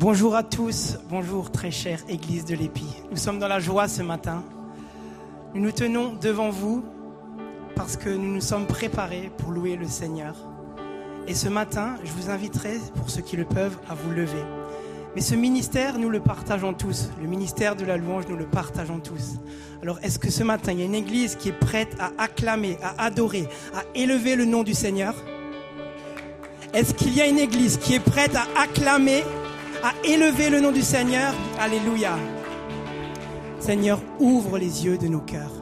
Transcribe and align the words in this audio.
Bonjour 0.00 0.34
à 0.34 0.42
tous, 0.42 0.96
bonjour 1.10 1.52
très 1.52 1.70
chère 1.70 2.00
Église 2.08 2.46
de 2.46 2.54
l'Épi. 2.54 2.86
Nous 3.10 3.18
sommes 3.18 3.38
dans 3.38 3.48
la 3.48 3.60
joie 3.60 3.86
ce 3.86 4.00
matin. 4.00 4.42
Nous 5.52 5.60
nous 5.60 5.72
tenons 5.72 6.14
devant 6.14 6.48
vous 6.48 6.82
parce 7.76 7.98
que 7.98 8.08
nous 8.08 8.32
nous 8.32 8.40
sommes 8.40 8.66
préparés 8.66 9.30
pour 9.36 9.50
louer 9.50 9.76
le 9.76 9.86
Seigneur. 9.86 10.36
Et 11.28 11.34
ce 11.34 11.50
matin, 11.50 11.96
je 12.02 12.12
vous 12.12 12.30
inviterai, 12.30 12.78
pour 12.96 13.10
ceux 13.10 13.20
qui 13.20 13.36
le 13.36 13.44
peuvent, 13.44 13.76
à 13.90 13.94
vous 13.94 14.10
lever. 14.10 14.42
Mais 15.14 15.20
ce 15.20 15.34
ministère, 15.34 15.98
nous 15.98 16.08
le 16.08 16.20
partageons 16.20 16.72
tous. 16.72 17.10
Le 17.20 17.28
ministère 17.28 17.76
de 17.76 17.84
la 17.84 17.98
louange, 17.98 18.24
nous 18.26 18.36
le 18.36 18.46
partageons 18.46 19.00
tous. 19.00 19.34
Alors, 19.82 19.98
est-ce 20.02 20.18
que 20.18 20.30
ce 20.30 20.42
matin, 20.42 20.72
il 20.72 20.78
y 20.78 20.82
a 20.82 20.86
une 20.86 20.94
église 20.94 21.36
qui 21.36 21.50
est 21.50 21.60
prête 21.60 21.94
à 22.00 22.10
acclamer, 22.16 22.78
à 22.82 23.04
adorer, 23.04 23.50
à 23.74 23.82
élever 23.94 24.34
le 24.34 24.46
nom 24.46 24.62
du 24.62 24.72
Seigneur? 24.72 25.14
Est-ce 26.72 26.94
qu'il 26.94 27.14
y 27.14 27.20
a 27.20 27.26
une 27.26 27.38
église 27.38 27.76
qui 27.76 27.96
est 27.96 28.00
prête 28.00 28.34
à 28.34 28.46
acclamer, 28.58 29.24
à 29.82 29.92
élever 30.04 30.50
le 30.50 30.60
nom 30.60 30.72
du 30.72 30.82
Seigneur 30.82 31.34
Alléluia. 31.58 32.16
Seigneur, 33.58 34.00
ouvre 34.18 34.58
les 34.58 34.84
yeux 34.84 34.98
de 34.98 35.08
nos 35.08 35.20
cœurs. 35.20 35.59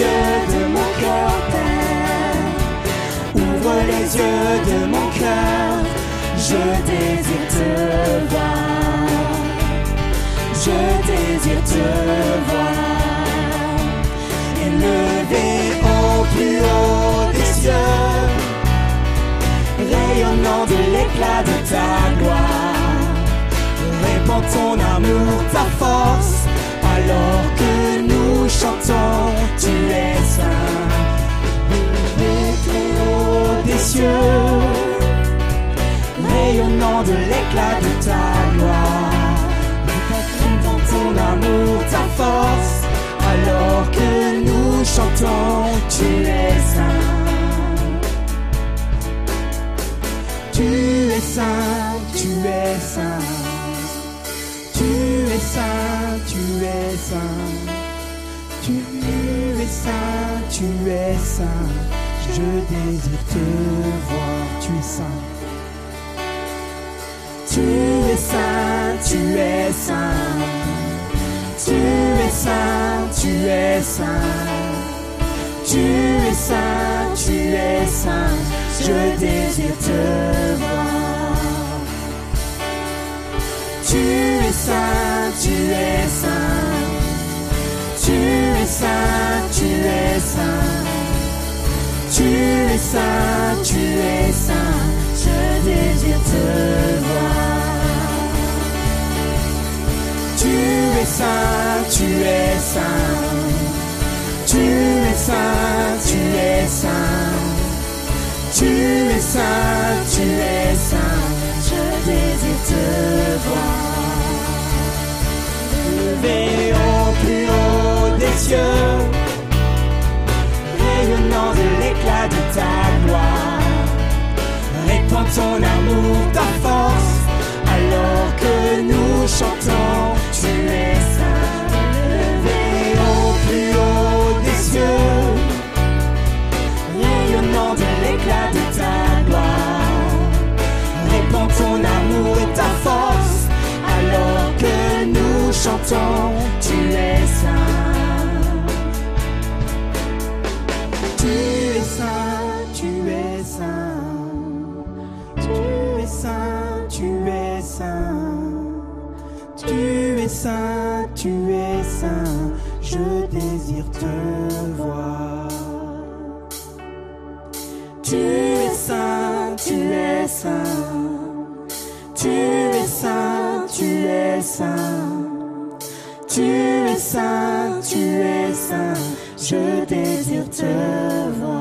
Yeux 0.00 0.40
de 0.54 0.62
mon 0.74 0.88
cœur, 1.00 1.32
Père. 1.52 2.48
Ouvre 3.42 3.76
les 3.90 4.06
yeux 4.18 4.54
de 4.70 4.78
mon 4.94 5.06
cœur. 5.20 5.74
Je 6.48 6.62
désire 6.90 7.46
te 7.56 7.70
voir. 8.32 9.10
Je 10.64 10.78
désire 11.10 11.64
te 11.72 11.86
voir. 12.48 12.80
Élevé 14.66 15.48
au 15.94 16.24
plus 16.32 16.58
haut 16.70 17.30
des 17.36 17.52
cieux. 17.60 17.96
Rayonnant 19.92 20.64
de 20.72 20.80
l'éclat 20.94 21.40
de 21.50 21.56
ta 21.72 21.90
gloire. 22.18 22.80
Répands 24.04 24.46
ton 24.54 24.72
amour, 24.96 25.34
ta 25.52 25.64
force, 25.78 26.34
alors 26.94 27.46
que 27.60 27.72
nous 28.10 28.48
chantons, 28.48 29.39
tu 29.90 29.96
es 29.96 30.24
saint. 30.36 30.80
Les 32.18 32.52
très 32.64 33.72
des 33.72 33.78
cieux, 33.78 34.28
rayonnant 36.28 37.02
de 37.02 37.16
l'éclat 37.30 37.76
de 37.84 37.92
ta 38.06 38.26
gloire. 38.54 39.48
Répands 40.40 40.82
ton 40.90 41.08
amour, 41.32 41.82
ta 41.90 42.04
force, 42.18 42.74
alors 43.32 43.90
que 43.90 44.10
nous 44.46 44.84
chantons, 44.84 45.64
tu 45.88 46.08
es 46.26 46.54
saint. 46.74 47.06
Tu 50.52 50.68
es 51.16 51.20
saint, 51.20 51.98
tu 52.14 52.28
es 52.48 52.78
saint. 52.94 53.24
Tu 54.76 54.84
es 55.34 55.42
saint, 55.54 56.18
tu 56.28 56.64
es 56.64 56.96
saint. 56.96 57.59
Tu 59.80 59.86
es 59.86 59.88
saint, 59.88 60.42
tu 60.50 60.90
es 60.90 61.16
saint. 61.18 61.46
Je 62.34 62.42
désire 62.68 63.24
te 63.28 63.44
voir, 64.08 64.44
tu 64.60 64.72
es 64.78 64.82
saint. 64.82 65.20
Tu 67.48 67.60
es 68.12 68.16
saint, 68.16 68.98
tu 69.08 69.38
es 69.38 69.72
saint. 69.72 70.38
Tu 71.64 71.72
es 71.72 72.30
saint, 72.30 73.08
tu 73.20 73.28
es 73.48 73.82
saint. 73.82 74.06
Tu 75.66 75.78
es 75.78 76.34
saint, 76.34 77.14
tu 77.16 77.32
es 77.32 77.86
saint. 77.86 78.38
Je 78.80 79.16
désire 79.18 79.76
te 79.78 80.56
voir. 80.58 81.36
Tu 83.88 83.96
es 83.96 84.52
saint, 84.52 85.32
tu 85.40 85.54
es 85.72 86.08
saint. 86.08 86.69
Tu 88.30 88.36
es 88.36 88.66
saint, 88.66 89.42
tu 89.50 89.66
es 89.66 90.20
saint. 90.20 90.84
Tu 92.14 92.28
es 92.74 92.78
saint, 92.78 93.56
tu 93.64 93.82
es 94.18 94.32
saint. 94.46 94.86
Je 95.22 95.38
désire 95.66 96.22
te 96.30 96.44
voir. 97.06 97.80
Tu 100.40 100.54
es 101.02 101.08
saint, 101.18 101.82
tu 101.94 102.08
es 102.22 102.58
saint. 102.74 103.40
Tu 104.46 104.64
es 105.10 105.18
saint, 105.28 105.96
tu 106.08 106.20
es 106.52 106.68
saint. 106.82 107.48
Tu 108.56 108.70
es 109.16 109.24
saint, 109.34 109.98
tu 110.14 110.22
es 110.22 110.76
saint. 110.90 111.26
Je 111.66 111.82
désire 112.06 112.60
te 112.70 112.84
voir. 113.46 113.90
Levé 115.96 116.72
au 116.72 117.12
plus 117.24 117.39
rayonnant 120.78 121.52
de 121.52 121.66
l'éclat 121.80 122.26
de 122.28 122.40
ta 122.54 122.74
gloire. 123.04 123.60
Répands 124.86 125.30
ton 125.34 125.56
amour, 125.56 126.16
ta 126.32 126.48
force, 126.62 127.14
alors 127.76 128.28
que 128.40 128.80
nous 128.82 129.28
chantons, 129.28 130.14
tu 130.32 130.52
es 130.68 130.94
saint, 131.16 131.48
élevé 131.84 132.62
au 132.98 133.32
plus 133.46 133.70
haut 133.76 134.32
des 134.44 134.58
cieux, 134.70 135.08
rayonnant 137.02 137.74
de 137.74 137.88
l'éclat 138.02 138.48
de 138.56 138.64
ta 138.78 138.96
gloire. 139.26 140.10
Répands 141.10 141.52
ton 141.58 141.74
amour 141.98 142.34
et 142.38 142.52
ta 142.54 142.70
force, 142.84 143.38
alors 143.96 144.50
que 144.58 145.04
nous 145.04 145.52
chantons, 145.52 146.32
saint, 160.30 161.08
tu 161.14 161.52
es 161.52 161.82
saint. 161.82 162.52
Je 162.80 163.26
désire 163.30 163.90
te 163.90 164.76
voir. 164.76 165.48
Tu 168.02 168.16
es 168.16 168.74
saint, 168.74 169.56
tu 169.56 169.74
es 169.74 170.26
saint. 170.26 171.66
Tu 172.14 172.28
es 172.28 172.86
saint, 172.86 173.66
tu 173.76 173.84
es 173.84 174.42
saint. 174.42 175.78
Tu 176.28 176.42
es 176.42 176.96
saint, 176.96 177.80
tu 177.82 177.98
es 177.98 178.54
saint. 178.54 178.94
Je 179.36 179.84
désire 179.86 180.48
te 180.48 181.40
voir. 181.40 181.59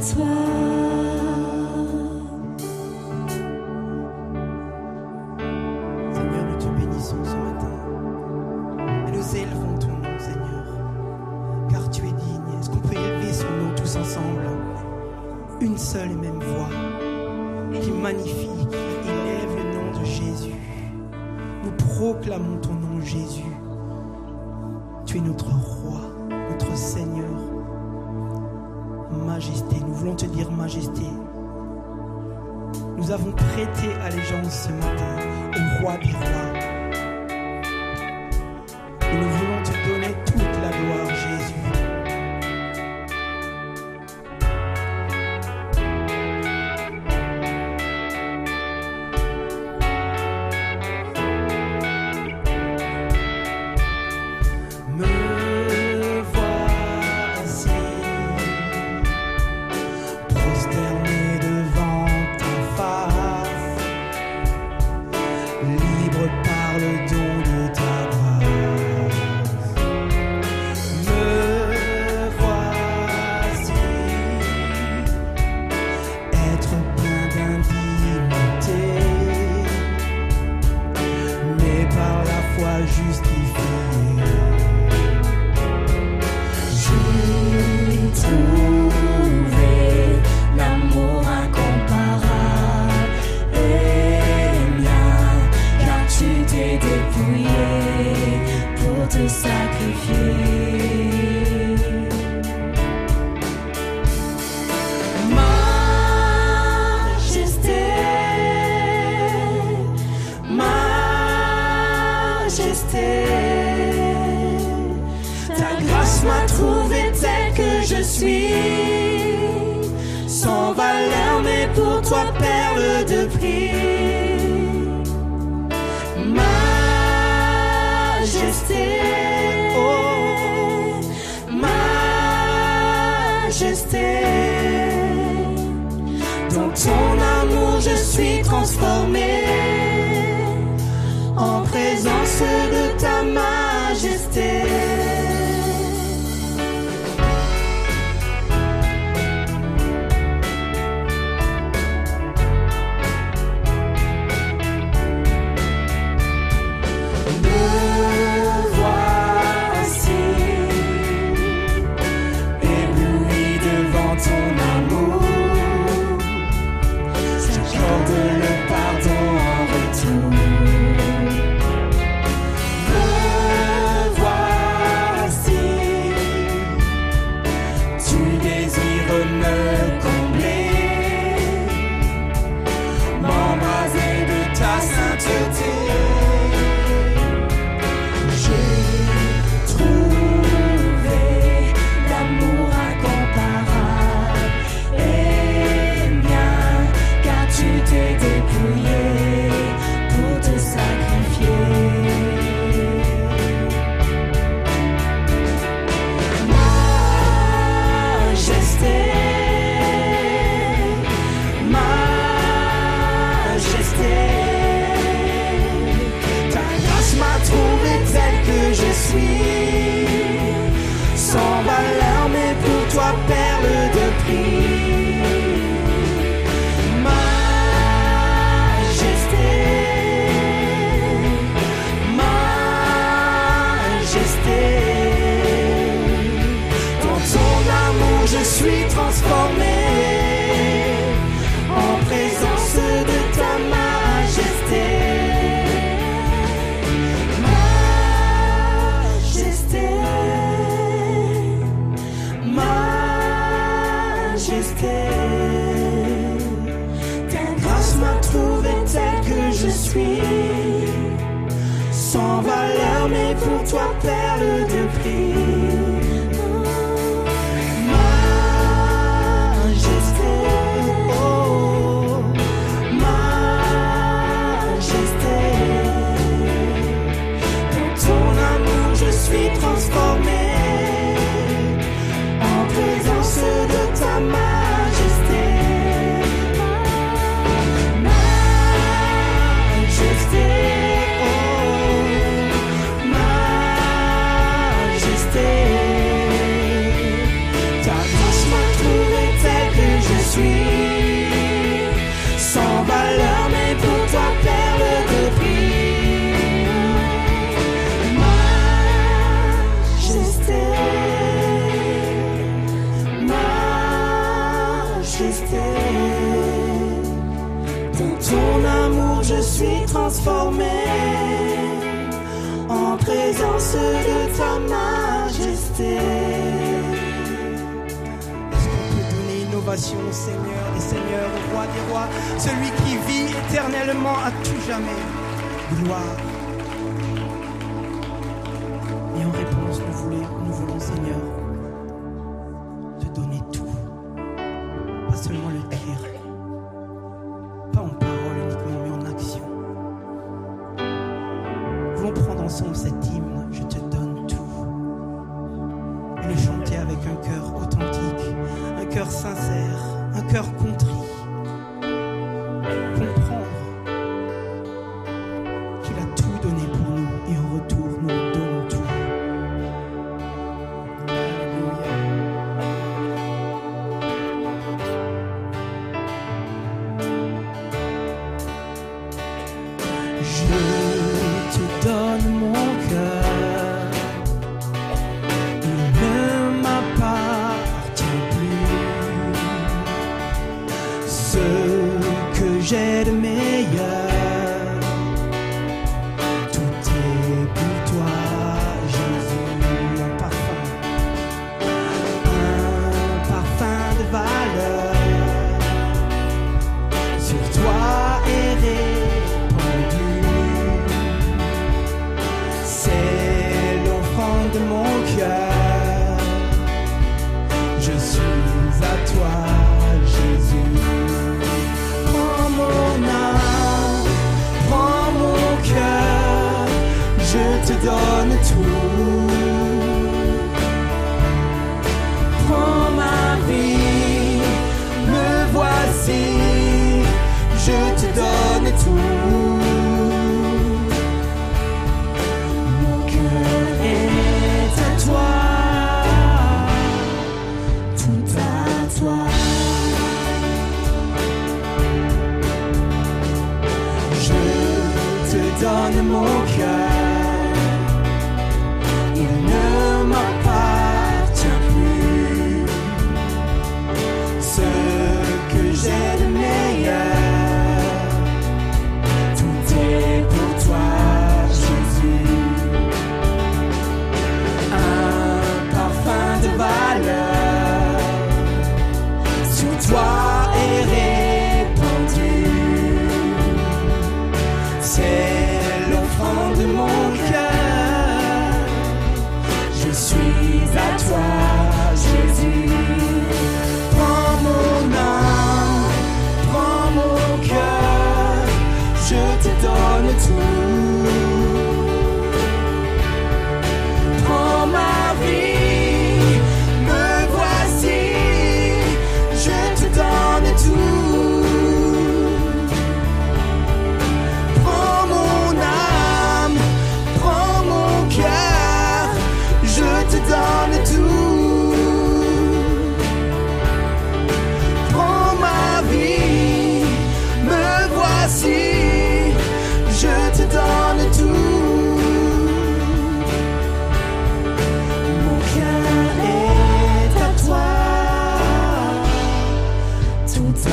Près 0.00 0.47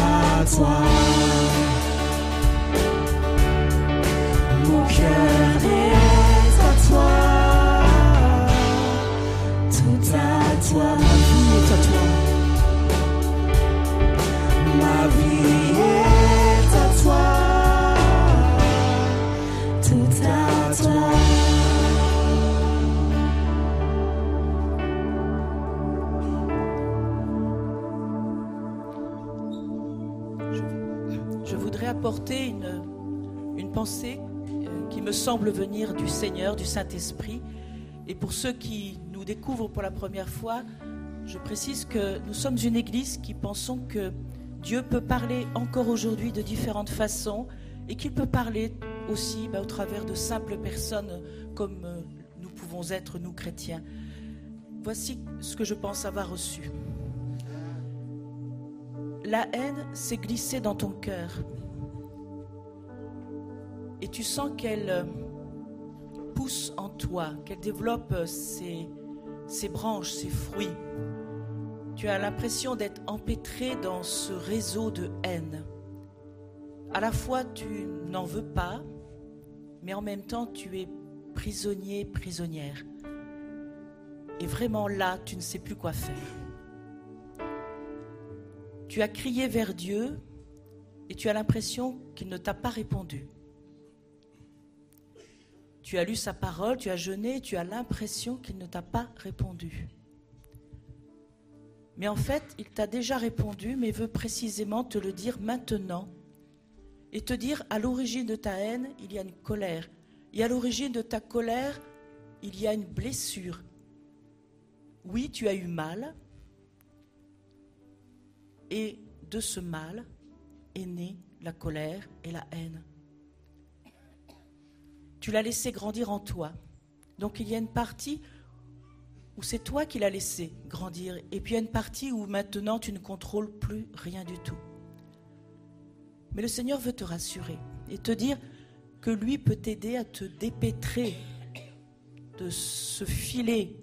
tout 0.05 0.61
à 0.61 0.67
toi. 4.85 5.34
Semble 35.25 35.49
venir 35.49 35.95
du 35.95 36.07
Seigneur, 36.07 36.55
du 36.55 36.65
Saint-Esprit. 36.65 37.41
Et 38.07 38.13
pour 38.13 38.31
ceux 38.31 38.53
qui 38.53 38.99
nous 39.11 39.25
découvrent 39.25 39.67
pour 39.67 39.81
la 39.81 39.89
première 39.89 40.29
fois, 40.29 40.61
je 41.25 41.39
précise 41.39 41.85
que 41.85 42.19
nous 42.27 42.33
sommes 42.35 42.57
une 42.63 42.75
église 42.75 43.17
qui 43.17 43.33
pensons 43.33 43.79
que 43.89 44.11
Dieu 44.61 44.83
peut 44.83 45.01
parler 45.01 45.47
encore 45.55 45.87
aujourd'hui 45.87 46.31
de 46.31 46.43
différentes 46.43 46.91
façons 46.91 47.47
et 47.89 47.95
qu'il 47.95 48.11
peut 48.11 48.27
parler 48.27 48.77
aussi 49.09 49.47
bah, 49.47 49.61
au 49.61 49.65
travers 49.65 50.05
de 50.05 50.13
simples 50.13 50.59
personnes 50.59 51.23
comme 51.55 51.83
euh, 51.85 52.01
nous 52.39 52.49
pouvons 52.49 52.91
être, 52.91 53.17
nous 53.17 53.33
chrétiens. 53.33 53.81
Voici 54.83 55.17
ce 55.39 55.55
que 55.55 55.63
je 55.63 55.73
pense 55.73 56.05
avoir 56.05 56.29
reçu. 56.29 56.69
La 59.23 59.47
haine 59.53 59.87
s'est 59.93 60.17
glissée 60.17 60.59
dans 60.59 60.75
ton 60.75 60.91
cœur. 60.91 61.31
Et 64.01 64.07
tu 64.07 64.23
sens 64.23 64.51
qu'elle 64.57 64.89
euh, 64.89 65.03
pousse 66.35 66.73
en 66.77 66.89
toi, 66.89 67.33
qu'elle 67.45 67.59
développe 67.59 68.11
euh, 68.11 68.25
ses, 68.25 68.89
ses 69.47 69.69
branches, 69.69 70.11
ses 70.11 70.29
fruits. 70.29 70.75
Tu 71.95 72.07
as 72.07 72.19
l'impression 72.19 72.75
d'être 72.75 73.01
empêtré 73.07 73.75
dans 73.77 74.03
ce 74.03 74.33
réseau 74.33 74.91
de 74.91 75.09
haine. 75.23 75.65
À 76.93 76.99
la 76.99 77.11
fois, 77.11 77.43
tu 77.43 77.87
n'en 78.05 78.25
veux 78.25 78.45
pas, 78.45 78.83
mais 79.81 79.93
en 79.93 80.01
même 80.01 80.21
temps, 80.21 80.47
tu 80.47 80.79
es 80.79 80.89
prisonnier, 81.33 82.05
prisonnière. 82.05 82.83
Et 84.39 84.47
vraiment 84.47 84.87
là, 84.87 85.17
tu 85.23 85.35
ne 85.35 85.41
sais 85.41 85.59
plus 85.59 85.75
quoi 85.75 85.93
faire. 85.93 86.15
Tu 88.87 89.01
as 89.01 89.07
crié 89.07 89.47
vers 89.47 89.73
Dieu 89.73 90.19
et 91.09 91.15
tu 91.15 91.29
as 91.29 91.33
l'impression 91.33 91.99
qu'il 92.15 92.29
ne 92.29 92.37
t'a 92.37 92.53
pas 92.53 92.69
répondu. 92.69 93.27
Tu 95.85 95.99
as 95.99 96.03
lu 96.03 96.15
sa 96.15 96.33
parole, 96.33 96.77
tu 96.77 96.89
as 96.89 96.95
jeûné, 96.95 97.41
tu 97.41 97.57
as 97.57 97.63
l'impression 97.63 98.37
qu'il 98.37 98.57
ne 98.57 98.65
t'a 98.65 98.81
pas 98.81 99.07
répondu. 99.17 99.87
Mais 101.95 102.07
en 102.07 102.15
fait, 102.15 102.55
il 102.57 102.65
t'a 102.71 102.87
déjà 102.87 103.19
répondu, 103.19 103.75
mais 103.75 103.91
veut 103.91 104.07
précisément 104.07 104.83
te 104.83 104.97
le 104.97 105.13
dire 105.13 105.39
maintenant 105.39 106.09
et 107.11 107.21
te 107.21 107.33
dire 107.33 107.63
à 107.69 107.77
l'origine 107.77 108.25
de 108.25 108.35
ta 108.35 108.53
haine, 108.53 108.89
il 108.97 109.13
y 109.13 109.19
a 109.19 109.21
une 109.21 109.31
colère. 109.31 109.87
Et 110.33 110.43
à 110.43 110.47
l'origine 110.47 110.91
de 110.91 111.03
ta 111.03 111.19
colère, 111.19 111.79
il 112.41 112.59
y 112.59 112.65
a 112.65 112.73
une 112.73 112.83
blessure. 112.83 113.61
Oui, 115.03 115.29
tu 115.29 115.47
as 115.47 115.53
eu 115.53 115.67
mal, 115.67 116.15
et 118.71 118.97
de 119.29 119.39
ce 119.39 119.59
mal 119.59 120.03
est 120.73 120.87
née 120.87 121.19
la 121.41 121.53
colère 121.53 122.09
et 122.23 122.31
la 122.31 122.47
haine. 122.51 122.83
Tu 125.25 125.31
l'as 125.31 125.41
laissé 125.41 125.71
grandir 125.71 126.11
en 126.11 126.19
toi. 126.19 126.51
Donc 127.17 127.39
il 127.39 127.49
y 127.49 127.55
a 127.55 127.57
une 127.57 127.67
partie 127.67 128.21
où 129.37 129.41
c'est 129.41 129.57
toi 129.57 129.87
qui 129.87 129.97
l'as 129.97 130.11
laissé 130.11 130.53
grandir. 130.67 131.17
Et 131.31 131.41
puis 131.41 131.53
il 131.53 131.55
y 131.55 131.57
a 131.57 131.61
une 131.61 131.71
partie 131.71 132.11
où 132.11 132.27
maintenant 132.27 132.77
tu 132.77 132.91
ne 132.91 132.99
contrôles 132.99 133.51
plus 133.51 133.87
rien 133.95 134.23
du 134.23 134.37
tout. 134.37 134.57
Mais 136.35 136.43
le 136.43 136.47
Seigneur 136.47 136.79
veut 136.79 136.93
te 136.93 137.03
rassurer 137.03 137.57
et 137.89 137.97
te 137.97 138.11
dire 138.11 138.37
que 139.01 139.09
lui 139.09 139.39
peut 139.39 139.55
t'aider 139.55 139.95
à 139.97 140.03
te 140.03 140.25
dépêtrer 140.25 141.15
de 142.37 142.51
ce 142.51 143.03
filet 143.03 143.77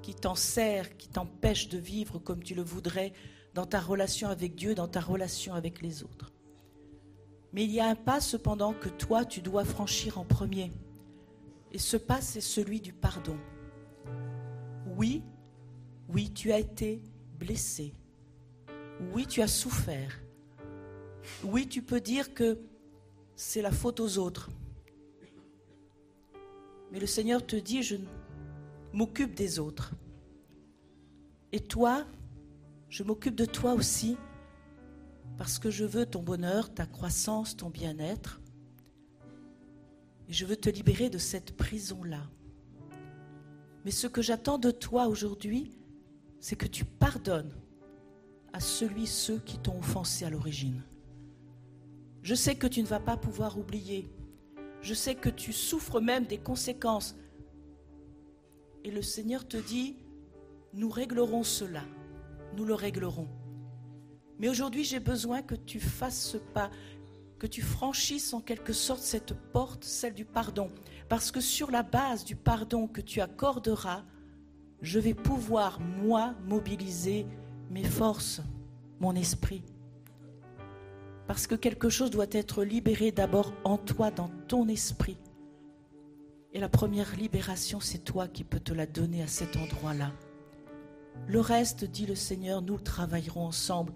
qui 0.00 0.14
t'enserre, 0.14 0.96
qui 0.96 1.10
t'empêche 1.10 1.68
de 1.68 1.76
vivre 1.76 2.18
comme 2.18 2.42
tu 2.42 2.54
le 2.54 2.62
voudrais 2.62 3.12
dans 3.52 3.66
ta 3.66 3.78
relation 3.78 4.30
avec 4.30 4.54
Dieu, 4.54 4.74
dans 4.74 4.88
ta 4.88 5.00
relation 5.00 5.52
avec 5.52 5.82
les 5.82 6.02
autres. 6.02 6.32
Mais 7.52 7.64
il 7.64 7.70
y 7.70 7.80
a 7.80 7.88
un 7.88 7.94
pas 7.94 8.20
cependant 8.20 8.72
que 8.72 8.88
toi, 8.88 9.24
tu 9.24 9.40
dois 9.40 9.64
franchir 9.64 10.18
en 10.18 10.24
premier. 10.24 10.70
Et 11.72 11.78
ce 11.78 11.96
pas, 11.96 12.20
c'est 12.20 12.40
celui 12.40 12.80
du 12.80 12.92
pardon. 12.92 13.36
Oui, 14.96 15.22
oui, 16.08 16.30
tu 16.30 16.52
as 16.52 16.58
été 16.58 17.02
blessé. 17.38 17.94
Oui, 19.12 19.26
tu 19.26 19.42
as 19.42 19.48
souffert. 19.48 20.20
Oui, 21.44 21.66
tu 21.66 21.82
peux 21.82 22.00
dire 22.00 22.34
que 22.34 22.58
c'est 23.34 23.62
la 23.62 23.70
faute 23.70 24.00
aux 24.00 24.18
autres. 24.18 24.50
Mais 26.92 26.98
le 26.98 27.06
Seigneur 27.06 27.46
te 27.46 27.56
dit, 27.56 27.82
je 27.82 27.96
m'occupe 28.92 29.34
des 29.34 29.58
autres. 29.58 29.92
Et 31.52 31.60
toi, 31.60 32.04
je 32.88 33.02
m'occupe 33.02 33.36
de 33.36 33.44
toi 33.44 33.74
aussi, 33.74 34.16
parce 35.40 35.58
que 35.58 35.70
je 35.70 35.86
veux 35.86 36.04
ton 36.04 36.22
bonheur, 36.22 36.74
ta 36.74 36.84
croissance, 36.84 37.56
ton 37.56 37.70
bien-être. 37.70 38.42
Et 40.28 40.34
je 40.34 40.44
veux 40.44 40.54
te 40.54 40.68
libérer 40.68 41.08
de 41.08 41.16
cette 41.16 41.56
prison-là. 41.56 42.28
Mais 43.86 43.90
ce 43.90 44.06
que 44.06 44.20
j'attends 44.20 44.58
de 44.58 44.70
toi 44.70 45.06
aujourd'hui, 45.06 45.72
c'est 46.40 46.56
que 46.56 46.66
tu 46.66 46.84
pardonnes 46.84 47.54
à 48.52 48.60
celui, 48.60 49.06
ceux 49.06 49.38
qui 49.38 49.56
t'ont 49.56 49.78
offensé 49.78 50.26
à 50.26 50.30
l'origine. 50.30 50.82
Je 52.20 52.34
sais 52.34 52.56
que 52.56 52.66
tu 52.66 52.82
ne 52.82 52.86
vas 52.86 53.00
pas 53.00 53.16
pouvoir 53.16 53.58
oublier. 53.58 54.10
Je 54.82 54.92
sais 54.92 55.14
que 55.14 55.30
tu 55.30 55.54
souffres 55.54 56.02
même 56.02 56.26
des 56.26 56.36
conséquences. 56.36 57.16
Et 58.84 58.90
le 58.90 59.00
Seigneur 59.00 59.48
te 59.48 59.56
dit, 59.56 59.96
nous 60.74 60.90
réglerons 60.90 61.44
cela. 61.44 61.84
Nous 62.58 62.66
le 62.66 62.74
réglerons. 62.74 63.39
Mais 64.40 64.48
aujourd'hui, 64.48 64.84
j'ai 64.84 65.00
besoin 65.00 65.42
que 65.42 65.54
tu 65.54 65.78
fasses 65.78 66.22
ce 66.22 66.38
pas, 66.38 66.70
que 67.38 67.46
tu 67.46 67.60
franchisses 67.60 68.32
en 68.32 68.40
quelque 68.40 68.72
sorte 68.72 69.02
cette 69.02 69.34
porte, 69.34 69.84
celle 69.84 70.14
du 70.14 70.24
pardon. 70.24 70.70
Parce 71.10 71.30
que 71.30 71.42
sur 71.42 71.70
la 71.70 71.82
base 71.82 72.24
du 72.24 72.36
pardon 72.36 72.88
que 72.88 73.02
tu 73.02 73.20
accorderas, 73.20 74.02
je 74.80 74.98
vais 74.98 75.12
pouvoir, 75.12 75.78
moi, 75.78 76.34
mobiliser 76.46 77.26
mes 77.68 77.84
forces, 77.84 78.40
mon 78.98 79.14
esprit. 79.14 79.62
Parce 81.26 81.46
que 81.46 81.54
quelque 81.54 81.90
chose 81.90 82.10
doit 82.10 82.26
être 82.30 82.64
libéré 82.64 83.12
d'abord 83.12 83.52
en 83.64 83.76
toi, 83.76 84.10
dans 84.10 84.30
ton 84.48 84.68
esprit. 84.68 85.18
Et 86.54 86.60
la 86.60 86.70
première 86.70 87.14
libération, 87.14 87.78
c'est 87.78 88.04
toi 88.04 88.26
qui 88.26 88.44
peux 88.44 88.58
te 88.58 88.72
la 88.72 88.86
donner 88.86 89.22
à 89.22 89.26
cet 89.26 89.56
endroit-là. 89.56 90.12
Le 91.26 91.40
reste, 91.40 91.84
dit 91.84 92.06
le 92.06 92.14
Seigneur, 92.14 92.62
nous 92.62 92.78
travaillerons 92.78 93.44
ensemble. 93.44 93.92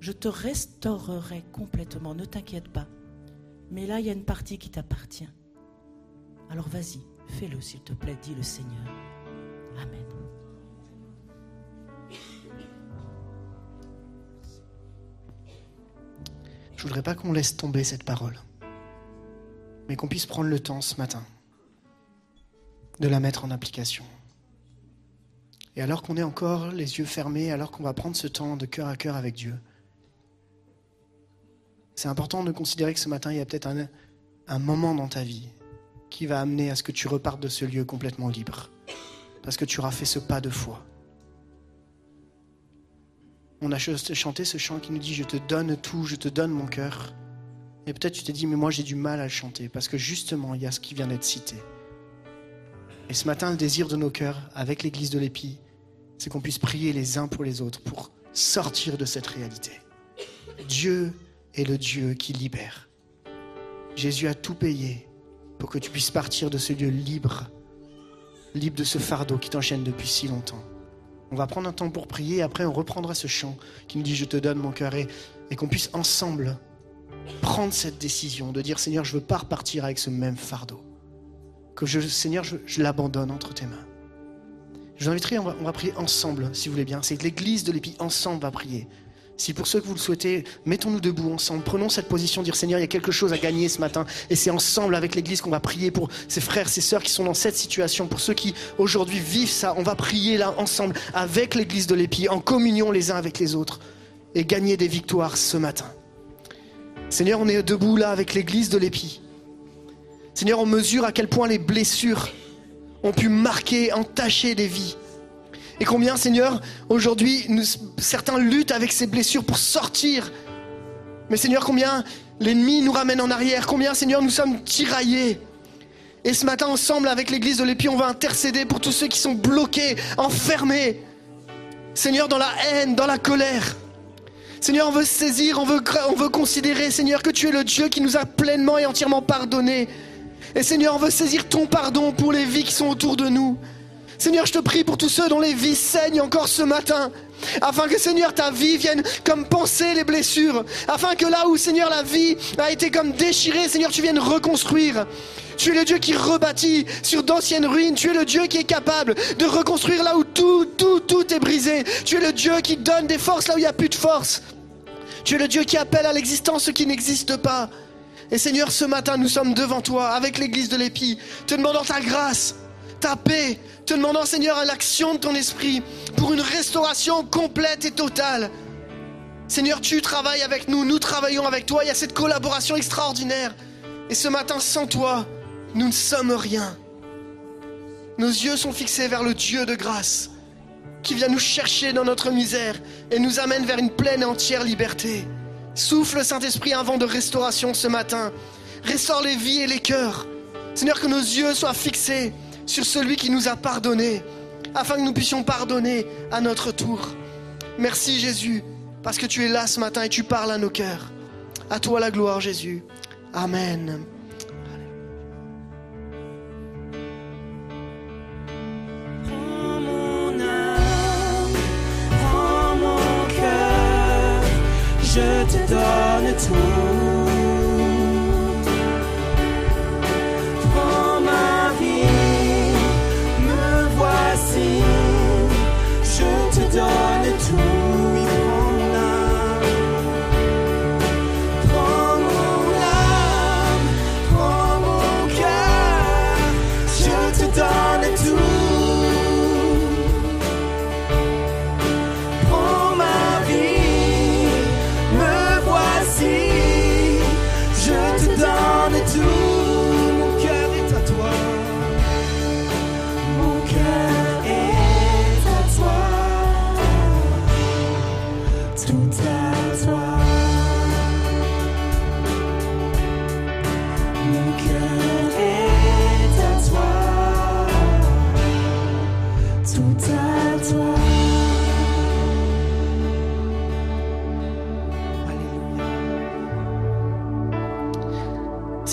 Je 0.00 0.12
te 0.12 0.28
restaurerai 0.28 1.44
complètement, 1.52 2.14
ne 2.14 2.24
t'inquiète 2.24 2.68
pas. 2.68 2.86
Mais 3.70 3.86
là, 3.86 4.00
il 4.00 4.06
y 4.06 4.10
a 4.10 4.12
une 4.12 4.24
partie 4.24 4.58
qui 4.58 4.70
t'appartient. 4.70 5.28
Alors 6.50 6.68
vas-y, 6.68 7.00
fais-le, 7.26 7.60
s'il 7.60 7.82
te 7.82 7.92
plaît, 7.92 8.16
dit 8.22 8.34
le 8.34 8.42
Seigneur. 8.42 8.84
Amen. 9.82 10.04
Je 16.76 16.82
voudrais 16.84 17.02
pas 17.02 17.16
qu'on 17.16 17.32
laisse 17.32 17.56
tomber 17.56 17.82
cette 17.82 18.04
parole, 18.04 18.38
mais 19.88 19.96
qu'on 19.96 20.06
puisse 20.06 20.26
prendre 20.26 20.48
le 20.48 20.60
temps 20.60 20.80
ce 20.80 20.96
matin 20.96 21.24
de 23.00 23.08
la 23.08 23.18
mettre 23.18 23.44
en 23.44 23.50
application. 23.50 24.04
Et 25.74 25.82
alors 25.82 26.02
qu'on 26.02 26.16
est 26.16 26.22
encore 26.22 26.68
les 26.68 26.98
yeux 26.98 27.04
fermés, 27.04 27.50
alors 27.50 27.72
qu'on 27.72 27.82
va 27.82 27.94
prendre 27.94 28.16
ce 28.16 28.28
temps 28.28 28.56
de 28.56 28.64
cœur 28.64 28.86
à 28.86 28.96
cœur 28.96 29.16
avec 29.16 29.34
Dieu, 29.34 29.54
c'est 31.98 32.06
important 32.06 32.44
de 32.44 32.52
considérer 32.52 32.94
que 32.94 33.00
ce 33.00 33.08
matin, 33.08 33.32
il 33.32 33.38
y 33.38 33.40
a 33.40 33.44
peut-être 33.44 33.66
un, 34.46 34.58
moment 34.60 34.94
dans 34.94 35.08
ta 35.08 35.24
vie 35.24 35.48
qui 36.10 36.26
va 36.26 36.40
amener 36.40 36.70
à 36.70 36.76
ce 36.76 36.84
que 36.84 36.92
tu 36.92 37.08
repartes 37.08 37.40
de 37.40 37.48
ce 37.48 37.64
lieu 37.64 37.84
complètement 37.84 38.28
libre, 38.28 38.70
parce 39.42 39.56
que 39.56 39.64
tu 39.64 39.80
auras 39.80 39.90
fait 39.90 40.04
ce 40.04 40.20
pas 40.20 40.40
de 40.40 40.48
foi. 40.48 40.86
On 43.60 43.72
a 43.72 43.78
chanté 43.78 44.44
ce 44.44 44.58
chant 44.58 44.78
qui 44.78 44.92
nous 44.92 44.98
dit 44.98 45.12
Je 45.12 45.24
te 45.24 45.38
donne 45.48 45.76
tout, 45.76 46.04
je 46.04 46.14
te 46.14 46.28
donne 46.28 46.52
mon 46.52 46.66
cœur. 46.66 47.14
Et 47.88 47.92
peut-être 47.92 48.14
tu 48.14 48.22
t'es 48.22 48.32
dit 48.32 48.46
Mais 48.46 48.54
moi 48.54 48.70
j'ai 48.70 48.84
du 48.84 48.94
mal 48.94 49.18
à 49.18 49.24
le 49.24 49.28
chanter 49.28 49.68
parce 49.68 49.88
que 49.88 49.98
justement 49.98 50.54
il 50.54 50.62
y 50.62 50.66
a 50.66 50.70
ce 50.70 50.78
qui 50.78 50.94
vient 50.94 51.08
d'être 51.08 51.24
cité. 51.24 51.56
Et 53.08 53.14
ce 53.14 53.26
matin, 53.26 53.50
le 53.50 53.56
désir 53.56 53.88
de 53.88 53.96
nos 53.96 54.10
cœurs 54.10 54.48
avec 54.54 54.84
l'église 54.84 55.10
de 55.10 55.18
l'Épi, 55.18 55.58
c'est 56.16 56.30
qu'on 56.30 56.40
puisse 56.40 56.60
prier 56.60 56.92
les 56.92 57.18
uns 57.18 57.26
pour 57.26 57.42
les 57.42 57.60
autres 57.60 57.82
pour 57.82 58.12
sortir 58.32 58.96
de 58.98 59.04
cette 59.04 59.26
réalité. 59.26 59.72
Dieu 60.68 61.12
est 61.58 61.68
le 61.68 61.78
Dieu 61.78 62.14
qui 62.14 62.32
libère. 62.32 62.88
Jésus 63.96 64.28
a 64.28 64.34
tout 64.34 64.54
payé 64.54 65.08
pour 65.58 65.70
que 65.70 65.78
tu 65.78 65.90
puisses 65.90 66.10
partir 66.10 66.50
de 66.50 66.58
ce 66.58 66.72
lieu 66.72 66.88
libre, 66.88 67.50
libre 68.54 68.76
de 68.76 68.84
ce 68.84 68.98
fardeau 68.98 69.38
qui 69.38 69.50
t'enchaîne 69.50 69.82
depuis 69.82 70.06
si 70.06 70.28
longtemps. 70.28 70.62
On 71.30 71.36
va 71.36 71.46
prendre 71.46 71.68
un 71.68 71.72
temps 71.72 71.90
pour 71.90 72.06
prier 72.06 72.38
et 72.38 72.42
après 72.42 72.64
on 72.64 72.72
reprendra 72.72 73.14
ce 73.14 73.26
chant 73.26 73.56
qui 73.86 73.98
nous 73.98 74.04
dit 74.04 74.16
je 74.16 74.24
te 74.24 74.36
donne 74.36 74.58
mon 74.58 74.70
cœur 74.70 74.94
et, 74.94 75.08
qu'on 75.56 75.68
puisse 75.68 75.90
ensemble 75.92 76.56
prendre 77.42 77.72
cette 77.72 77.98
décision 77.98 78.52
de 78.52 78.62
dire 78.62 78.78
Seigneur 78.78 79.04
je 79.04 79.14
veux 79.14 79.24
pas 79.24 79.38
repartir 79.38 79.84
avec 79.84 79.98
ce 79.98 80.10
même 80.10 80.36
fardeau. 80.36 80.80
Que 81.74 81.86
je, 81.86 82.00
Seigneur 82.00 82.44
je, 82.44 82.82
l'abandonne 82.82 83.30
entre 83.30 83.52
tes 83.52 83.66
mains. 83.66 83.86
Je 84.96 85.04
vous 85.04 85.10
inviterai, 85.10 85.38
on 85.38 85.44
va, 85.44 85.72
prier 85.72 85.92
ensemble 85.96 86.50
si 86.52 86.68
vous 86.68 86.72
voulez 86.72 86.84
bien. 86.84 87.02
C'est 87.02 87.22
l'église 87.22 87.62
de 87.62 87.70
l'Épi 87.70 87.94
ensemble 88.00 88.42
va 88.42 88.50
prier. 88.50 88.88
Si 89.38 89.54
pour 89.54 89.68
ceux 89.68 89.80
que 89.80 89.86
vous 89.86 89.94
le 89.94 90.00
souhaitez, 90.00 90.42
mettons-nous 90.66 91.00
debout 91.00 91.32
ensemble, 91.32 91.62
prenons 91.62 91.88
cette 91.88 92.08
position, 92.08 92.42
dire 92.42 92.56
Seigneur, 92.56 92.80
il 92.80 92.82
y 92.82 92.84
a 92.84 92.88
quelque 92.88 93.12
chose 93.12 93.32
à 93.32 93.38
gagner 93.38 93.68
ce 93.68 93.80
matin. 93.80 94.04
Et 94.30 94.36
c'est 94.36 94.50
ensemble 94.50 94.96
avec 94.96 95.14
l'Église 95.14 95.40
qu'on 95.40 95.50
va 95.50 95.60
prier 95.60 95.92
pour 95.92 96.08
ces 96.26 96.40
frères, 96.40 96.68
ces 96.68 96.80
sœurs 96.80 97.04
qui 97.04 97.12
sont 97.12 97.22
dans 97.22 97.34
cette 97.34 97.54
situation, 97.54 98.08
pour 98.08 98.18
ceux 98.18 98.34
qui 98.34 98.52
aujourd'hui 98.78 99.20
vivent 99.20 99.48
ça. 99.48 99.74
On 99.78 99.84
va 99.84 99.94
prier 99.94 100.38
là 100.38 100.54
ensemble 100.58 100.96
avec 101.14 101.54
l'Église 101.54 101.86
de 101.86 101.94
l'Épi, 101.94 102.28
en 102.28 102.40
communion 102.40 102.90
les 102.90 103.12
uns 103.12 103.16
avec 103.16 103.38
les 103.38 103.54
autres, 103.54 103.78
et 104.34 104.44
gagner 104.44 104.76
des 104.76 104.88
victoires 104.88 105.36
ce 105.36 105.56
matin. 105.56 105.86
Seigneur, 107.08 107.38
on 107.40 107.46
est 107.46 107.62
debout 107.62 107.96
là 107.96 108.10
avec 108.10 108.34
l'Église 108.34 108.70
de 108.70 108.78
l'Épi. 108.78 109.20
Seigneur, 110.34 110.58
on 110.58 110.66
mesure 110.66 111.04
à 111.04 111.12
quel 111.12 111.28
point 111.28 111.46
les 111.46 111.58
blessures 111.58 112.28
ont 113.04 113.12
pu 113.12 113.28
marquer, 113.28 113.92
entacher 113.92 114.56
des 114.56 114.66
vies. 114.66 114.96
Et 115.80 115.84
combien, 115.84 116.16
Seigneur, 116.16 116.60
aujourd'hui, 116.88 117.46
certains 117.98 118.38
luttent 118.38 118.72
avec 118.72 118.92
ces 118.92 119.06
blessures 119.06 119.44
pour 119.44 119.58
sortir. 119.58 120.32
Mais 121.30 121.36
Seigneur, 121.36 121.64
combien 121.64 122.04
l'ennemi 122.40 122.82
nous 122.82 122.92
ramène 122.92 123.20
en 123.20 123.30
arrière? 123.30 123.66
Combien, 123.66 123.94
Seigneur, 123.94 124.22
nous 124.22 124.30
sommes 124.30 124.62
tiraillés? 124.64 125.40
Et 126.24 126.34
ce 126.34 126.44
matin, 126.44 126.66
ensemble, 126.66 127.08
avec 127.08 127.30
l'église 127.30 127.58
de 127.58 127.64
l'Épi, 127.64 127.88
on 127.88 127.96
va 127.96 128.06
intercéder 128.06 128.64
pour 128.64 128.80
tous 128.80 128.92
ceux 128.92 129.06
qui 129.06 129.18
sont 129.18 129.34
bloqués, 129.34 129.96
enfermés. 130.16 131.00
Seigneur, 131.94 132.28
dans 132.28 132.38
la 132.38 132.50
haine, 132.70 132.96
dans 132.96 133.06
la 133.06 133.18
colère. 133.18 133.76
Seigneur, 134.60 134.88
on 134.88 134.92
veut 134.92 135.04
saisir, 135.04 135.60
on 135.60 135.64
veut, 135.64 135.80
on 136.10 136.14
veut 136.14 136.28
considérer, 136.28 136.90
Seigneur, 136.90 137.22
que 137.22 137.30
tu 137.30 137.48
es 137.48 137.52
le 137.52 137.62
Dieu 137.62 137.88
qui 137.88 138.00
nous 138.00 138.16
a 138.16 138.26
pleinement 138.26 138.78
et 138.78 138.86
entièrement 138.86 139.22
pardonné. 139.22 139.88
Et 140.56 140.64
Seigneur, 140.64 140.96
on 140.96 140.98
veut 140.98 141.10
saisir 141.10 141.48
ton 141.48 141.66
pardon 141.66 142.10
pour 142.10 142.32
les 142.32 142.44
vies 142.44 142.64
qui 142.64 142.72
sont 142.72 142.88
autour 142.88 143.16
de 143.16 143.28
nous. 143.28 143.56
Seigneur, 144.18 144.46
je 144.46 144.52
te 144.52 144.58
prie 144.58 144.82
pour 144.82 144.98
tous 144.98 145.08
ceux 145.08 145.28
dont 145.28 145.38
les 145.38 145.54
vies 145.54 145.76
saignent 145.76 146.20
encore 146.20 146.48
ce 146.48 146.62
matin. 146.62 147.12
Afin 147.60 147.86
que 147.86 147.98
Seigneur, 148.00 148.34
ta 148.34 148.50
vie 148.50 148.76
vienne 148.76 149.04
comme 149.24 149.46
penser 149.46 149.94
les 149.94 150.02
blessures. 150.02 150.64
Afin 150.88 151.14
que 151.14 151.24
là 151.24 151.46
où 151.46 151.56
Seigneur, 151.56 151.88
la 151.88 152.02
vie 152.02 152.36
a 152.58 152.72
été 152.72 152.90
comme 152.90 153.12
déchirée, 153.12 153.68
Seigneur, 153.68 153.92
tu 153.92 154.02
viennes 154.02 154.18
reconstruire. 154.18 155.06
Tu 155.56 155.70
es 155.70 155.74
le 155.74 155.84
Dieu 155.84 155.98
qui 155.98 156.14
rebâtit 156.14 156.86
sur 157.04 157.22
d'anciennes 157.22 157.66
ruines. 157.66 157.94
Tu 157.94 158.10
es 158.10 158.12
le 158.14 158.24
Dieu 158.24 158.46
qui 158.46 158.58
est 158.58 158.64
capable 158.64 159.14
de 159.38 159.44
reconstruire 159.44 160.02
là 160.02 160.16
où 160.16 160.24
tout, 160.24 160.64
tout, 160.64 160.98
tout 160.98 161.32
est 161.32 161.38
brisé. 161.38 161.84
Tu 162.04 162.16
es 162.16 162.20
le 162.20 162.32
Dieu 162.32 162.60
qui 162.60 162.76
donne 162.76 163.06
des 163.06 163.18
forces 163.18 163.46
là 163.46 163.54
où 163.54 163.58
il 163.58 163.62
n'y 163.62 163.66
a 163.66 163.72
plus 163.72 163.88
de 163.88 163.94
force. 163.94 164.42
Tu 165.24 165.36
es 165.36 165.38
le 165.38 165.46
Dieu 165.46 165.62
qui 165.62 165.76
appelle 165.76 166.06
à 166.06 166.12
l'existence 166.12 166.64
ce 166.64 166.70
qui 166.72 166.86
n'existe 166.86 167.36
pas. 167.36 167.70
Et 168.32 168.38
Seigneur, 168.38 168.72
ce 168.72 168.84
matin, 168.84 169.16
nous 169.16 169.28
sommes 169.28 169.54
devant 169.54 169.80
toi 169.80 170.08
avec 170.08 170.38
l'église 170.38 170.68
de 170.68 170.76
l'Épi, 170.76 171.18
te 171.46 171.54
demandant 171.54 171.84
ta 171.84 172.00
grâce, 172.00 172.54
ta 173.00 173.16
paix, 173.16 173.58
te 173.86 173.94
demandant, 173.94 174.24
Seigneur, 174.24 174.56
à 174.58 174.64
l'action 174.64 175.14
de 175.14 175.18
ton 175.18 175.34
esprit 175.34 175.82
pour 176.16 176.32
une 176.32 176.40
restauration 176.40 177.24
complète 177.24 177.84
et 177.84 177.90
totale. 177.90 178.50
Seigneur, 179.48 179.80
tu 179.80 180.02
travailles 180.02 180.42
avec 180.42 180.68
nous, 180.68 180.84
nous 180.84 180.98
travaillons 180.98 181.46
avec 181.46 181.66
toi, 181.66 181.84
il 181.84 181.88
y 181.88 181.90
a 181.90 181.94
cette 181.94 182.12
collaboration 182.12 182.76
extraordinaire. 182.76 183.54
Et 184.10 184.14
ce 184.14 184.28
matin, 184.28 184.60
sans 184.60 184.86
toi, 184.86 185.26
nous 185.74 185.86
ne 185.86 185.92
sommes 185.92 186.32
rien. 186.32 186.76
Nos 188.18 188.28
yeux 188.28 188.56
sont 188.56 188.72
fixés 188.72 189.08
vers 189.08 189.22
le 189.22 189.34
Dieu 189.34 189.64
de 189.64 189.74
grâce 189.74 190.30
qui 191.02 191.14
vient 191.14 191.28
nous 191.28 191.38
chercher 191.38 191.92
dans 191.92 192.04
notre 192.04 192.30
misère 192.30 192.74
et 193.10 193.18
nous 193.18 193.38
amène 193.38 193.64
vers 193.64 193.78
une 193.78 193.90
pleine 193.90 194.22
et 194.22 194.24
entière 194.24 194.64
liberté. 194.64 195.24
Souffle 195.74 196.24
Saint-Esprit 196.24 196.74
un 196.74 196.82
vent 196.82 196.98
de 196.98 197.04
restauration 197.04 197.72
ce 197.72 197.86
matin 197.86 198.32
restaure 198.82 199.22
les 199.22 199.36
vies 199.36 199.60
et 199.60 199.66
les 199.66 199.78
cœurs. 199.78 200.26
Seigneur, 200.74 201.00
que 201.00 201.06
nos 201.06 201.20
yeux 201.20 201.54
soient 201.54 201.74
fixés 201.74 202.32
sur 202.68 202.84
celui 202.84 203.16
qui 203.16 203.30
nous 203.30 203.48
a 203.48 203.56
pardonné, 203.56 204.22
afin 204.74 204.96
que 204.96 205.00
nous 205.00 205.12
puissions 205.12 205.42
pardonner 205.42 206.06
à 206.30 206.40
notre 206.40 206.70
tour. 206.70 207.00
Merci 207.78 208.20
Jésus, 208.20 208.62
parce 209.02 209.18
que 209.18 209.26
tu 209.26 209.44
es 209.44 209.48
là 209.48 209.66
ce 209.66 209.80
matin 209.80 210.02
et 210.02 210.08
tu 210.08 210.22
parles 210.22 210.52
à 210.52 210.58
nos 210.58 210.70
cœurs. 210.70 211.10
À 211.70 211.80
toi 211.80 211.98
la 211.98 212.10
gloire 212.10 212.40
Jésus. 212.40 212.84
Amen. 213.32 214.04
Je 225.18 225.44
te 225.50 225.70
donne 225.72 226.36
tout. 226.36 227.17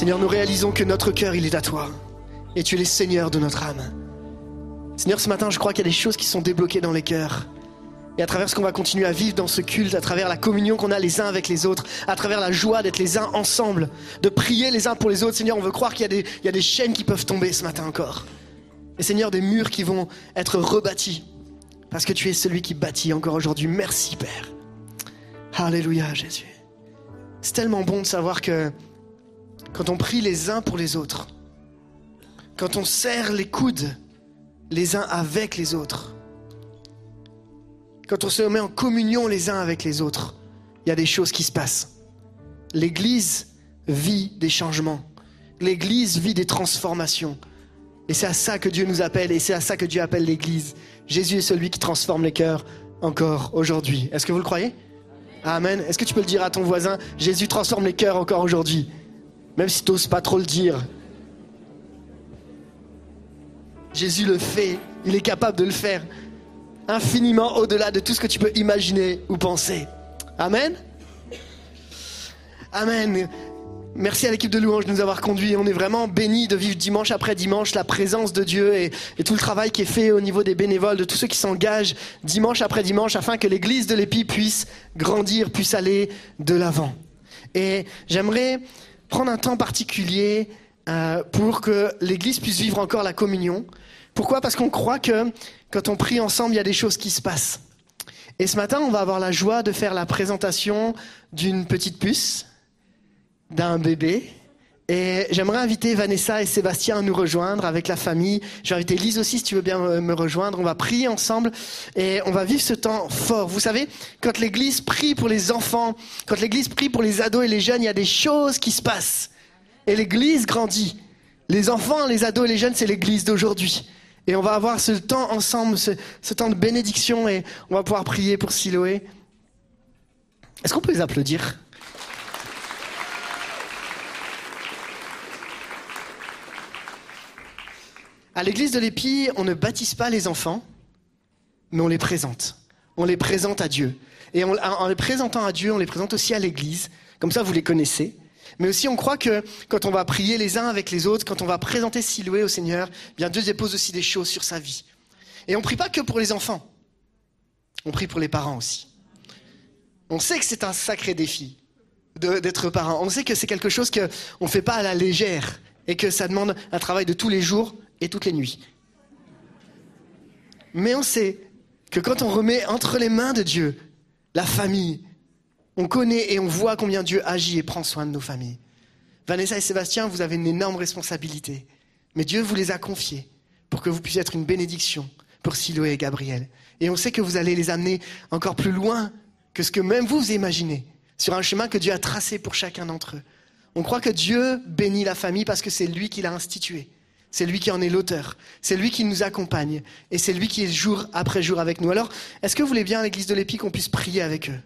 Seigneur, 0.05 0.19
nous 0.19 0.27
réalisons 0.27 0.71
que 0.71 0.83
notre 0.83 1.09
cœur, 1.09 1.33
il 1.33 1.47
est 1.47 1.55
à 1.55 1.61
toi. 1.61 1.89
Et 2.55 2.61
tu 2.61 2.75
es 2.75 2.77
le 2.77 2.85
Seigneur 2.85 3.31
de 3.31 3.39
notre 3.39 3.63
âme. 3.63 3.81
Seigneur, 4.97 5.19
ce 5.19 5.27
matin, 5.27 5.49
je 5.49 5.57
crois 5.57 5.73
qu'il 5.73 5.83
y 5.83 5.87
a 5.87 5.89
des 5.89 5.95
choses 5.95 6.15
qui 6.15 6.27
sont 6.27 6.41
débloquées 6.41 6.79
dans 6.79 6.91
les 6.91 7.01
cœurs. 7.01 7.47
Et 8.19 8.21
à 8.21 8.27
travers 8.27 8.47
ce 8.47 8.53
qu'on 8.53 8.61
va 8.61 8.71
continuer 8.71 9.07
à 9.07 9.11
vivre 9.11 9.33
dans 9.33 9.47
ce 9.47 9.61
culte, 9.61 9.95
à 9.95 10.01
travers 10.01 10.29
la 10.29 10.37
communion 10.37 10.77
qu'on 10.77 10.91
a 10.91 10.99
les 10.99 11.21
uns 11.21 11.25
avec 11.25 11.47
les 11.47 11.65
autres, 11.65 11.85
à 12.07 12.15
travers 12.15 12.39
la 12.39 12.51
joie 12.51 12.83
d'être 12.83 12.99
les 12.99 13.17
uns 13.17 13.31
ensemble, 13.33 13.89
de 14.21 14.29
prier 14.29 14.69
les 14.69 14.87
uns 14.87 14.93
pour 14.93 15.09
les 15.09 15.23
autres, 15.23 15.37
Seigneur, 15.37 15.57
on 15.57 15.61
veut 15.61 15.71
croire 15.71 15.95
qu'il 15.95 16.03
y, 16.03 16.47
a 16.47 16.51
des- 16.51 16.61
chaînes 16.61 16.93
qui 16.93 17.03
peuvent 17.03 17.25
tomber 17.25 17.51
ce 17.51 17.63
matin 17.63 17.87
encore. 17.87 18.27
Et 18.99 19.01
Seigneur, 19.01 19.31
des 19.31 19.41
murs 19.41 19.71
qui 19.71 19.81
vont 19.81 20.07
être 20.35 20.59
rebâtis. 20.59 21.23
Parce 21.89 22.05
que 22.05 22.13
tu 22.13 22.29
es 22.29 22.33
celui 22.33 22.61
qui 22.61 22.75
bâtit 22.75 23.11
encore 23.11 23.33
aujourd'hui. 23.33 23.65
Merci, 23.65 24.17
Père. 24.17 24.51
Alléluia, 25.55 26.13
Jésus. 26.13 26.45
C'est 27.41 27.53
tellement 27.53 27.81
bon 27.81 28.01
de 28.01 28.05
savoir 28.05 28.41
que 28.41 28.71
quand 29.75 29.89
on 29.89 29.97
prie 29.97 30.21
les 30.21 30.49
uns 30.49 30.61
pour 30.61 30.77
les 30.77 30.95
autres, 30.95 31.27
quand 32.57 32.77
on 32.77 32.85
serre 32.85 33.33
les 33.33 33.45
coudes 33.45 33.95
les 34.71 34.95
uns 34.95 35.05
avec 35.09 35.57
les 35.57 35.75
autres, 35.75 36.15
quand 38.07 38.23
on 38.23 38.29
se 38.29 38.43
met 38.43 38.61
en 38.61 38.69
communion 38.69 39.27
les 39.27 39.49
uns 39.49 39.59
avec 39.59 39.83
les 39.83 40.01
autres, 40.01 40.35
il 40.85 40.89
y 40.89 40.91
a 40.91 40.95
des 40.95 41.05
choses 41.05 41.31
qui 41.31 41.43
se 41.43 41.51
passent. 41.51 41.97
L'Église 42.73 43.47
vit 43.87 44.31
des 44.37 44.49
changements. 44.49 45.03
L'Église 45.59 46.19
vit 46.19 46.33
des 46.33 46.45
transformations. 46.45 47.37
Et 48.07 48.13
c'est 48.13 48.27
à 48.27 48.33
ça 48.33 48.59
que 48.59 48.69
Dieu 48.69 48.85
nous 48.85 49.01
appelle 49.01 49.31
et 49.31 49.39
c'est 49.39 49.53
à 49.53 49.61
ça 49.61 49.75
que 49.75 49.85
Dieu 49.85 50.01
appelle 50.01 50.23
l'Église. 50.23 50.75
Jésus 51.07 51.37
est 51.37 51.41
celui 51.41 51.69
qui 51.69 51.79
transforme 51.79 52.23
les 52.23 52.31
cœurs 52.31 52.65
encore 53.01 53.51
aujourd'hui. 53.53 54.09
Est-ce 54.13 54.25
que 54.25 54.31
vous 54.31 54.37
le 54.37 54.43
croyez? 54.43 54.73
Amen. 55.43 55.83
Est-ce 55.87 55.97
que 55.97 56.05
tu 56.05 56.13
peux 56.13 56.21
le 56.21 56.25
dire 56.25 56.43
à 56.43 56.49
ton 56.49 56.63
voisin? 56.63 56.97
Jésus 57.17 57.47
transforme 57.47 57.85
les 57.85 57.93
cœurs 57.93 58.17
encore 58.17 58.41
aujourd'hui. 58.41 58.89
Même 59.57 59.69
si 59.69 59.83
tu 59.83 59.91
n'oses 59.91 60.07
pas 60.07 60.21
trop 60.21 60.37
le 60.37 60.45
dire. 60.45 60.83
Jésus 63.93 64.25
le 64.25 64.37
fait. 64.37 64.77
Il 65.05 65.15
est 65.15 65.21
capable 65.21 65.57
de 65.57 65.63
le 65.63 65.71
faire. 65.71 66.03
Infiniment 66.87 67.57
au-delà 67.57 67.91
de 67.91 67.99
tout 67.99 68.13
ce 68.13 68.19
que 68.19 68.27
tu 68.27 68.39
peux 68.39 68.51
imaginer 68.55 69.21
ou 69.29 69.37
penser. 69.37 69.87
Amen. 70.37 70.75
Amen. 72.71 73.29
Merci 73.97 74.27
à 74.27 74.31
l'équipe 74.31 74.51
de 74.51 74.59
louange 74.59 74.85
de 74.85 74.91
nous 74.91 74.99
avoir 74.99 75.21
conduits. 75.21 75.55
On 75.55 75.65
est 75.65 75.71
vraiment 75.71 76.09
bénis 76.09 76.49
de 76.49 76.57
vivre 76.57 76.75
dimanche 76.75 77.11
après 77.11 77.33
dimanche 77.33 77.73
la 77.73 77.85
présence 77.85 78.33
de 78.33 78.43
Dieu 78.43 78.75
et, 78.75 78.91
et 79.17 79.23
tout 79.23 79.31
le 79.31 79.39
travail 79.39 79.71
qui 79.71 79.83
est 79.83 79.85
fait 79.85 80.11
au 80.11 80.19
niveau 80.19 80.43
des 80.43 80.53
bénévoles, 80.53 80.97
de 80.97 81.05
tous 81.05 81.15
ceux 81.15 81.27
qui 81.27 81.37
s'engagent 81.37 81.95
dimanche 82.21 82.61
après 82.61 82.83
dimanche 82.83 83.15
afin 83.15 83.37
que 83.37 83.47
l'église 83.47 83.87
de 83.87 83.95
l'Épi 83.95 84.25
puisse 84.25 84.67
grandir, 84.97 85.49
puisse 85.49 85.73
aller 85.73 86.09
de 86.39 86.55
l'avant. 86.55 86.93
Et 87.53 87.85
j'aimerais 88.07 88.59
prendre 89.09 89.31
un 89.31 89.37
temps 89.37 89.57
particulier 89.57 90.49
euh, 90.87 91.23
pour 91.31 91.61
que 91.61 91.91
l'église 92.01 92.39
puisse 92.39 92.59
vivre 92.59 92.79
encore 92.79 93.03
la 93.03 93.13
communion. 93.13 93.65
Pourquoi? 94.13 94.41
Parce 94.41 94.55
qu'on 94.55 94.69
croit 94.69 94.99
que 94.99 95.31
quand 95.71 95.89
on 95.89 95.95
prie 95.95 96.19
ensemble, 96.19 96.53
il 96.53 96.57
y 96.57 96.59
a 96.59 96.63
des 96.63 96.73
choses 96.73 96.97
qui 96.97 97.09
se 97.09 97.21
passent. 97.21 97.61
Et 98.39 98.47
ce 98.47 98.55
matin, 98.55 98.79
on 98.81 98.91
va 98.91 98.99
avoir 98.99 99.19
la 99.19 99.31
joie 99.31 99.63
de 99.63 99.71
faire 99.71 99.93
la 99.93 100.05
présentation 100.05 100.93
d'une 101.33 101.65
petite 101.65 101.99
puce 101.99 102.45
d'un 103.49 103.79
bébé. 103.79 104.31
Et 104.87 105.25
j'aimerais 105.31 105.57
inviter 105.57 105.95
Vanessa 105.95 106.43
et 106.43 106.45
Sébastien 106.45 106.99
à 106.99 107.01
nous 107.01 107.13
rejoindre 107.13 107.65
avec 107.65 107.87
la 107.87 107.95
famille. 107.95 108.39
Je 108.63 108.75
vais 108.75 108.83
Lise 108.83 109.17
aussi 109.17 109.39
si 109.39 109.43
tu 109.43 109.55
veux 109.55 109.61
bien 109.61 109.79
me- 109.79 109.99
me 109.99 110.13
rejoindre. 110.13 110.59
On 110.59 110.63
va 110.63 110.75
prier 110.75 111.07
ensemble 111.07 111.51
et 111.95 112.21
on 112.27 112.31
va 112.31 112.45
vivre 112.45 112.61
ce 112.61 112.75
temps 112.75 113.09
fort. 113.09 113.47
Vous 113.47 113.59
savez, 113.59 113.87
quand 114.21 114.37
l'Église 114.37 114.81
prie 114.81 115.15
pour 115.15 115.27
les 115.27 115.51
enfants, 115.51 115.95
quand 116.27 116.39
l'Église 116.39 116.67
prie 116.69 116.89
pour 116.89 117.01
les 117.01 117.21
ados 117.21 117.43
et 117.45 117.47
les 117.47 117.61
jeunes, 117.61 117.81
il 117.81 117.85
y 117.85 117.89
a 117.89 117.93
des 117.93 118.05
choses 118.05 118.59
qui 118.59 118.69
se 118.69 118.83
passent. 118.83 119.31
Et 119.87 119.95
l'Église 119.95 120.45
grandit. 120.45 120.99
Les 121.49 121.69
enfants, 121.71 122.05
les 122.05 122.23
ados 122.23 122.45
et 122.45 122.47
les 122.47 122.57
jeunes, 122.59 122.75
c'est 122.75 122.87
l'Église 122.87 123.23
d'aujourd'hui. 123.23 123.89
Et 124.27 124.35
on 124.35 124.41
va 124.41 124.53
avoir 124.53 124.79
ce 124.79 124.91
temps 124.91 125.31
ensemble, 125.31 125.79
ce, 125.79 125.91
ce 126.21 126.33
temps 126.35 126.49
de 126.49 126.55
bénédiction 126.55 127.27
et 127.27 127.43
on 127.71 127.75
va 127.75 127.83
pouvoir 127.83 128.03
prier 128.03 128.37
pour 128.37 128.51
Siloé. 128.51 129.01
Est-ce 130.63 130.73
qu'on 130.75 130.81
peut 130.81 130.91
les 130.93 131.01
applaudir? 131.01 131.59
À 138.35 138.43
l'église 138.43 138.71
de 138.71 138.79
l'Épi, 138.79 139.29
on 139.37 139.45
ne 139.45 139.53
baptise 139.53 139.95
pas 139.95 140.09
les 140.09 140.27
enfants, 140.27 140.61
mais 141.71 141.81
on 141.81 141.87
les 141.87 141.97
présente. 141.97 142.57
On 142.97 143.05
les 143.05 143.15
présente 143.15 143.61
à 143.61 143.69
Dieu. 143.69 143.97
Et 144.33 144.43
en 144.43 144.87
les 144.87 144.95
présentant 144.95 145.45
à 145.45 145.53
Dieu, 145.53 145.73
on 145.73 145.77
les 145.77 145.85
présente 145.85 146.13
aussi 146.13 146.33
à 146.33 146.39
l'église. 146.39 146.89
Comme 147.19 147.31
ça, 147.31 147.43
vous 147.43 147.53
les 147.53 147.63
connaissez. 147.63 148.17
Mais 148.59 148.67
aussi, 148.67 148.89
on 148.89 148.97
croit 148.97 149.17
que 149.17 149.41
quand 149.69 149.85
on 149.85 149.89
va 149.91 150.03
prier 150.03 150.37
les 150.37 150.57
uns 150.57 150.67
avec 150.67 150.91
les 150.91 151.07
autres, 151.07 151.23
quand 151.23 151.41
on 151.41 151.45
va 151.45 151.57
présenter 151.57 152.01
Siloué 152.01 152.43
au 152.43 152.49
Seigneur, 152.49 152.89
bien 153.15 153.29
Dieu 153.29 153.41
dépose 153.41 153.73
aussi 153.73 153.93
des 153.93 154.01
choses 154.01 154.27
sur 154.27 154.43
sa 154.43 154.59
vie. 154.59 154.83
Et 155.47 155.55
on 155.55 155.61
prie 155.61 155.77
pas 155.77 155.87
que 155.87 156.01
pour 156.01 156.19
les 156.19 156.33
enfants. 156.33 156.69
On 157.85 157.91
prie 157.91 158.07
pour 158.07 158.19
les 158.19 158.27
parents 158.27 158.57
aussi. 158.57 158.87
On 160.09 160.19
sait 160.19 160.39
que 160.39 160.45
c'est 160.45 160.65
un 160.65 160.73
sacré 160.73 161.13
défi 161.13 161.57
d'être 162.17 162.69
parent. 162.69 163.01
On 163.01 163.09
sait 163.09 163.23
que 163.23 163.33
c'est 163.33 163.47
quelque 163.47 163.69
chose 163.69 163.89
qu'on 163.89 164.09
ne 164.45 164.49
fait 164.49 164.61
pas 164.61 164.75
à 164.75 164.83
la 164.83 164.93
légère 164.93 165.61
et 165.87 165.95
que 165.95 166.09
ça 166.09 166.27
demande 166.27 166.55
un 166.73 166.79
travail 166.79 167.05
de 167.05 167.13
tous 167.13 167.29
les 167.29 167.41
jours 167.41 167.75
et 168.01 168.09
toutes 168.09 168.25
les 168.25 168.33
nuits. 168.33 168.59
Mais 170.73 170.95
on 170.95 171.03
sait 171.03 171.39
que 171.91 171.99
quand 171.99 172.21
on 172.21 172.29
remet 172.29 172.65
entre 172.65 172.97
les 172.97 173.09
mains 173.09 173.33
de 173.33 173.43
Dieu 173.43 173.77
la 174.33 174.45
famille, 174.45 175.01
on 175.77 175.87
connaît 175.87 176.33
et 176.33 176.39
on 176.39 176.47
voit 176.47 176.75
combien 176.75 177.03
Dieu 177.03 177.25
agit 177.27 177.57
et 177.57 177.63
prend 177.63 177.83
soin 177.83 178.05
de 178.05 178.11
nos 178.11 178.19
familles. 178.19 178.59
Vanessa 179.27 179.57
et 179.57 179.61
Sébastien, 179.61 180.07
vous 180.07 180.21
avez 180.21 180.35
une 180.35 180.45
énorme 180.45 180.75
responsabilité. 180.75 181.65
Mais 182.15 182.25
Dieu 182.25 182.41
vous 182.41 182.55
les 182.55 182.71
a 182.71 182.77
confiés 182.77 183.27
pour 183.69 183.81
que 183.81 183.89
vous 183.89 184.01
puissiez 184.01 184.21
être 184.21 184.35
une 184.35 184.45
bénédiction 184.45 185.09
pour 185.41 185.55
Siloé 185.55 185.91
et 185.91 185.97
Gabriel. 185.97 186.49
Et 186.79 186.89
on 186.89 186.95
sait 186.95 187.11
que 187.11 187.21
vous 187.21 187.37
allez 187.37 187.55
les 187.55 187.69
amener 187.69 188.01
encore 188.31 188.55
plus 188.55 188.71
loin 188.71 189.11
que 189.53 189.63
ce 189.63 189.71
que 189.71 189.79
même 189.79 190.05
vous, 190.05 190.31
imaginez, 190.31 190.85
sur 191.17 191.33
un 191.33 191.41
chemin 191.41 191.67
que 191.67 191.77
Dieu 191.77 191.93
a 191.93 191.99
tracé 191.99 192.39
pour 192.39 192.55
chacun 192.55 192.85
d'entre 192.85 193.15
eux. 193.15 193.21
On 193.75 193.83
croit 193.83 194.01
que 194.01 194.09
Dieu 194.09 194.61
bénit 194.67 195.03
la 195.03 195.15
famille 195.15 195.45
parce 195.45 195.61
que 195.61 195.69
c'est 195.69 195.87
lui 195.87 196.09
qui 196.09 196.21
l'a 196.21 196.33
instituée. 196.33 196.89
C'est 197.35 197.45
lui 197.45 197.59
qui 197.59 197.69
en 197.69 197.81
est 197.81 197.89
l'auteur. 197.89 198.37
C'est 198.61 198.77
lui 198.77 198.91
qui 198.91 199.03
nous 199.03 199.21
accompagne. 199.21 199.81
Et 200.09 200.17
c'est 200.17 200.31
lui 200.31 200.47
qui 200.47 200.63
est 200.63 200.69
jour 200.69 201.07
après 201.11 201.43
jour 201.43 201.59
avec 201.59 201.81
nous. 201.81 201.91
Alors, 201.91 202.07
est-ce 202.41 202.55
que 202.55 202.63
vous 202.63 202.69
voulez 202.69 202.85
bien 202.85 203.01
à 203.01 203.03
l'église 203.03 203.27
de 203.27 203.35
l'Épi 203.35 203.57
qu'on 203.57 203.71
puisse 203.71 203.89
prier 203.89 204.21
avec 204.21 204.49
eux? 204.49 204.57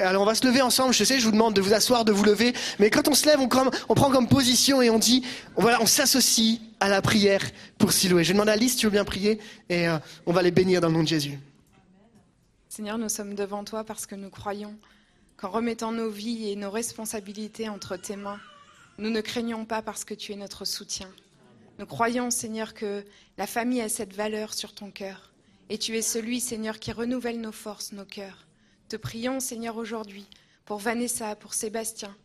Alors 0.00 0.22
on 0.22 0.24
va 0.24 0.34
se 0.34 0.46
lever 0.46 0.62
ensemble, 0.62 0.94
je 0.94 1.04
sais, 1.04 1.18
je 1.18 1.24
vous 1.26 1.32
demande 1.32 1.52
de 1.52 1.60
vous 1.60 1.74
asseoir, 1.74 2.06
de 2.06 2.12
vous 2.12 2.24
lever, 2.24 2.54
mais 2.78 2.90
quand 2.90 3.08
on 3.08 3.14
se 3.14 3.26
lève, 3.26 3.38
on, 3.40 3.48
prend 3.48 4.10
comme 4.10 4.28
position 4.28 4.80
et 4.82 4.88
on 4.90 4.98
dit, 4.98 5.24
voilà, 5.56 5.80
on 5.80 5.86
s'associe 5.86 6.58
à 6.80 6.88
la 6.88 7.02
prière 7.02 7.42
pour 7.78 7.92
Siloué. 7.92 8.24
Je 8.24 8.32
demande 8.32 8.48
à 8.48 8.52
Alice 8.52 8.76
tu 8.76 8.86
veux 8.86 8.92
bien 8.92 9.04
prier 9.04 9.38
et 9.68 9.86
euh, 9.88 9.98
on 10.26 10.32
va 10.32 10.42
les 10.42 10.50
bénir 10.50 10.80
dans 10.80 10.88
le 10.88 10.94
nom 10.94 11.02
de 11.02 11.08
Jésus. 11.08 11.38
Seigneur, 12.68 12.98
nous 12.98 13.10
sommes 13.10 13.34
devant 13.34 13.64
toi 13.64 13.84
parce 13.84 14.06
que 14.06 14.14
nous 14.14 14.30
croyons 14.30 14.74
qu'en 15.36 15.50
remettant 15.50 15.92
nos 15.92 16.10
vies 16.10 16.50
et 16.50 16.56
nos 16.56 16.70
responsabilités 16.70 17.68
entre 17.68 17.96
tes 17.96 18.16
mains, 18.16 18.40
nous 18.98 19.10
ne 19.10 19.20
craignons 19.20 19.66
pas 19.66 19.82
parce 19.82 20.04
que 20.04 20.14
tu 20.14 20.32
es 20.32 20.36
notre 20.36 20.64
soutien. 20.64 21.08
Nous 21.78 21.86
croyons, 21.86 22.30
Seigneur, 22.30 22.72
que 22.72 23.04
la 23.36 23.46
famille 23.46 23.82
a 23.82 23.90
cette 23.90 24.14
valeur 24.14 24.54
sur 24.54 24.74
ton 24.74 24.90
cœur. 24.90 25.32
Et 25.68 25.76
tu 25.76 25.96
es 25.96 26.02
celui, 26.02 26.40
Seigneur, 26.40 26.78
qui 26.78 26.90
renouvelle 26.90 27.40
nos 27.40 27.52
forces, 27.52 27.92
nos 27.92 28.06
cœurs. 28.06 28.46
Te 28.88 28.96
prions, 28.96 29.40
Seigneur, 29.40 29.76
aujourd'hui 29.76 30.26
pour 30.64 30.78
Vanessa, 30.78 31.36
pour 31.36 31.54
Sébastien, 31.54 32.16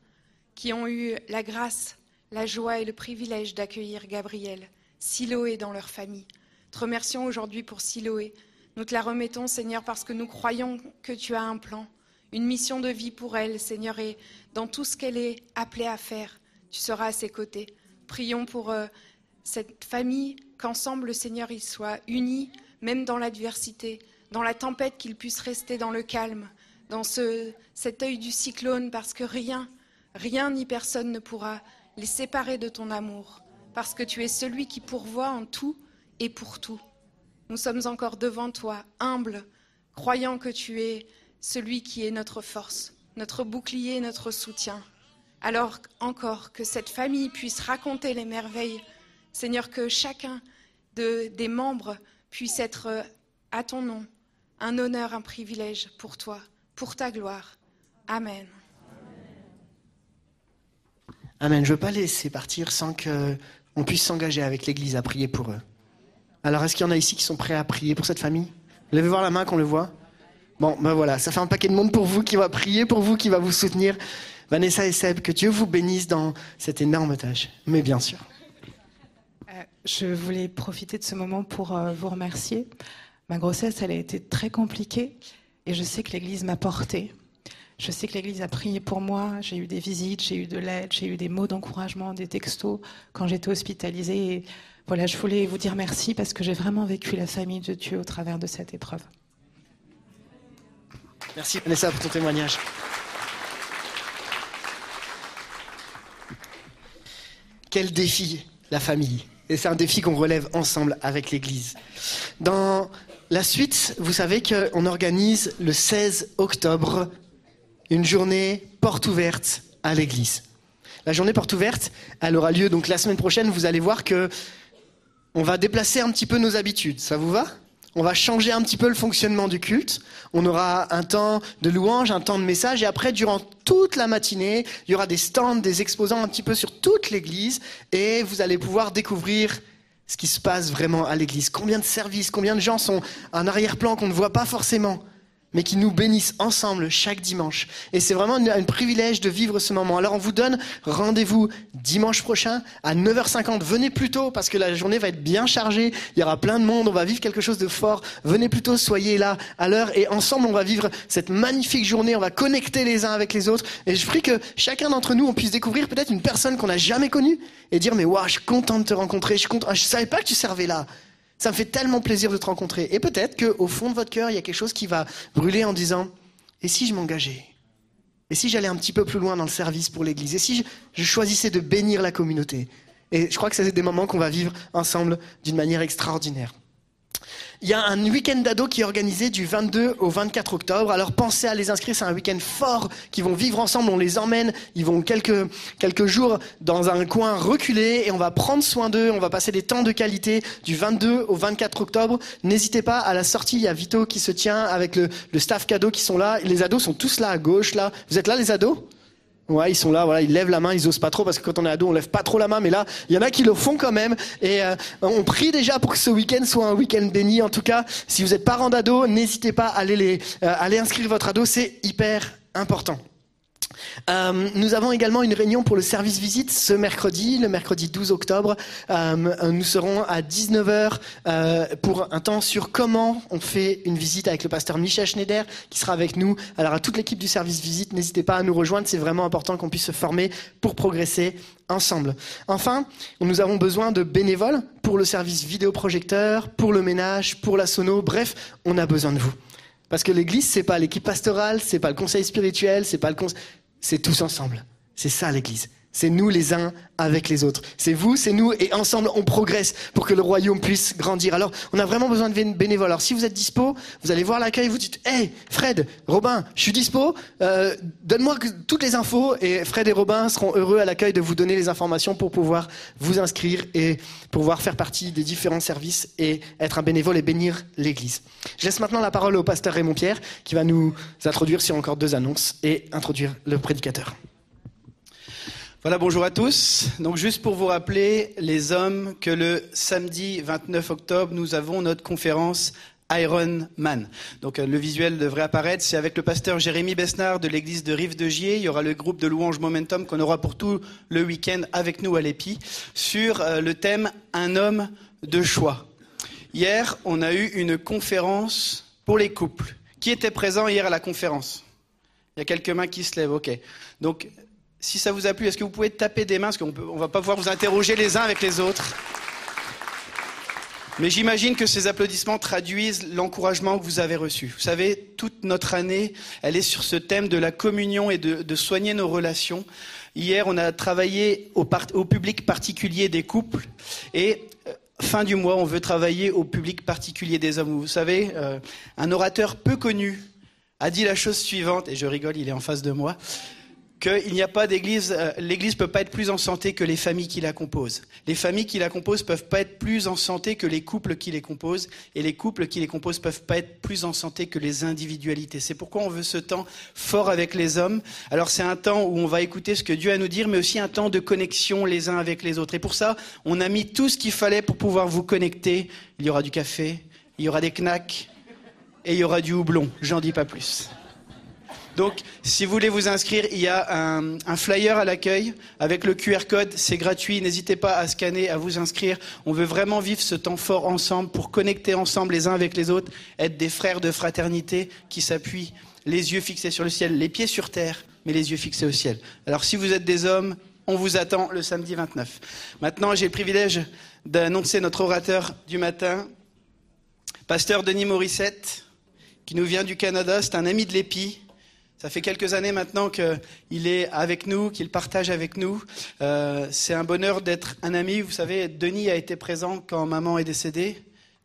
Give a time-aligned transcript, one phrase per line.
[0.55, 1.97] qui ont eu la grâce,
[2.31, 6.27] la joie et le privilège d'accueillir Gabriel, Siloé dans leur famille.
[6.71, 8.33] Te remercions aujourd'hui pour Siloé.
[8.77, 11.87] Nous te la remettons, Seigneur, parce que nous croyons que tu as un plan,
[12.31, 14.17] une mission de vie pour elle, Seigneur, et
[14.53, 16.39] dans tout ce qu'elle est appelée à faire,
[16.69, 17.75] tu seras à ses côtés.
[18.07, 18.87] Prions pour euh,
[19.43, 23.99] cette famille, qu'ensemble, le Seigneur, il soit uni, même dans l'adversité,
[24.31, 26.49] dans la tempête, qu'il puisse rester dans le calme,
[26.89, 29.69] dans ce, cet œil du cyclone, parce que rien,
[30.15, 31.61] rien ni personne ne pourra
[31.97, 33.41] les séparer de ton amour,
[33.73, 35.77] parce que tu es celui qui pourvoit en tout
[36.19, 36.81] et pour tout.
[37.49, 39.45] Nous sommes encore devant toi, humbles,
[39.95, 41.07] croyant que tu es
[41.41, 44.81] celui qui est notre force, notre bouclier, notre soutien.
[45.41, 48.81] Alors encore que cette famille puisse raconter les merveilles
[49.33, 50.41] Seigneur, que chacun
[50.95, 51.97] des membres
[52.29, 53.01] puisse être euh,
[53.51, 54.05] à ton nom
[54.59, 56.39] un honneur, un privilège pour toi,
[56.75, 57.57] pour ta gloire.
[58.07, 58.45] Amen.
[61.39, 61.65] Amen.
[61.65, 65.49] Je ne veux pas laisser partir sans qu'on puisse s'engager avec l'Église à prier pour
[65.51, 65.59] eux.
[66.43, 68.51] Alors, est-ce qu'il y en a ici qui sont prêts à prier pour cette famille?
[68.91, 69.91] Levez voir la main qu'on le voit.
[70.59, 73.01] Bon, ben voilà, ça fait un paquet de monde pour vous qui va prier pour
[73.01, 73.97] vous, qui va vous soutenir.
[74.51, 77.49] Vanessa et Seb, que Dieu vous bénisse dans cette énorme tâche.
[77.65, 78.19] Mais bien sûr.
[79.85, 82.67] Je voulais profiter de ce moment pour euh, vous remercier.
[83.29, 85.17] Ma grossesse, elle a été très compliquée
[85.65, 87.13] et je sais que l'Église m'a portée.
[87.79, 89.41] Je sais que l'Église a prié pour moi.
[89.41, 92.79] J'ai eu des visites, j'ai eu de l'aide, j'ai eu des mots d'encouragement, des textos
[93.11, 94.33] quand j'étais hospitalisée.
[94.33, 94.45] Et
[94.85, 97.97] voilà, je voulais vous dire merci parce que j'ai vraiment vécu la famille de Dieu
[97.97, 99.01] au travers de cette épreuve.
[101.35, 102.59] Merci Vanessa pour ton témoignage.
[107.71, 109.30] Quel défi, la famille?
[109.51, 111.73] Et c'est un défi qu'on relève ensemble avec l'Église.
[112.39, 112.89] Dans
[113.29, 117.11] la suite, vous savez qu'on organise le 16 octobre
[117.89, 120.43] une journée porte ouverte à l'Église.
[121.05, 121.91] La journée porte ouverte,
[122.21, 123.49] elle aura lieu donc la semaine prochaine.
[123.49, 124.29] Vous allez voir que
[125.35, 127.01] on va déplacer un petit peu nos habitudes.
[127.01, 127.45] Ça vous va?
[127.95, 129.99] On va changer un petit peu le fonctionnement du culte.
[130.33, 134.07] On aura un temps de louange, un temps de message, et après, durant toute la
[134.07, 137.59] matinée, il y aura des stands, des exposants un petit peu sur toute l'église,
[137.91, 139.59] et vous allez pouvoir découvrir
[140.07, 141.49] ce qui se passe vraiment à l'église.
[141.49, 143.01] Combien de services, combien de gens sont
[143.33, 145.03] en arrière-plan qu'on ne voit pas forcément
[145.53, 147.67] mais qui nous bénissent ensemble chaque dimanche.
[147.93, 149.97] Et c'est vraiment un, privilège de vivre ce moment.
[149.97, 153.63] Alors on vous donne rendez-vous dimanche prochain à 9h50.
[153.63, 155.93] Venez plus tôt parce que la journée va être bien chargée.
[156.15, 156.87] Il y aura plein de monde.
[156.87, 158.01] On va vivre quelque chose de fort.
[158.23, 162.15] Venez plus tôt, soyez là à l'heure et ensemble on va vivre cette magnifique journée.
[162.15, 163.65] On va connecter les uns avec les autres.
[163.85, 166.77] Et je prie que chacun d'entre nous on puisse découvrir peut-être une personne qu'on n'a
[166.77, 167.39] jamais connue
[167.71, 169.35] et dire mais waouh, je suis content de te rencontrer.
[169.35, 169.73] Je suis content.
[169.73, 170.85] Je savais pas que tu servais là.
[171.41, 172.87] Ça me fait tellement plaisir de te rencontrer.
[172.91, 175.65] Et peut-être qu'au fond de votre cœur, il y a quelque chose qui va brûler
[175.65, 176.07] en disant,
[176.61, 177.43] et si je m'engageais?
[178.29, 180.35] Et si j'allais un petit peu plus loin dans le service pour l'Église?
[180.35, 180.63] Et si
[180.93, 182.67] je, choisissais de bénir la communauté?
[183.11, 186.53] Et je crois que c'est des moments qu'on va vivre ensemble d'une manière extraordinaire.
[187.63, 190.89] Il y a un week-end d'ado qui est organisé du 22 au 24 octobre.
[190.89, 193.91] Alors pensez à les inscrire, c'est un week-end fort qui vont vivre ensemble.
[193.91, 195.47] On les emmène, ils vont quelques,
[195.77, 199.11] quelques jours dans un coin reculé et on va prendre soin d'eux.
[199.11, 202.17] On va passer des temps de qualité du 22 au 24 octobre.
[202.43, 205.39] N'hésitez pas à la sortie, il y a Vito qui se tient avec le, le
[205.39, 206.39] staff cadeau qui sont là.
[206.43, 207.91] Les ados sont tous là à gauche, là.
[208.09, 208.79] Vous êtes là les ados?
[209.51, 211.43] Ouais, ils sont là, voilà, ils lèvent la main, ils osent pas trop parce que
[211.43, 213.21] quand on est ado, on lève pas trop la main, mais là, il y en
[213.21, 214.15] a qui le font quand même.
[214.41, 217.41] Et euh, on prie déjà pour que ce week-end soit un week-end béni.
[217.41, 220.79] En tout cas, si vous êtes parent d'ado, n'hésitez pas à aller, les, euh, aller
[220.79, 222.97] inscrire votre ado, c'est hyper important.
[224.09, 228.11] Euh, nous avons également une réunion pour le service visite ce mercredi, le mercredi 12
[228.11, 228.55] octobre.
[228.89, 230.93] Euh, nous serons à 19h
[231.27, 235.45] euh, pour un temps sur comment on fait une visite avec le pasteur Michel Schneider
[235.69, 236.35] qui sera avec nous.
[236.57, 239.57] Alors à toute l'équipe du service visite, n'hésitez pas à nous rejoindre, c'est vraiment important
[239.57, 241.35] qu'on puisse se former pour progresser
[241.69, 242.15] ensemble.
[242.47, 242.85] Enfin,
[243.21, 248.01] nous avons besoin de bénévoles pour le service vidéoprojecteur, pour le ménage, pour la sono,
[248.01, 249.33] bref, on a besoin de vous.
[249.89, 253.15] Parce que l'église, c'est pas l'équipe pastorale, c'est pas le conseil spirituel, c'est pas le
[253.15, 253.37] conseil,
[253.81, 254.63] c'est tous ensemble.
[254.95, 255.69] C'est ça l'Église.
[255.91, 257.61] C'est nous les uns avec les autres.
[257.77, 261.33] C'est vous, c'est nous, et ensemble on progresse pour que le royaume puisse grandir.
[261.33, 262.87] Alors, on a vraiment besoin de bénévoles.
[262.87, 266.61] Alors, si vous êtes dispo, vous allez voir l'accueil, vous dites, hey, Fred, Robin, je
[266.61, 268.37] suis dispo, euh, donne-moi
[268.67, 271.69] toutes les infos, et Fred et Robin seront heureux à l'accueil de vous donner les
[271.69, 272.67] informations pour pouvoir
[272.99, 273.97] vous inscrire et
[274.29, 278.21] pouvoir faire partie des différents services et être un bénévole et bénir l'Église.
[278.57, 280.93] Je laisse maintenant la parole au pasteur Raymond Pierre, qui va nous
[281.25, 284.15] introduire sur encore deux annonces et introduire le prédicateur.
[285.83, 286.89] Voilà, bonjour à tous.
[286.99, 292.03] Donc juste pour vous rappeler, les hommes, que le samedi 29 octobre, nous avons notre
[292.03, 292.73] conférence
[293.11, 294.07] Iron Man.
[294.43, 295.83] Donc euh, le visuel devrait apparaître.
[295.83, 298.57] C'est avec le pasteur Jérémy Besnard de l'église de Rive de Gier.
[298.57, 302.03] Il y aura le groupe de louanges Momentum qu'on aura pour tout le week-end avec
[302.03, 302.59] nous à l'EPI
[302.93, 304.87] sur euh, le thème Un homme
[305.23, 305.87] de choix.
[306.53, 309.75] Hier, on a eu une conférence pour les couples.
[309.99, 311.63] Qui était présent hier à la conférence?
[312.37, 313.49] Il y a quelques mains qui se lèvent, ok.
[313.99, 314.27] Donc
[314.81, 316.99] si ça vous a plu, est-ce que vous pouvez taper des mains Parce qu'on ne
[316.99, 318.95] va pas pouvoir vous interroger les uns avec les autres.
[320.99, 324.47] Mais j'imagine que ces applaudissements traduisent l'encouragement que vous avez reçu.
[324.47, 328.55] Vous savez, toute notre année, elle est sur ce thème de la communion et de,
[328.55, 329.63] soigner nos relations.
[330.15, 333.65] Hier, on a travaillé au, public particulier des couples
[334.13, 337.79] et euh, fin du mois, on veut travailler au public particulier des hommes.
[337.79, 338.59] Vous savez, euh,
[338.97, 340.19] un orateur peu connu
[340.79, 343.15] a dit la chose suivante, et je rigole, il est en face de moi
[344.01, 346.97] qu'il n'y a pas d'église, euh, l'église peut pas être plus en santé que les
[346.97, 348.01] familles qui la composent.
[348.27, 351.31] Les familles qui la composent peuvent pas être plus en santé que les couples qui
[351.31, 354.59] les composent, et les couples qui les composent peuvent pas être plus en santé que
[354.59, 355.59] les individualités.
[355.59, 358.01] C'est pourquoi on veut ce temps fort avec les hommes.
[358.31, 360.47] Alors c'est un temps où on va écouter ce que Dieu a à nous dire,
[360.47, 362.73] mais aussi un temps de connexion les uns avec les autres.
[362.73, 365.89] Et pour ça, on a mis tout ce qu'il fallait pour pouvoir vous connecter.
[366.19, 367.03] Il y aura du café,
[367.37, 368.29] il y aura des knacks,
[369.05, 369.89] et il y aura du houblon.
[370.01, 370.89] J'en dis pas plus.
[371.97, 376.13] Donc, si vous voulez vous inscrire, il y a un, flyer à l'accueil avec le
[376.13, 376.73] QR code.
[376.75, 377.41] C'est gratuit.
[377.41, 379.17] N'hésitez pas à scanner, à vous inscrire.
[379.45, 382.89] On veut vraiment vivre ce temps fort ensemble pour connecter ensemble les uns avec les
[382.89, 385.73] autres, être des frères de fraternité qui s'appuient,
[386.05, 388.91] les yeux fixés sur le ciel, les pieds sur terre, mais les yeux fixés au
[388.91, 389.19] ciel.
[389.45, 390.55] Alors, si vous êtes des hommes,
[390.87, 392.39] on vous attend le samedi 29.
[392.81, 393.81] Maintenant, j'ai le privilège
[394.25, 396.27] d'annoncer notre orateur du matin,
[397.47, 398.85] pasteur Denis Morissette,
[399.45, 400.41] qui nous vient du Canada.
[400.41, 401.41] C'est un ami de l'EPI.
[402.01, 405.83] Ça fait quelques années maintenant qu'il est avec nous, qu'il partage avec nous.
[406.21, 408.21] Euh, c'est un bonheur d'être un ami.
[408.21, 411.03] Vous savez, Denis a été présent quand maman est décédée.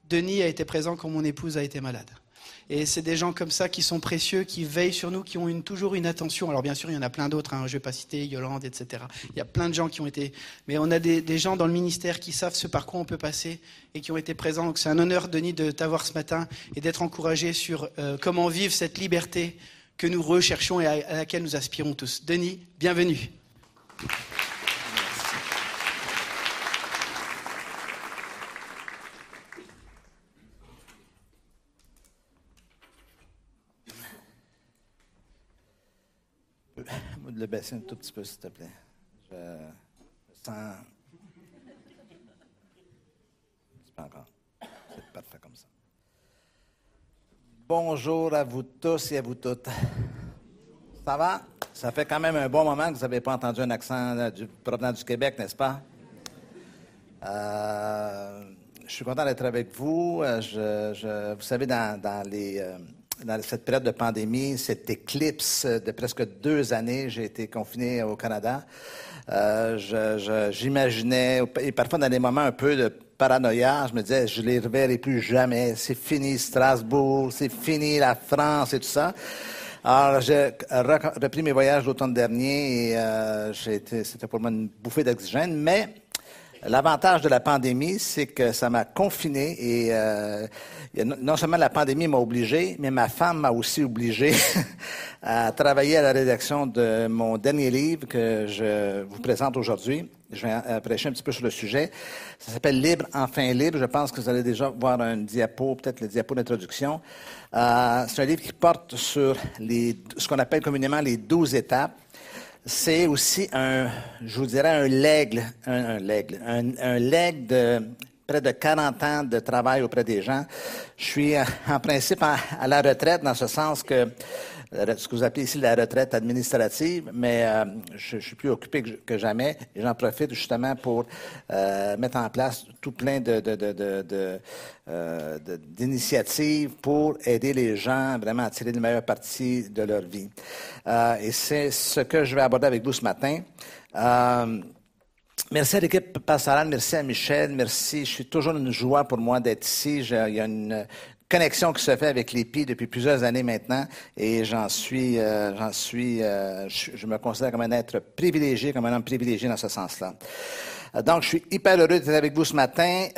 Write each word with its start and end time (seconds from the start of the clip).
Denis 0.09 0.43
a 0.43 0.47
été 0.47 0.65
présent 0.65 0.97
quand 0.97 1.11
mon 1.11 1.25
épouse 1.25 1.59
a 1.59 1.63
été 1.63 1.83
malade. 1.83 2.09
Et 2.71 2.87
c'est 2.87 3.03
des 3.03 3.19
gens 3.19 3.35
comme 3.35 3.51
ça 3.51 3.69
qui 3.69 3.83
sont 3.83 4.01
précieux, 4.01 4.45
qui 4.45 4.65
veillent 4.65 4.95
sur 4.95 5.11
nous, 5.11 5.23
qui 5.23 5.37
ont 5.37 5.61
toujours 5.61 5.95
une 5.95 6.07
attention. 6.07 6.49
Alors 6.49 6.63
bien 6.63 6.75
sûr, 6.75 6.91
il 6.91 6.95
y 6.95 6.97
en 6.97 7.03
a 7.03 7.11
plein 7.11 7.29
d'autres, 7.29 7.53
hein, 7.53 7.67
je 7.67 7.73
ne 7.75 7.79
vais 7.79 7.81
pas 7.81 7.93
citer 7.93 8.25
Yolande, 8.25 8.65
etc. 8.65 9.03
Il 9.35 9.37
y 9.37 9.43
a 9.43 9.45
plein 9.45 9.69
de 9.69 9.75
gens 9.75 9.91
qui 9.91 10.01
ont 10.01 10.07
été... 10.07 10.33
Mais 10.69 10.79
on 10.79 10.91
a 10.91 10.99
des, 10.99 11.39
gens 11.39 11.59
dans 11.59 11.67
le 11.67 11.73
ministère 11.75 12.19
qui 12.19 12.33
savent 12.33 12.55
ce 12.55 12.67
par 12.67 12.87
quoi 12.87 12.99
on 12.99 13.05
peut 13.05 13.19
passer 13.19 13.61
et 13.93 14.01
qui 14.01 14.11
ont 14.11 14.17
été 14.17 14.33
présents. 14.33 14.65
Donc 14.65 14.79
c'est 14.79 14.89
un 14.89 14.99
honneur, 14.99 15.29
Denis, 15.29 15.53
de 15.53 15.71
t'avoir 15.71 16.07
ce 16.07 16.15
matin 16.15 16.49
et 16.77 16.81
d'être 16.81 17.03
encouragé 17.03 17.53
sur 17.53 17.91
euh, 17.99 18.17
comment 18.19 18.49
vivre 18.49 18.73
cette 18.73 18.97
liberté 18.97 19.59
que 19.97 20.07
nous 20.07 20.23
recherchons 20.23 20.81
et 20.81 20.87
à 20.87 21.17
laquelle 21.17 21.43
nous 21.43 21.57
aspirons 21.57 21.95
tous. 21.95 22.25
Denis, 22.25 22.61
bienvenue. 22.79 23.31
le 37.37 37.47
baisser 37.47 37.77
un 37.77 37.81
tout 37.81 37.97
petit 37.97 38.13
peu, 38.13 38.25
s'il 38.25 38.39
te 38.39 38.49
plaît. 38.49 38.71
Je, 39.31 39.37
sens. 40.43 40.77
C'est 43.85 43.95
pas 43.95 44.05
encore. 44.05 44.27
C'est 44.61 45.13
parfait. 45.13 45.46
Bonjour 47.69 48.33
à 48.33 48.45
vous 48.45 48.63
tous 48.63 49.11
et 49.11 49.19
à 49.19 49.23
vous 49.23 49.35
toutes. 49.35 49.67
Ça 51.05 51.17
va? 51.17 51.43
Ça 51.75 51.91
fait 51.91 52.05
quand 52.05 52.21
même 52.21 52.37
un 52.37 52.49
bon 52.49 52.63
moment 52.63 52.91
que 52.91 52.95
vous 52.95 53.01
n'avez 53.01 53.21
pas 53.21 53.35
entendu 53.35 53.61
un 53.61 53.71
accent 53.71 54.17
euh, 54.17 54.31
provenant 54.63 54.93
du 54.93 55.03
Québec, 55.03 55.37
n'est-ce 55.37 55.57
pas? 55.57 55.81
Euh, 57.27 58.45
je 58.87 58.93
suis 58.93 59.05
content 59.05 59.25
d'être 59.25 59.45
avec 59.45 59.75
vous. 59.75 60.23
Euh, 60.23 61.35
vous 61.37 61.43
savez, 61.43 61.67
dans 61.67 62.01
cette 63.43 63.65
période 63.65 63.83
de 63.83 63.91
pandémie, 63.91 64.57
cette 64.59 64.89
éclipse 64.89 65.67
de 65.67 65.91
presque 65.91 66.25
deux 66.41 66.73
années, 66.73 67.11
j'ai 67.11 67.25
été 67.25 67.49
confiné 67.49 68.05
au 68.05 68.15
Canada. 68.15 68.65
J'imaginais, 70.53 71.43
et 71.59 71.73
parfois 71.73 71.99
dans 71.99 72.09
des 72.09 72.21
moments 72.21 72.43
un 72.43 72.53
peu 72.53 72.77
de 72.77 72.97
paranoïa. 73.17 73.87
Je 73.89 73.95
me 73.95 74.03
disais, 74.03 74.27
je 74.27 74.43
les 74.43 74.59
reverrai 74.59 74.99
plus 74.99 75.21
jamais. 75.21 75.75
C'est 75.77 75.97
fini 75.97 76.39
Strasbourg, 76.39 77.33
c'est 77.33 77.51
fini 77.51 77.99
la 77.99 78.15
France 78.15 78.75
et 78.75 78.81
tout 78.81 78.87
ça. 78.87 79.13
Alors, 79.85 80.21
j'ai 80.21 80.51
repris 81.23 81.43
mes 81.43 81.53
voyages 81.53 81.87
l'automne 81.87 82.13
dernier 82.13 82.91
et 82.91 82.99
euh, 82.99 83.53
c'était 83.53 84.27
pour 84.27 84.41
moi 84.41 84.51
une 84.51 84.69
bouffée 84.83 85.05
d'oxygène, 85.05 85.55
mais 85.55 85.95
L'avantage 86.69 87.23
de 87.23 87.29
la 87.29 87.39
pandémie, 87.39 87.99
c'est 88.01 88.27
que 88.27 88.51
ça 88.51 88.69
m'a 88.71 88.85
confiné 88.85 89.57
et 89.59 89.89
euh, 89.93 90.47
non 91.05 91.37
seulement 91.37 91.59
la 91.59 91.71
pandémie 91.71 92.09
m'a 92.09 92.19
obligé, 92.19 92.77
mais 92.81 92.91
ma 92.91 93.09
femme 93.09 93.39
m'a 93.39 93.53
aussi 93.53 93.85
obligé 93.85 94.35
à 95.23 95.53
travailler 95.53 95.97
à 95.97 96.03
la 96.03 96.13
rédaction 96.13 96.67
de 96.67 97.07
mon 97.07 97.39
dernier 97.39 97.71
livre 97.71 98.09
que 98.09 98.47
je 98.49 99.03
vous 99.05 99.21
présente 99.21 99.57
aujourd'hui. 99.57 100.11
Je 100.33 100.45
vais 100.45 100.53
euh, 100.67 100.81
prêcher 100.81 101.09
un 101.09 101.13
petit 101.13 101.23
peu 101.23 101.31
sur 101.31 101.45
le 101.45 101.51
sujet. 101.51 101.93
Ça 102.41 102.51
s'appelle 102.51 102.81
Libre, 102.81 103.07
enfin 103.15 103.53
libre. 103.53 103.79
Je 103.79 103.85
pense 103.85 104.11
que 104.11 104.21
vous 104.21 104.29
allez 104.29 104.43
déjà 104.43 104.69
voir 104.71 105.01
un 105.01 105.19
diapo, 105.19 105.77
peut-être 105.77 106.01
le 106.01 106.09
diapo 106.09 106.35
d'introduction. 106.35 107.01
Euh, 107.55 108.05
c'est 108.09 108.23
un 108.23 108.25
livre 108.25 108.43
qui 108.43 108.53
porte 108.53 108.97
sur 108.97 109.37
les, 109.61 109.97
ce 110.17 110.27
qu'on 110.27 110.39
appelle 110.41 110.63
communément 110.63 111.01
les 111.01 111.17
douze 111.17 111.55
étapes 111.55 111.97
c'est 112.67 113.07
aussi 113.07 113.49
un, 113.53 113.89
je 114.25 114.39
vous 114.41 114.47
dirais, 114.47 114.71
un 114.71 114.89
legs, 114.89 115.41
un, 115.67 115.99
un, 116.45 116.73
un, 116.83 116.99
leg 116.99 117.47
de 117.47 117.81
près 118.27 118.41
de 118.41 118.51
40 118.51 119.03
ans 119.05 119.23
de 119.23 119.39
travail 119.39 119.83
auprès 119.83 120.03
des 120.03 120.21
gens. 120.21 120.45
Je 120.97 121.05
suis 121.05 121.35
en 121.39 121.79
principe 121.79 122.25
à, 122.25 122.67
la 122.67 122.83
retraite 122.83 123.23
dans 123.23 123.35
ce 123.35 123.47
sens 123.47 123.85
que 123.85 124.09
ce 124.73 125.09
que 125.09 125.17
vous 125.17 125.23
appelez 125.23 125.45
ici 125.45 125.59
la 125.59 125.75
retraite 125.75 126.15
administrative, 126.15 127.11
mais 127.13 127.45
euh, 127.47 127.65
je, 127.95 128.19
suis 128.19 128.37
plus 128.37 128.51
occupé 128.51 128.83
que, 128.83 129.19
jamais 129.19 129.57
et 129.75 129.83
j'en 129.83 129.95
profite 129.95 130.33
justement 130.35 130.75
pour 130.77 131.07
euh, 131.53 131.97
mettre 131.97 132.17
en 132.19 132.29
place 132.29 132.67
tout 132.81 132.93
plein 132.93 133.21
de, 133.21 133.41
d'initiatives 135.77 136.71
pour 136.83 137.17
aider 137.25 137.53
les 137.53 137.77
gens 137.77 138.19
vraiment 138.19 138.45
à 138.45 138.51
tirer 138.51 138.73
le 138.73 138.81
meilleur 138.81 139.03
parti 139.03 139.69
de 139.71 139.83
leur 139.83 140.03
vie. 140.03 140.29
et 141.21 141.33
c'est 141.33 141.71
ce 141.71 142.01
que 142.01 142.25
je 142.25 142.35
vais 142.35 142.43
aborder 142.43 142.67
avec 142.67 142.85
vous 142.85 142.93
ce 142.93 143.03
matin. 143.03 143.41
Merci 145.53 145.77
à 145.77 145.81
l'équipe 145.81 146.19
pastorale, 146.19 146.67
merci 146.67 146.97
à 146.97 147.05
Michel, 147.05 147.53
merci. 147.53 148.05
Je 148.05 148.11
suis 148.11 148.27
toujours 148.27 148.57
une 148.57 148.73
joie 148.73 149.05
pour 149.05 149.19
moi 149.19 149.39
d'être 149.39 149.65
ici. 149.65 149.99
il 149.99 150.35
y 150.35 150.41
a 150.41 150.45
une 150.45 150.87
connexion 151.29 151.73
qui 151.73 151.83
se 151.83 151.97
fait 151.97 152.07
avec 152.07 152.33
l'EPI 152.33 152.67
depuis 152.67 152.87
plusieurs 152.87 153.23
années 153.23 153.43
maintenant 153.43 153.87
et 154.17 154.45
j'en 154.45 154.69
suis, 154.69 155.19
euh, 155.19 155.57
j'en 155.57 155.73
suis, 155.73 156.23
euh, 156.23 156.69
je, 156.69 157.07
me 157.07 157.19
considère 157.19 157.51
comme 157.51 157.63
un 157.63 157.73
être 157.73 157.99
privilégié, 157.99 158.73
comme 158.73 158.87
un 158.87 158.95
homme 158.95 159.05
privilégié 159.05 159.49
dans 159.49 159.57
ce 159.57 159.69
sens-là. 159.69 160.15
Euh, 160.95 161.03
donc, 161.03 161.23
je 161.23 161.29
suis 161.29 161.43
hyper 161.51 161.77
heureux 161.77 161.89
d'être 161.89 162.09
avec 162.09 162.35
vous 162.35 162.45
ce 162.45 162.55
matin. 162.55 163.09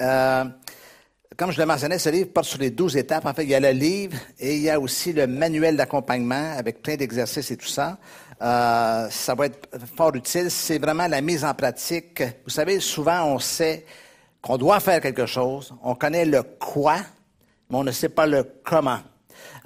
comme 1.36 1.52
je 1.52 1.58
le 1.60 1.66
mentionnais, 1.66 1.98
ce 1.98 2.08
livre 2.08 2.30
porte 2.32 2.46
sur 2.46 2.58
les 2.58 2.70
douze 2.70 2.96
étapes. 2.96 3.26
En 3.26 3.34
fait, 3.34 3.44
il 3.44 3.50
y 3.50 3.54
a 3.54 3.60
le 3.60 3.70
livre 3.70 4.16
et 4.40 4.56
il 4.56 4.62
y 4.62 4.70
a 4.70 4.80
aussi 4.80 5.12
le 5.12 5.26
manuel 5.26 5.76
d'accompagnement 5.76 6.52
avec 6.56 6.82
plein 6.82 6.96
d'exercices 6.96 7.50
et 7.50 7.56
tout 7.56 7.68
ça. 7.68 7.98
Euh, 8.40 9.08
ça 9.10 9.34
va 9.34 9.46
être 9.46 9.68
fort 9.96 10.14
utile. 10.14 10.50
C'est 10.50 10.78
vraiment 10.78 11.08
la 11.08 11.20
mise 11.20 11.44
en 11.44 11.54
pratique. 11.54 12.22
Vous 12.44 12.50
savez, 12.50 12.78
souvent, 12.80 13.24
on 13.24 13.38
sait 13.38 13.84
qu'on 14.40 14.56
doit 14.56 14.80
faire 14.80 15.00
quelque 15.00 15.26
chose. 15.26 15.74
On 15.82 15.94
connaît 15.94 16.24
le 16.24 16.42
quoi, 16.42 16.98
mais 17.70 17.76
on 17.76 17.84
ne 17.84 17.90
sait 17.92 18.08
pas 18.08 18.26
le 18.26 18.44
comment. 18.64 19.00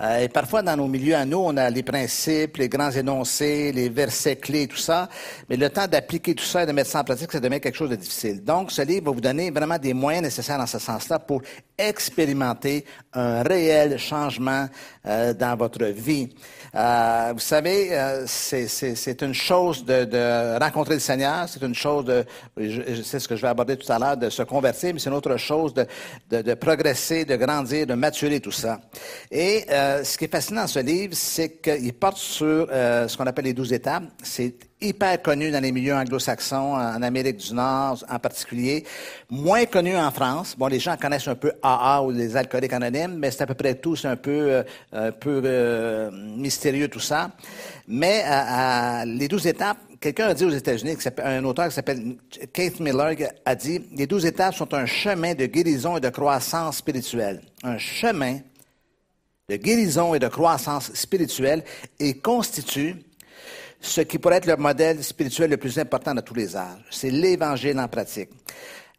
Euh, 0.02 0.18
et 0.18 0.28
parfois, 0.28 0.62
dans 0.62 0.76
nos 0.76 0.88
milieux 0.88 1.14
à 1.14 1.24
nous, 1.24 1.38
on 1.38 1.56
a 1.56 1.70
les 1.70 1.82
principes, 1.82 2.56
les 2.56 2.68
grands 2.68 2.90
énoncés, 2.90 3.70
les 3.72 3.88
versets 3.88 4.36
clés, 4.36 4.66
tout 4.66 4.76
ça. 4.76 5.08
Mais 5.48 5.56
le 5.56 5.70
temps 5.70 5.86
d'appliquer 5.86 6.34
tout 6.34 6.44
ça 6.44 6.64
et 6.64 6.66
de 6.66 6.72
mettre 6.72 6.90
ça 6.90 7.00
en 7.00 7.04
pratique, 7.04 7.30
ça 7.30 7.40
devient 7.40 7.60
quelque 7.60 7.76
chose 7.76 7.90
de 7.90 7.96
difficile. 7.96 8.42
Donc, 8.42 8.72
ce 8.72 8.82
livre 8.82 9.06
va 9.06 9.10
vous 9.12 9.20
donner 9.20 9.50
vraiment 9.50 9.78
des 9.78 9.94
moyens 9.94 10.24
nécessaires 10.24 10.58
dans 10.58 10.66
ce 10.66 10.78
sens-là 10.78 11.20
pour 11.20 11.42
expérimenter 11.78 12.84
un 13.12 13.42
réel 13.42 13.98
changement 13.98 14.68
euh, 15.06 15.34
dans 15.34 15.56
votre 15.56 15.84
vie. 15.84 16.30
Euh, 16.74 17.32
vous 17.34 17.40
savez, 17.40 17.88
euh, 17.92 18.24
c'est 18.26 19.20
une 19.20 19.34
chose 19.34 19.84
de, 19.84 20.04
de, 20.04 20.58
rencontrer 20.58 20.94
le 20.94 21.00
Seigneur, 21.00 21.46
c'est 21.46 21.62
une 21.62 21.74
chose 21.74 22.06
de, 22.06 22.24
sais 23.02 23.20
ce 23.20 23.28
que 23.28 23.36
je 23.36 23.42
vais 23.42 23.48
aborder 23.48 23.76
tout 23.76 23.90
à 23.92 23.98
l'heure, 23.98 24.16
de 24.16 24.30
se 24.30 24.42
convertir, 24.42 24.94
mais 24.94 24.98
c'est 24.98 25.10
une 25.10 25.16
autre 25.16 25.36
chose 25.36 25.74
de, 25.74 25.86
de, 26.30 26.40
de, 26.40 26.54
progresser, 26.54 27.26
de 27.26 27.36
grandir, 27.36 27.86
de 27.86 27.92
maturer 27.92 28.40
tout 28.40 28.52
ça. 28.52 28.80
Et 29.30 29.66
euh, 29.70 29.91
ce 30.02 30.18
qui 30.18 30.24
est 30.24 30.32
fascinant 30.32 30.62
dans 30.62 30.66
ce 30.66 30.78
livre, 30.78 31.14
c'est 31.14 31.60
qu'il 31.60 31.92
porte 31.94 32.16
sur 32.16 32.68
euh, 32.70 33.08
ce 33.08 33.16
qu'on 33.16 33.26
appelle 33.26 33.46
les 33.46 33.54
douze 33.54 33.72
étapes. 33.72 34.04
C'est 34.22 34.54
hyper 34.82 35.22
connu 35.22 35.50
dans 35.50 35.62
les 35.62 35.72
milieux 35.72 35.94
anglo-saxons, 35.94 36.74
en 36.74 37.02
Amérique 37.02 37.36
du 37.36 37.54
Nord 37.54 38.04
en 38.10 38.18
particulier, 38.18 38.84
moins 39.30 39.64
connu 39.64 39.96
en 39.96 40.10
France. 40.10 40.54
Bon, 40.58 40.66
les 40.66 40.80
gens 40.80 40.96
connaissent 40.96 41.28
un 41.28 41.34
peu 41.34 41.52
AA 41.62 42.02
ou 42.02 42.10
les 42.10 42.36
alcooliques 42.36 42.72
anonymes, 42.72 43.16
mais 43.16 43.30
c'est 43.30 43.42
à 43.42 43.46
peu 43.46 43.54
près 43.54 43.74
tout, 43.76 43.96
c'est 43.96 44.08
un 44.08 44.16
peu, 44.16 44.30
euh, 44.50 44.62
un 44.92 45.12
peu 45.12 45.40
euh, 45.44 46.10
mystérieux 46.36 46.88
tout 46.88 47.00
ça. 47.00 47.30
Mais 47.86 48.24
euh, 48.26 49.04
les 49.06 49.28
douze 49.28 49.46
étapes, 49.46 49.78
quelqu'un 50.00 50.28
a 50.28 50.34
dit 50.34 50.44
aux 50.44 50.50
États-Unis, 50.50 50.96
un 51.22 51.44
auteur 51.44 51.68
qui 51.68 51.74
s'appelle 51.74 52.16
Keith 52.52 52.80
Miller 52.80 53.14
a 53.44 53.54
dit, 53.54 53.80
les 53.96 54.06
douze 54.06 54.26
étapes 54.26 54.54
sont 54.54 54.74
un 54.74 54.86
chemin 54.86 55.34
de 55.34 55.46
guérison 55.46 55.96
et 55.96 56.00
de 56.00 56.08
croissance 56.08 56.78
spirituelle. 56.78 57.40
Un 57.62 57.78
chemin 57.78 58.38
de 59.52 59.56
guérison 59.56 60.14
et 60.14 60.18
de 60.18 60.28
croissance 60.28 60.92
spirituelle 60.94 61.62
et 62.00 62.14
constitue 62.14 62.96
ce 63.80 64.00
qui 64.00 64.18
pourrait 64.18 64.36
être 64.36 64.46
le 64.46 64.56
modèle 64.56 65.02
spirituel 65.02 65.50
le 65.50 65.56
plus 65.56 65.78
important 65.78 66.14
de 66.14 66.20
tous 66.20 66.34
les 66.34 66.56
âges. 66.56 66.84
C'est 66.90 67.10
l'Évangile 67.10 67.78
en 67.78 67.88
pratique. 67.88 68.30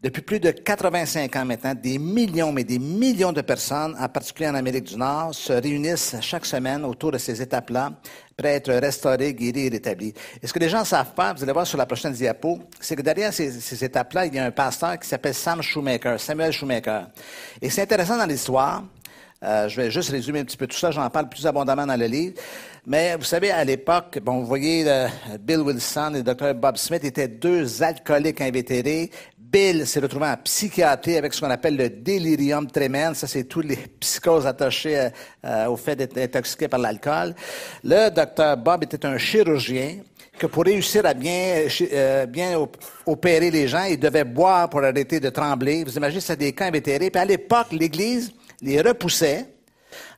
Depuis 0.04 0.22
plus 0.22 0.41
de 0.41 0.51
85 0.51 1.34
ans 1.38 1.45
maintenant, 1.45 1.74
des 1.74 1.97
millions, 1.97 2.51
mais 2.51 2.66
des 2.66 2.78
millions 2.78 3.32
de 3.32 3.39
personnes, 3.39 3.95
en 3.97 4.10
particulier 4.10 4.49
en 4.49 4.56
Amérique 4.56 4.84
du 4.84 4.97
Nord, 4.97 5.34
se 5.34 5.54
réunissent 5.54 6.18
chaque 6.20 6.45
semaine 6.45 6.84
autour 6.84 7.14
de 7.14 7.18
ces 7.18 7.41
étapes-là, 7.41 7.93
prêts 8.36 8.49
à 8.49 8.56
être 8.56 8.74
restaurées, 8.74 9.34
guéries 9.34 9.68
et 9.68 9.70
rétablies. 9.70 10.14
Et 10.41 10.47
ce 10.47 10.51
que 10.51 10.60
les 10.60 10.68
gens 10.68 10.84
savent 10.84 11.14
pas, 11.14 11.32
vous 11.32 11.41
allez 11.41 11.54
voir 11.54 11.66
sur 11.66 11.78
la 11.78 11.86
prochaine 11.86 12.12
diapo, 12.12 12.60
c'est 12.82 12.97
que 12.97 13.01
derrière 13.01 13.34
ces, 13.34 13.49
ces 13.62 13.86
étapes-là, 13.86 14.26
il 14.26 14.36
y 14.36 14.39
a 14.39 14.43
un 14.43 14.51
pasteur 14.51 14.99
qui 14.99 15.08
s'appelle 15.08 15.34
Sam 15.34 15.62
Shoemaker, 15.62 16.20
Samuel 16.20 16.51
Shoemaker. 16.51 17.08
Et 17.62 17.70
c'est 17.70 17.84
intéressant 17.84 18.18
dans 18.18 18.26
l'histoire, 18.26 18.84
euh, 19.44 19.68
je 19.68 19.82
vais 19.82 19.91
juste 19.91 20.10
résumer 20.10 20.39
un 20.39 20.46
petit 20.46 20.56
peu 20.56 20.68
tout 20.68 20.78
ça, 20.78 20.91
j'en 20.91 21.10
parle 21.10 21.28
plus 21.28 21.46
abondamment 21.46 21.86
dans 21.86 22.00
le 22.00 22.06
livre. 22.06 22.36
Mais 22.86 23.16
vous 23.18 23.24
savez, 23.24 23.52
à 23.52 23.64
l'époque, 23.64 24.20
bon, 24.24 24.39
vous 24.39 24.46
voyez, 24.46 24.86
euh, 24.88 25.08
Bill 25.39 25.60
Wilson 25.60 26.14
et 26.16 26.24
le 26.24 26.24
Dr. 26.24 26.54
Bob 26.54 26.78
Smith 26.78 27.04
étaient 27.04 27.28
deux 27.28 27.84
alcooliques 27.84 28.39
invétérés. 28.39 29.10
Bill 29.38 29.86
s'est 29.86 30.00
retrouvé 30.00 30.28
en 30.28 30.38
psychiatrie 30.38 31.18
avec 31.18 31.34
ce 31.34 31.41
qu'on 31.41 31.50
appelle 31.50 31.76
le 31.76 31.89
délirium 31.89 32.68
tremens. 32.68 33.14
Ça, 33.16 33.28
c'est 33.28 33.44
tous 33.44 33.62
les 33.62 33.76
psychoses 34.00 34.48
attachées 34.48 35.10
euh, 35.46 35.68
au 35.68 35.76
fait 35.76 35.96
d'être 35.98 36.18
intoxiqué 36.18 36.70
par 36.70 36.80
l'alcool. 36.80 37.36
Le 37.84 38.10
Dr. 38.10 38.58
Bob 38.58 38.84
était 38.84 39.06
un 39.06 39.18
chirurgien 39.18 39.98
que 40.39 40.48
pour 40.48 40.64
réussir 40.64 41.06
à 41.06 41.14
bien, 41.14 41.68
bien 42.28 42.58
opérer 43.06 43.52
les 43.52 43.68
gens, 43.68 43.84
il 43.84 44.00
devait 44.00 44.24
boire 44.24 44.68
pour 44.68 44.84
arrêter 44.84 45.20
de 45.20 45.30
trembler. 45.30 45.84
Vous 45.84 45.96
imaginez, 45.96 46.22
c'est 46.22 46.38
des 46.38 46.54
cas 46.54 46.66
invétérés. 46.66 47.12
Puis 47.12 47.22
à 47.22 47.26
l'époque, 47.26 47.68
l'Église 47.72 48.34
les 48.64 48.82
repoussait 48.82 49.45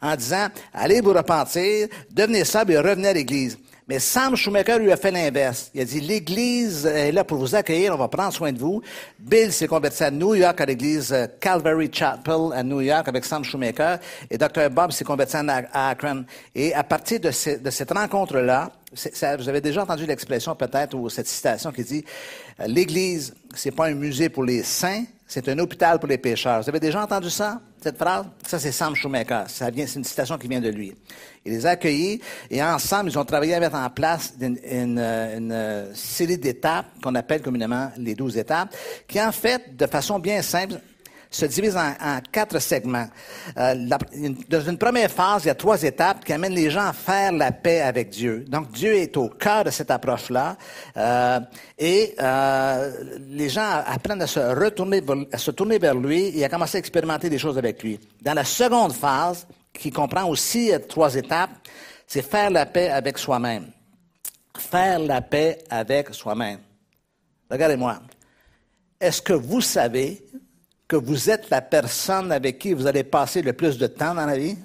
en 0.01 0.15
disant, 0.15 0.47
allez 0.73 1.01
vous 1.01 1.13
repentir, 1.13 1.87
devenez 2.11 2.45
ça, 2.45 2.63
et 2.67 2.77
revenez 2.77 3.09
à 3.09 3.13
l'Église. 3.13 3.57
Mais 3.87 3.99
Sam 3.99 4.35
Schumacher 4.35 4.79
lui 4.79 4.91
a 4.91 4.97
fait 4.97 5.11
l'inverse. 5.11 5.69
Il 5.75 5.81
a 5.81 5.85
dit, 5.85 5.99
l'Église 5.99 6.87
est 6.87 7.11
là 7.11 7.23
pour 7.23 7.37
vous 7.37 7.53
accueillir, 7.53 7.93
on 7.93 7.97
va 7.97 8.07
prendre 8.07 8.33
soin 8.33 8.51
de 8.51 8.57
vous. 8.57 8.81
Bill 9.19 9.53
s'est 9.53 9.67
converti 9.67 10.03
à 10.03 10.09
New 10.09 10.33
York 10.33 10.59
à 10.59 10.65
l'Église 10.65 11.15
Calvary 11.39 11.91
Chapel 11.93 12.51
à 12.53 12.63
New 12.63 12.81
York 12.81 13.07
avec 13.07 13.23
Sam 13.25 13.43
Schumacher. 13.43 13.97
Et 14.31 14.39
Dr. 14.39 14.71
Bob 14.71 14.91
s'est 14.91 15.03
converti 15.03 15.37
à 15.37 15.89
Akron. 15.89 16.25
Et 16.55 16.73
à 16.73 16.83
partir 16.83 17.19
de, 17.19 17.27
de 17.27 17.69
cette 17.69 17.91
rencontre-là, 17.91 18.71
vous 19.37 19.49
avez 19.49 19.61
déjà 19.61 19.83
entendu 19.83 20.07
l'expression 20.07 20.55
peut-être 20.55 20.95
ou 20.95 21.07
cette 21.09 21.27
citation 21.27 21.71
qui 21.71 21.83
dit, 21.83 22.05
euh, 22.59 22.65
l'Église, 22.67 23.35
c'est 23.53 23.71
pas 23.71 23.85
un 23.85 23.93
musée 23.93 24.29
pour 24.29 24.43
les 24.43 24.63
saints, 24.63 25.03
c'est 25.27 25.49
un 25.49 25.57
hôpital 25.59 25.99
pour 25.99 26.07
les 26.07 26.17
pécheurs. 26.17 26.61
Vous 26.61 26.69
avez 26.69 26.79
déjà 26.79 27.03
entendu 27.03 27.29
ça, 27.29 27.59
cette 27.81 27.97
phrase? 27.97 28.25
Ça, 28.45 28.59
c'est 28.59 28.71
Sam 28.71 28.95
Schumacher. 28.95 29.43
Ça 29.47 29.69
vient, 29.69 29.87
c'est 29.87 29.97
une 29.97 30.03
citation 30.03 30.37
qui 30.37 30.47
vient 30.47 30.61
de 30.61 30.69
lui. 30.69 30.93
Il 31.43 31.51
les 31.51 31.65
a 31.65 31.71
accueillis 31.71 32.21
et 32.49 32.63
ensemble, 32.63 33.09
ils 33.09 33.17
ont 33.17 33.25
travaillé 33.25 33.55
à 33.55 33.59
mettre 33.59 33.75
en 33.75 33.89
place 33.89 34.33
une, 34.39 34.59
une, 34.69 34.99
une 34.99 35.91
série 35.95 36.37
d'étapes 36.37 36.87
qu'on 37.03 37.15
appelle 37.15 37.41
communément 37.41 37.91
les 37.97 38.13
douze 38.13 38.37
étapes, 38.37 38.75
qui 39.07 39.19
en 39.21 39.31
fait, 39.31 39.75
de 39.75 39.87
façon 39.87 40.19
bien 40.19 40.41
simple, 40.41 40.75
se 41.35 41.45
divise 41.45 41.75
en, 41.75 42.19
quatre 42.31 42.59
segments. 42.59 43.07
Euh, 43.57 43.75
dans 44.49 44.61
une 44.61 44.77
première 44.77 45.11
phase, 45.11 45.43
il 45.43 45.47
y 45.47 45.51
a 45.51 45.55
trois 45.55 45.81
étapes 45.83 46.23
qui 46.23 46.31
amènent 46.31 46.53
les 46.53 46.69
gens 46.69 46.87
à 46.87 46.93
faire 46.93 47.31
la 47.33 47.51
paix 47.51 47.81
avec 47.81 48.09
Dieu. 48.09 48.45
Donc 48.47 48.71
Dieu 48.71 48.93
est 48.95 49.17
au 49.17 49.27
cœur 49.29 49.65
de 49.65 49.69
cette 49.69 49.91
approche-là 49.91 50.55
euh, 50.95 51.39
et 51.77 52.15
euh, 52.19 52.93
les 53.29 53.49
gens 53.49 53.83
apprennent 53.85 54.21
à 54.21 54.27
se 54.27 54.39
retourner, 54.39 55.03
à 55.31 55.37
se 55.37 55.51
tourner 55.51 55.77
vers 55.77 55.95
lui 55.95 56.37
et 56.37 56.45
à 56.45 56.49
commencer 56.49 56.77
à 56.77 56.79
expérimenter 56.79 57.29
des 57.29 57.37
choses 57.37 57.57
avec 57.57 57.83
lui. 57.83 57.99
Dans 58.21 58.33
la 58.33 58.45
seconde 58.45 58.93
phase, 58.93 59.45
qui 59.73 59.91
comprend 59.91 60.25
aussi 60.29 60.71
trois 60.87 61.13
étapes, 61.15 61.51
c'est 62.07 62.21
faire 62.21 62.49
la 62.49 62.65
paix 62.65 62.89
avec 62.89 63.17
soi-même. 63.17 63.71
Faire 64.57 64.99
la 64.99 65.19
paix 65.19 65.57
avec 65.69 66.13
soi-même. 66.13 66.59
Regardez-moi. 67.51 67.99
Est-ce 69.01 69.21
que 69.21 69.33
vous 69.33 69.59
savez 69.59 70.25
que 70.87 70.95
vous 70.95 71.29
êtes 71.29 71.49
la 71.49 71.61
personne 71.61 72.31
avec 72.31 72.59
qui 72.59 72.73
vous 72.73 72.87
allez 72.87 73.03
passer 73.03 73.41
le 73.41 73.53
plus 73.53 73.77
de 73.77 73.87
temps 73.87 74.13
dans 74.13 74.25
la 74.25 74.37
vie? 74.37 74.57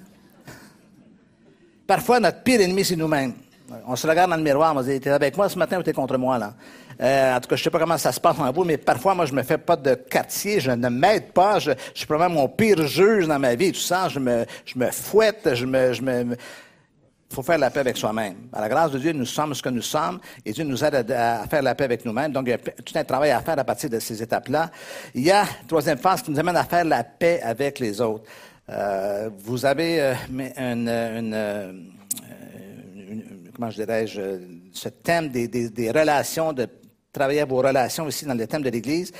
Parfois, 1.87 2.19
notre 2.19 2.43
pire 2.43 2.61
ennemi, 2.61 2.85
c'est 2.85 2.95
nous-mêmes. 2.95 3.33
On 3.87 3.95
se 3.95 4.05
regarde 4.05 4.29
dans 4.29 4.37
le 4.37 4.43
miroir, 4.43 4.75
on 4.75 4.83
se 4.83 4.89
dit, 4.89 4.99
t'es 4.99 5.09
avec 5.09 5.35
moi 5.37 5.49
ce 5.49 5.57
matin 5.57 5.79
ou 5.79 5.83
t'es 5.83 5.93
contre 5.93 6.17
moi, 6.17 6.37
là? 6.37 6.53
Euh, 7.01 7.35
en 7.35 7.39
tout 7.39 7.49
cas, 7.49 7.55
je 7.55 7.63
sais 7.63 7.69
pas 7.69 7.79
comment 7.79 7.97
ça 7.97 8.11
se 8.11 8.19
passe 8.19 8.37
en 8.37 8.51
vous, 8.51 8.63
mais 8.63 8.77
parfois, 8.77 9.15
moi, 9.15 9.25
je 9.25 9.33
me 9.33 9.41
fais 9.41 9.57
pas 9.57 9.75
de 9.75 9.95
quartier, 9.95 10.59
je 10.59 10.71
ne 10.71 10.89
m'aide 10.89 11.31
pas, 11.31 11.57
je, 11.57 11.71
suis 11.95 12.05
probablement 12.05 12.41
mon 12.41 12.47
pire 12.47 12.85
juge 12.85 13.27
dans 13.27 13.39
ma 13.39 13.55
vie, 13.55 13.71
tout 13.71 13.79
ça, 13.79 14.07
je 14.07 14.19
me, 14.19 14.45
je 14.65 14.77
me 14.77 14.91
fouette, 14.91 15.55
je 15.55 15.65
me, 15.65 15.93
je 15.93 16.01
me, 16.01 16.37
il 17.31 17.35
faut 17.35 17.43
faire 17.43 17.57
la 17.57 17.69
paix 17.69 17.79
avec 17.79 17.95
soi-même. 17.95 18.49
À 18.51 18.59
la 18.59 18.67
grâce 18.67 18.91
de 18.91 18.99
Dieu, 18.99 19.13
nous 19.13 19.25
sommes 19.25 19.53
ce 19.53 19.63
que 19.63 19.69
nous 19.69 19.81
sommes 19.81 20.19
et 20.45 20.51
Dieu 20.51 20.65
nous 20.65 20.83
aide 20.83 21.09
à, 21.11 21.47
faire 21.47 21.61
la 21.61 21.75
paix 21.75 21.85
avec 21.85 22.03
nous-mêmes. 22.03 22.33
Donc, 22.33 22.45
il 22.47 22.49
y 22.49 22.53
a 22.53 22.57
tout 22.57 22.93
un 22.93 23.05
travail 23.05 23.31
à 23.31 23.39
faire 23.39 23.57
à 23.57 23.63
partir 23.63 23.89
de 23.89 23.99
ces 23.99 24.21
étapes-là. 24.21 24.69
Il 25.15 25.23
y 25.23 25.31
a 25.31 25.45
troisième 25.65 25.97
phase 25.97 26.21
qui 26.23 26.31
nous 26.31 26.39
amène 26.39 26.57
à 26.57 26.65
faire 26.65 26.83
la 26.83 27.05
paix 27.05 27.39
avec 27.41 27.79
les 27.79 28.01
autres. 28.01 28.25
Euh, 28.69 29.29
vous 29.45 29.65
avez 29.65 30.01
euh, 30.01 30.13
une, 30.29 30.89
une, 30.89 31.33
une, 31.33 31.91
comment 33.55 33.69
je 33.69 33.77
dirais-je, 33.77 34.21
ce 34.73 34.89
thème 34.89 35.29
des, 35.29 35.47
des, 35.47 35.69
des 35.69 35.89
relations, 35.89 36.51
de 36.51 36.67
travailler 37.13 37.45
vos 37.45 37.57
relations 37.57 38.09
ici 38.09 38.25
dans 38.25 38.33
le 38.33 38.45
thème 38.45 38.61
de 38.61 38.69
l'Église. 38.69 39.13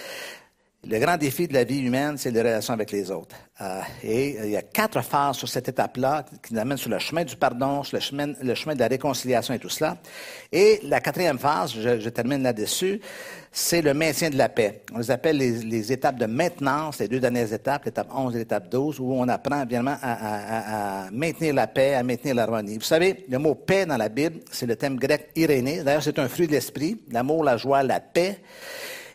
Le 0.89 0.97
grand 0.97 1.15
défi 1.15 1.47
de 1.47 1.53
la 1.53 1.63
vie 1.63 1.81
humaine, 1.81 2.17
c'est 2.17 2.31
les 2.31 2.41
relations 2.41 2.73
avec 2.73 2.91
les 2.91 3.11
autres. 3.11 3.35
Euh, 3.61 3.81
et 4.01 4.37
il 4.45 4.49
y 4.49 4.57
a 4.57 4.63
quatre 4.63 5.03
phases 5.03 5.37
sur 5.37 5.47
cette 5.47 5.69
étape-là 5.69 6.25
qui 6.41 6.55
nous 6.55 6.59
amènent 6.59 6.77
sur 6.77 6.89
le 6.89 6.97
chemin 6.97 7.23
du 7.23 7.35
pardon, 7.35 7.83
sur 7.83 7.97
le 7.97 8.01
chemin, 8.01 8.33
le 8.41 8.55
chemin 8.55 8.73
de 8.73 8.79
la 8.79 8.87
réconciliation 8.87 9.53
et 9.53 9.59
tout 9.59 9.69
cela. 9.69 9.97
Et 10.51 10.79
la 10.81 10.99
quatrième 10.99 11.37
phase, 11.37 11.75
je, 11.75 11.99
je 11.99 12.09
termine 12.09 12.41
là-dessus, 12.41 12.99
c'est 13.51 13.83
le 13.83 13.93
maintien 13.93 14.31
de 14.31 14.37
la 14.37 14.49
paix. 14.49 14.81
On 14.91 14.97
les 14.97 15.11
appelle 15.11 15.37
les, 15.37 15.51
les, 15.59 15.91
étapes 15.91 16.15
de 16.15 16.25
maintenance, 16.25 16.97
les 16.97 17.07
deux 17.07 17.19
dernières 17.19 17.53
étapes, 17.53 17.85
l'étape 17.85 18.07
11 18.11 18.35
et 18.35 18.39
l'étape 18.39 18.67
12, 18.67 18.99
où 18.99 19.13
on 19.13 19.27
apprend 19.27 19.61
évidemment 19.61 19.97
à, 20.01 20.13
à, 20.13 21.05
à, 21.05 21.11
maintenir 21.11 21.53
la 21.53 21.67
paix, 21.67 21.93
à 21.93 22.01
maintenir 22.01 22.33
l'harmonie. 22.33 22.79
Vous 22.79 22.83
savez, 22.83 23.23
le 23.29 23.37
mot 23.37 23.53
paix 23.53 23.85
dans 23.85 23.97
la 23.97 24.09
Bible, 24.09 24.39
c'est 24.51 24.65
le 24.65 24.75
thème 24.75 24.95
grec 24.95 25.29
irénée. 25.35 25.83
D'ailleurs, 25.83 26.01
c'est 26.01 26.17
un 26.17 26.27
fruit 26.27 26.47
de 26.47 26.53
l'esprit, 26.53 27.03
l'amour, 27.11 27.43
la 27.43 27.57
joie, 27.57 27.83
la 27.83 27.99
paix. 27.99 28.39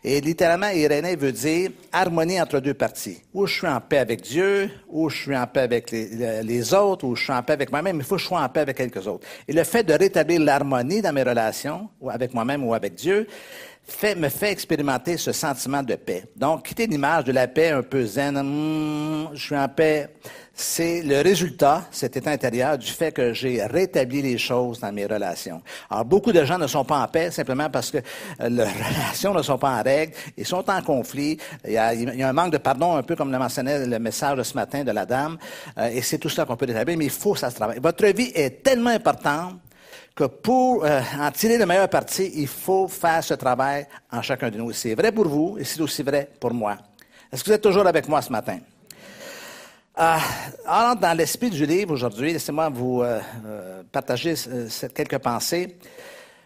Et 0.03 0.21
littéralement, 0.21 0.69
Irénée 0.69 1.15
veut 1.15 1.31
dire 1.31 1.71
harmonie 1.91 2.41
entre 2.41 2.59
deux 2.59 2.73
parties. 2.73 3.21
Ou 3.33 3.45
je 3.47 3.53
suis 3.53 3.67
en 3.67 3.81
paix 3.81 3.99
avec 3.99 4.21
Dieu, 4.21 4.69
ou 4.87 5.09
je 5.09 5.17
suis 5.17 5.37
en 5.37 5.47
paix 5.47 5.61
avec 5.61 5.91
les, 5.91 6.73
autres, 6.73 7.05
ou 7.05 7.15
je 7.15 7.23
suis 7.23 7.33
en 7.33 7.43
paix 7.43 7.53
avec 7.53 7.71
moi-même. 7.71 7.97
Il 7.97 8.03
faut 8.03 8.15
que 8.15 8.21
je 8.21 8.27
sois 8.27 8.41
en 8.41 8.49
paix 8.49 8.61
avec 8.61 8.77
quelques 8.77 9.05
autres. 9.07 9.27
Et 9.47 9.53
le 9.53 9.63
fait 9.63 9.83
de 9.83 9.93
rétablir 9.93 10.39
l'harmonie 10.41 11.01
dans 11.01 11.13
mes 11.13 11.23
relations, 11.23 11.89
ou 11.99 12.09
avec 12.09 12.33
moi-même 12.33 12.63
ou 12.63 12.73
avec 12.73 12.95
Dieu, 12.95 13.27
fait, 13.87 14.15
me 14.15 14.29
fait 14.29 14.51
expérimenter 14.51 15.17
ce 15.17 15.31
sentiment 15.31 15.81
de 15.81 15.95
paix. 15.95 16.25
Donc, 16.35 16.65
quitter 16.67 16.87
l'image 16.87 17.23
de 17.23 17.31
la 17.31 17.47
paix 17.47 17.71
un 17.71 17.83
peu 17.83 18.05
zen, 18.05 18.37
hmm, 18.37 19.29
je 19.33 19.41
suis 19.41 19.57
en 19.57 19.69
paix, 19.69 20.09
c'est 20.59 21.03
le 21.03 21.21
résultat, 21.21 21.85
cet 21.91 22.17
état 22.17 22.31
intérieur, 22.31 22.79
du 22.79 22.87
fait 22.87 23.11
que 23.11 23.31
j'ai 23.31 23.63
rétabli 23.63 24.23
les 24.23 24.39
choses 24.39 24.79
dans 24.79 24.91
mes 24.91 25.05
relations. 25.05 25.61
Alors, 25.87 26.03
beaucoup 26.03 26.31
de 26.31 26.43
gens 26.43 26.57
ne 26.57 26.65
sont 26.65 26.83
pas 26.83 26.99
en 26.99 27.07
paix 27.07 27.29
simplement 27.29 27.69
parce 27.69 27.91
que 27.91 27.99
euh, 27.99 28.49
leurs 28.49 28.67
relations 28.73 29.35
ne 29.35 29.43
sont 29.43 29.59
pas 29.59 29.77
en 29.77 29.83
règle, 29.83 30.13
ils 30.35 30.47
sont 30.47 30.67
en 30.67 30.81
conflit, 30.81 31.37
il 31.63 31.73
y 31.73 31.77
a, 31.77 31.93
il 31.93 32.15
y 32.15 32.23
a 32.23 32.29
un 32.29 32.33
manque 32.33 32.53
de 32.53 32.57
pardon, 32.57 32.95
un 32.95 33.03
peu 33.03 33.15
comme 33.15 33.31
le 33.31 33.37
mentionnait 33.37 33.85
le 33.85 33.99
message 33.99 34.37
de 34.37 34.43
ce 34.43 34.55
matin 34.55 34.83
de 34.83 34.91
la 34.91 35.05
dame, 35.05 35.37
euh, 35.77 35.89
et 35.89 36.01
c'est 36.01 36.17
tout 36.17 36.29
ça 36.29 36.43
qu'on 36.45 36.57
peut 36.57 36.65
rétablir, 36.65 36.97
mais 36.97 37.05
il 37.05 37.11
faut 37.11 37.33
que 37.33 37.39
ça 37.39 37.51
se 37.51 37.55
travaille. 37.55 37.79
Votre 37.79 38.07
vie 38.07 38.31
est 38.33 38.63
tellement 38.63 38.89
importante 38.89 39.59
que 40.15 40.23
pour 40.23 40.83
euh, 40.83 41.01
en 41.19 41.29
tirer 41.29 41.59
le 41.59 41.67
meilleur 41.67 41.87
parti, 41.87 42.31
il 42.33 42.47
faut 42.47 42.87
faire 42.87 43.23
ce 43.23 43.35
travail 43.35 43.85
en 44.11 44.23
chacun 44.23 44.49
de 44.49 44.57
nous. 44.57 44.71
C'est 44.71 44.95
vrai 44.95 45.11
pour 45.11 45.27
vous 45.27 45.57
et 45.59 45.63
c'est 45.63 45.79
aussi 45.81 46.01
vrai 46.01 46.27
pour 46.39 46.51
moi. 46.51 46.77
Est-ce 47.31 47.43
que 47.43 47.51
vous 47.51 47.55
êtes 47.55 47.61
toujours 47.61 47.85
avec 47.85 48.07
moi 48.09 48.23
ce 48.23 48.31
matin? 48.31 48.57
Euh, 49.99 50.17
alors, 50.67 50.95
dans 50.95 51.17
l'esprit 51.17 51.49
du 51.49 51.65
livre 51.65 51.93
aujourd'hui, 51.93 52.31
laissez-moi 52.31 52.69
vous 52.69 53.01
euh, 53.01 53.19
euh, 53.45 53.81
partager 53.91 54.35
quelques 54.93 55.17
pensées. 55.17 55.75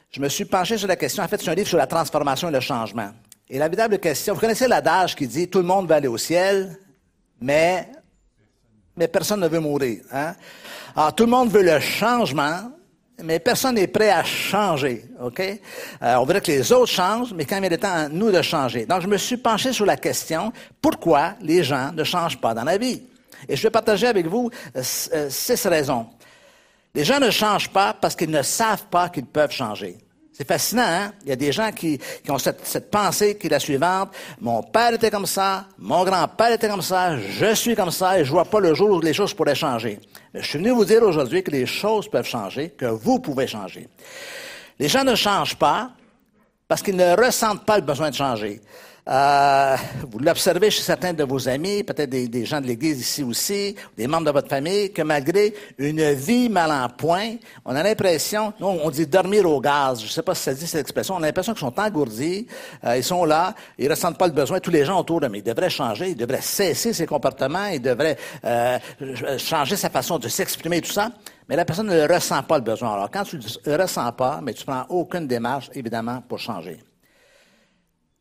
Je 0.10 0.22
me 0.22 0.30
suis 0.30 0.46
penché 0.46 0.78
sur 0.78 0.88
la 0.88 0.96
question, 0.96 1.22
en 1.22 1.28
fait, 1.28 1.42
c'est 1.42 1.50
un 1.50 1.56
livre 1.56 1.68
sur 1.68 1.78
la 1.78 1.88
transformation 1.88 2.48
et 2.48 2.52
le 2.52 2.62
changement. 2.62 3.10
Et 3.50 3.60
la 3.60 3.68
véritable 3.68 4.00
question, 4.00 4.36
vous 4.36 4.40
connaissez 4.40 4.70
l'adage 4.70 5.16
qui 5.18 5.28
dit 5.28 5.50
tout 5.50 5.58
le 5.58 5.66
monde 5.66 5.86
va 5.86 5.96
aller 5.96 6.08
au 6.08 6.18
ciel, 6.18 6.78
mais, 7.42 7.90
mais 8.96 9.10
personne 9.10 9.42
ne 9.42 9.50
veut 9.50 9.60
mourir. 9.60 10.02
Hein? 10.14 10.34
Alors, 10.96 11.14
tout 11.14 11.26
le 11.26 11.32
monde 11.32 11.50
veut 11.50 11.64
le 11.64 11.80
changement, 11.82 12.72
mais 13.22 13.40
personne 13.40 13.76
n'est 13.76 13.88
prêt 13.88 14.12
à 14.12 14.24
changer, 14.24 15.04
OK? 15.22 15.42
Euh, 15.42 16.16
on 16.16 16.20
voudrait 16.20 16.40
que 16.40 16.52
les 16.52 16.72
autres 16.72 16.92
changent, 16.92 17.34
mais 17.34 17.44
quand 17.44 17.62
il 17.62 17.66
est 17.66 17.78
temps 17.78 17.94
à 17.94 18.08
nous 18.08 18.32
de 18.32 18.42
changer. 18.42 18.86
Donc, 18.86 19.02
je 19.02 19.08
me 19.08 19.18
suis 19.18 19.38
penché 19.38 19.74
sur 19.74 19.86
la 19.86 19.98
question, 19.98 20.54
pourquoi 20.82 21.34
les 21.42 21.66
gens 21.66 21.92
ne 21.92 22.06
changent 22.06 22.40
pas 22.40 22.54
dans 22.54 22.64
la 22.64 22.78
vie? 22.78 23.02
Et 23.48 23.56
je 23.56 23.64
vais 23.64 23.70
partager 23.70 24.08
avec 24.08 24.28
vous 24.28 24.50
euh, 24.76 24.84
euh, 25.14 25.30
six 25.30 25.66
raisons. 25.66 26.08
Les 26.94 27.04
gens 27.04 27.20
ne 27.20 27.30
changent 27.30 27.70
pas 27.70 27.94
parce 27.94 28.16
qu'ils 28.16 28.30
ne 28.30 28.42
savent 28.42 28.86
pas 28.88 29.10
qu'ils 29.10 29.26
peuvent 29.26 29.52
changer. 29.52 29.98
C'est 30.34 30.48
fascinant, 30.48 30.88
hein? 30.88 31.12
Il 31.24 31.30
y 31.30 31.32
a 31.32 31.36
des 31.36 31.52
gens 31.52 31.72
qui, 31.72 31.98
qui 31.98 32.32
ont 32.32 32.38
cette, 32.38 32.66
cette, 32.66 32.90
pensée 32.90 33.38
qui 33.38 33.48
est 33.48 33.50
la 33.50 33.60
suivante. 33.60 34.10
Mon 34.40 34.64
père 34.64 34.94
était 34.94 35.12
comme 35.12 35.26
ça, 35.26 35.66
mon 35.78 36.04
grand-père 36.04 36.54
était 36.54 36.70
comme 36.70 36.82
ça, 36.82 37.18
je 37.18 37.54
suis 37.54 37.76
comme 37.76 37.92
ça 37.92 38.20
et 38.20 38.26
je 38.26 38.32
vois 38.32 38.46
pas 38.46 38.60
le 38.60 38.74
jour 38.74 38.90
où 38.90 39.02
les 39.02 39.14
choses 39.14 39.34
pourraient 39.34 39.56
changer. 39.56 40.00
Mais 40.34 40.42
je 40.42 40.48
suis 40.48 40.58
venu 40.58 40.72
vous 40.72 40.86
dire 40.86 41.04
aujourd'hui 41.04 41.44
que 41.44 41.52
les 41.52 41.66
choses 41.66 42.10
peuvent 42.10 42.26
changer, 42.26 42.70
que 42.70 42.86
vous 42.86 43.20
pouvez 43.20 43.46
changer. 43.46 43.88
Les 44.80 44.88
gens 44.88 45.04
ne 45.04 45.16
changent 45.16 45.58
pas 45.58 45.92
parce 46.68 46.82
qu'ils 46.82 46.96
ne 46.96 47.16
ressentent 47.16 47.66
pas 47.66 47.76
le 47.76 47.84
besoin 47.84 48.10
de 48.10 48.16
changer. 48.16 48.62
Euh, 49.08 49.76
vous 50.12 50.20
l'observez 50.20 50.70
chez 50.70 50.84
certains 50.84 51.14
de 51.14 51.24
vos 51.24 51.50
amis, 51.50 51.84
peut-être 51.84 52.10
des, 52.10 52.46
gens 52.46 52.62
de 52.62 52.68
l'Église 52.68 53.02
ici 53.02 53.24
aussi, 53.24 53.76
des 53.98 54.06
membres 54.06 54.26
de 54.26 54.32
votre 54.32 54.48
famille, 54.48 54.94
que 54.94 55.02
malgré 55.02 55.54
une 55.80 56.14
vie 56.14 56.50
mal 56.50 56.72
en 56.72 56.88
point, 56.88 57.36
on 57.66 57.76
a 57.76 57.82
l'impression, 57.82 58.54
nous 58.60 58.68
on 58.68 58.90
dit 58.92 59.08
dormir 59.08 59.50
au 59.50 59.60
gaz, 59.60 60.02
je 60.02 60.06
ne 60.06 60.10
sais 60.10 60.22
pas 60.22 60.36
si 60.36 60.44
ça 60.44 60.54
dit 60.54 60.68
cette 60.68 60.82
expression, 60.82 61.16
on 61.16 61.24
a 61.24 61.26
l'impression 61.26 61.54
qu'ils 61.54 61.62
sont 61.62 61.80
engourdis, 61.80 62.46
euh, 62.86 62.98
ils 62.98 63.04
sont 63.04 63.26
là, 63.26 63.56
ils 63.80 63.90
ressentent 63.90 64.20
pas 64.20 64.28
le 64.28 64.34
besoin, 64.34 64.60
tous 64.60 64.72
les 64.72 64.86
gens 64.86 65.00
autour 65.00 65.20
de 65.20 65.28
mais 65.28 65.40
ils 65.40 65.44
devraient 65.44 65.70
changer, 65.70 66.10
ils 66.10 66.16
devraient 66.16 66.42
cesser 66.42 66.94
ses 66.94 67.08
comportements, 67.08 67.68
ils 67.68 67.82
devraient 67.82 68.18
euh, 68.46 68.78
changer 69.40 69.78
sa 69.78 69.90
façon 69.90 70.20
de 70.20 70.28
s'exprimer, 70.28 70.80
tout 70.82 70.92
ça. 70.92 71.12
Mais 71.50 71.56
la 71.56 71.66
personne 71.66 71.88
ne 71.88 72.08
ressent 72.08 72.44
pas 72.44 72.58
le 72.58 72.64
besoin. 72.64 72.94
Alors, 72.94 73.10
quand 73.12 73.24
tu 73.24 73.36
ne 73.36 73.42
le 73.66 73.82
ressens 73.82 74.12
pas, 74.14 74.40
mais 74.42 74.54
tu 74.54 74.64
prends 74.64 74.86
aucune 74.88 75.28
démarche, 75.28 75.70
évidemment, 75.74 76.22
pour 76.22 76.40
changer. 76.40 76.80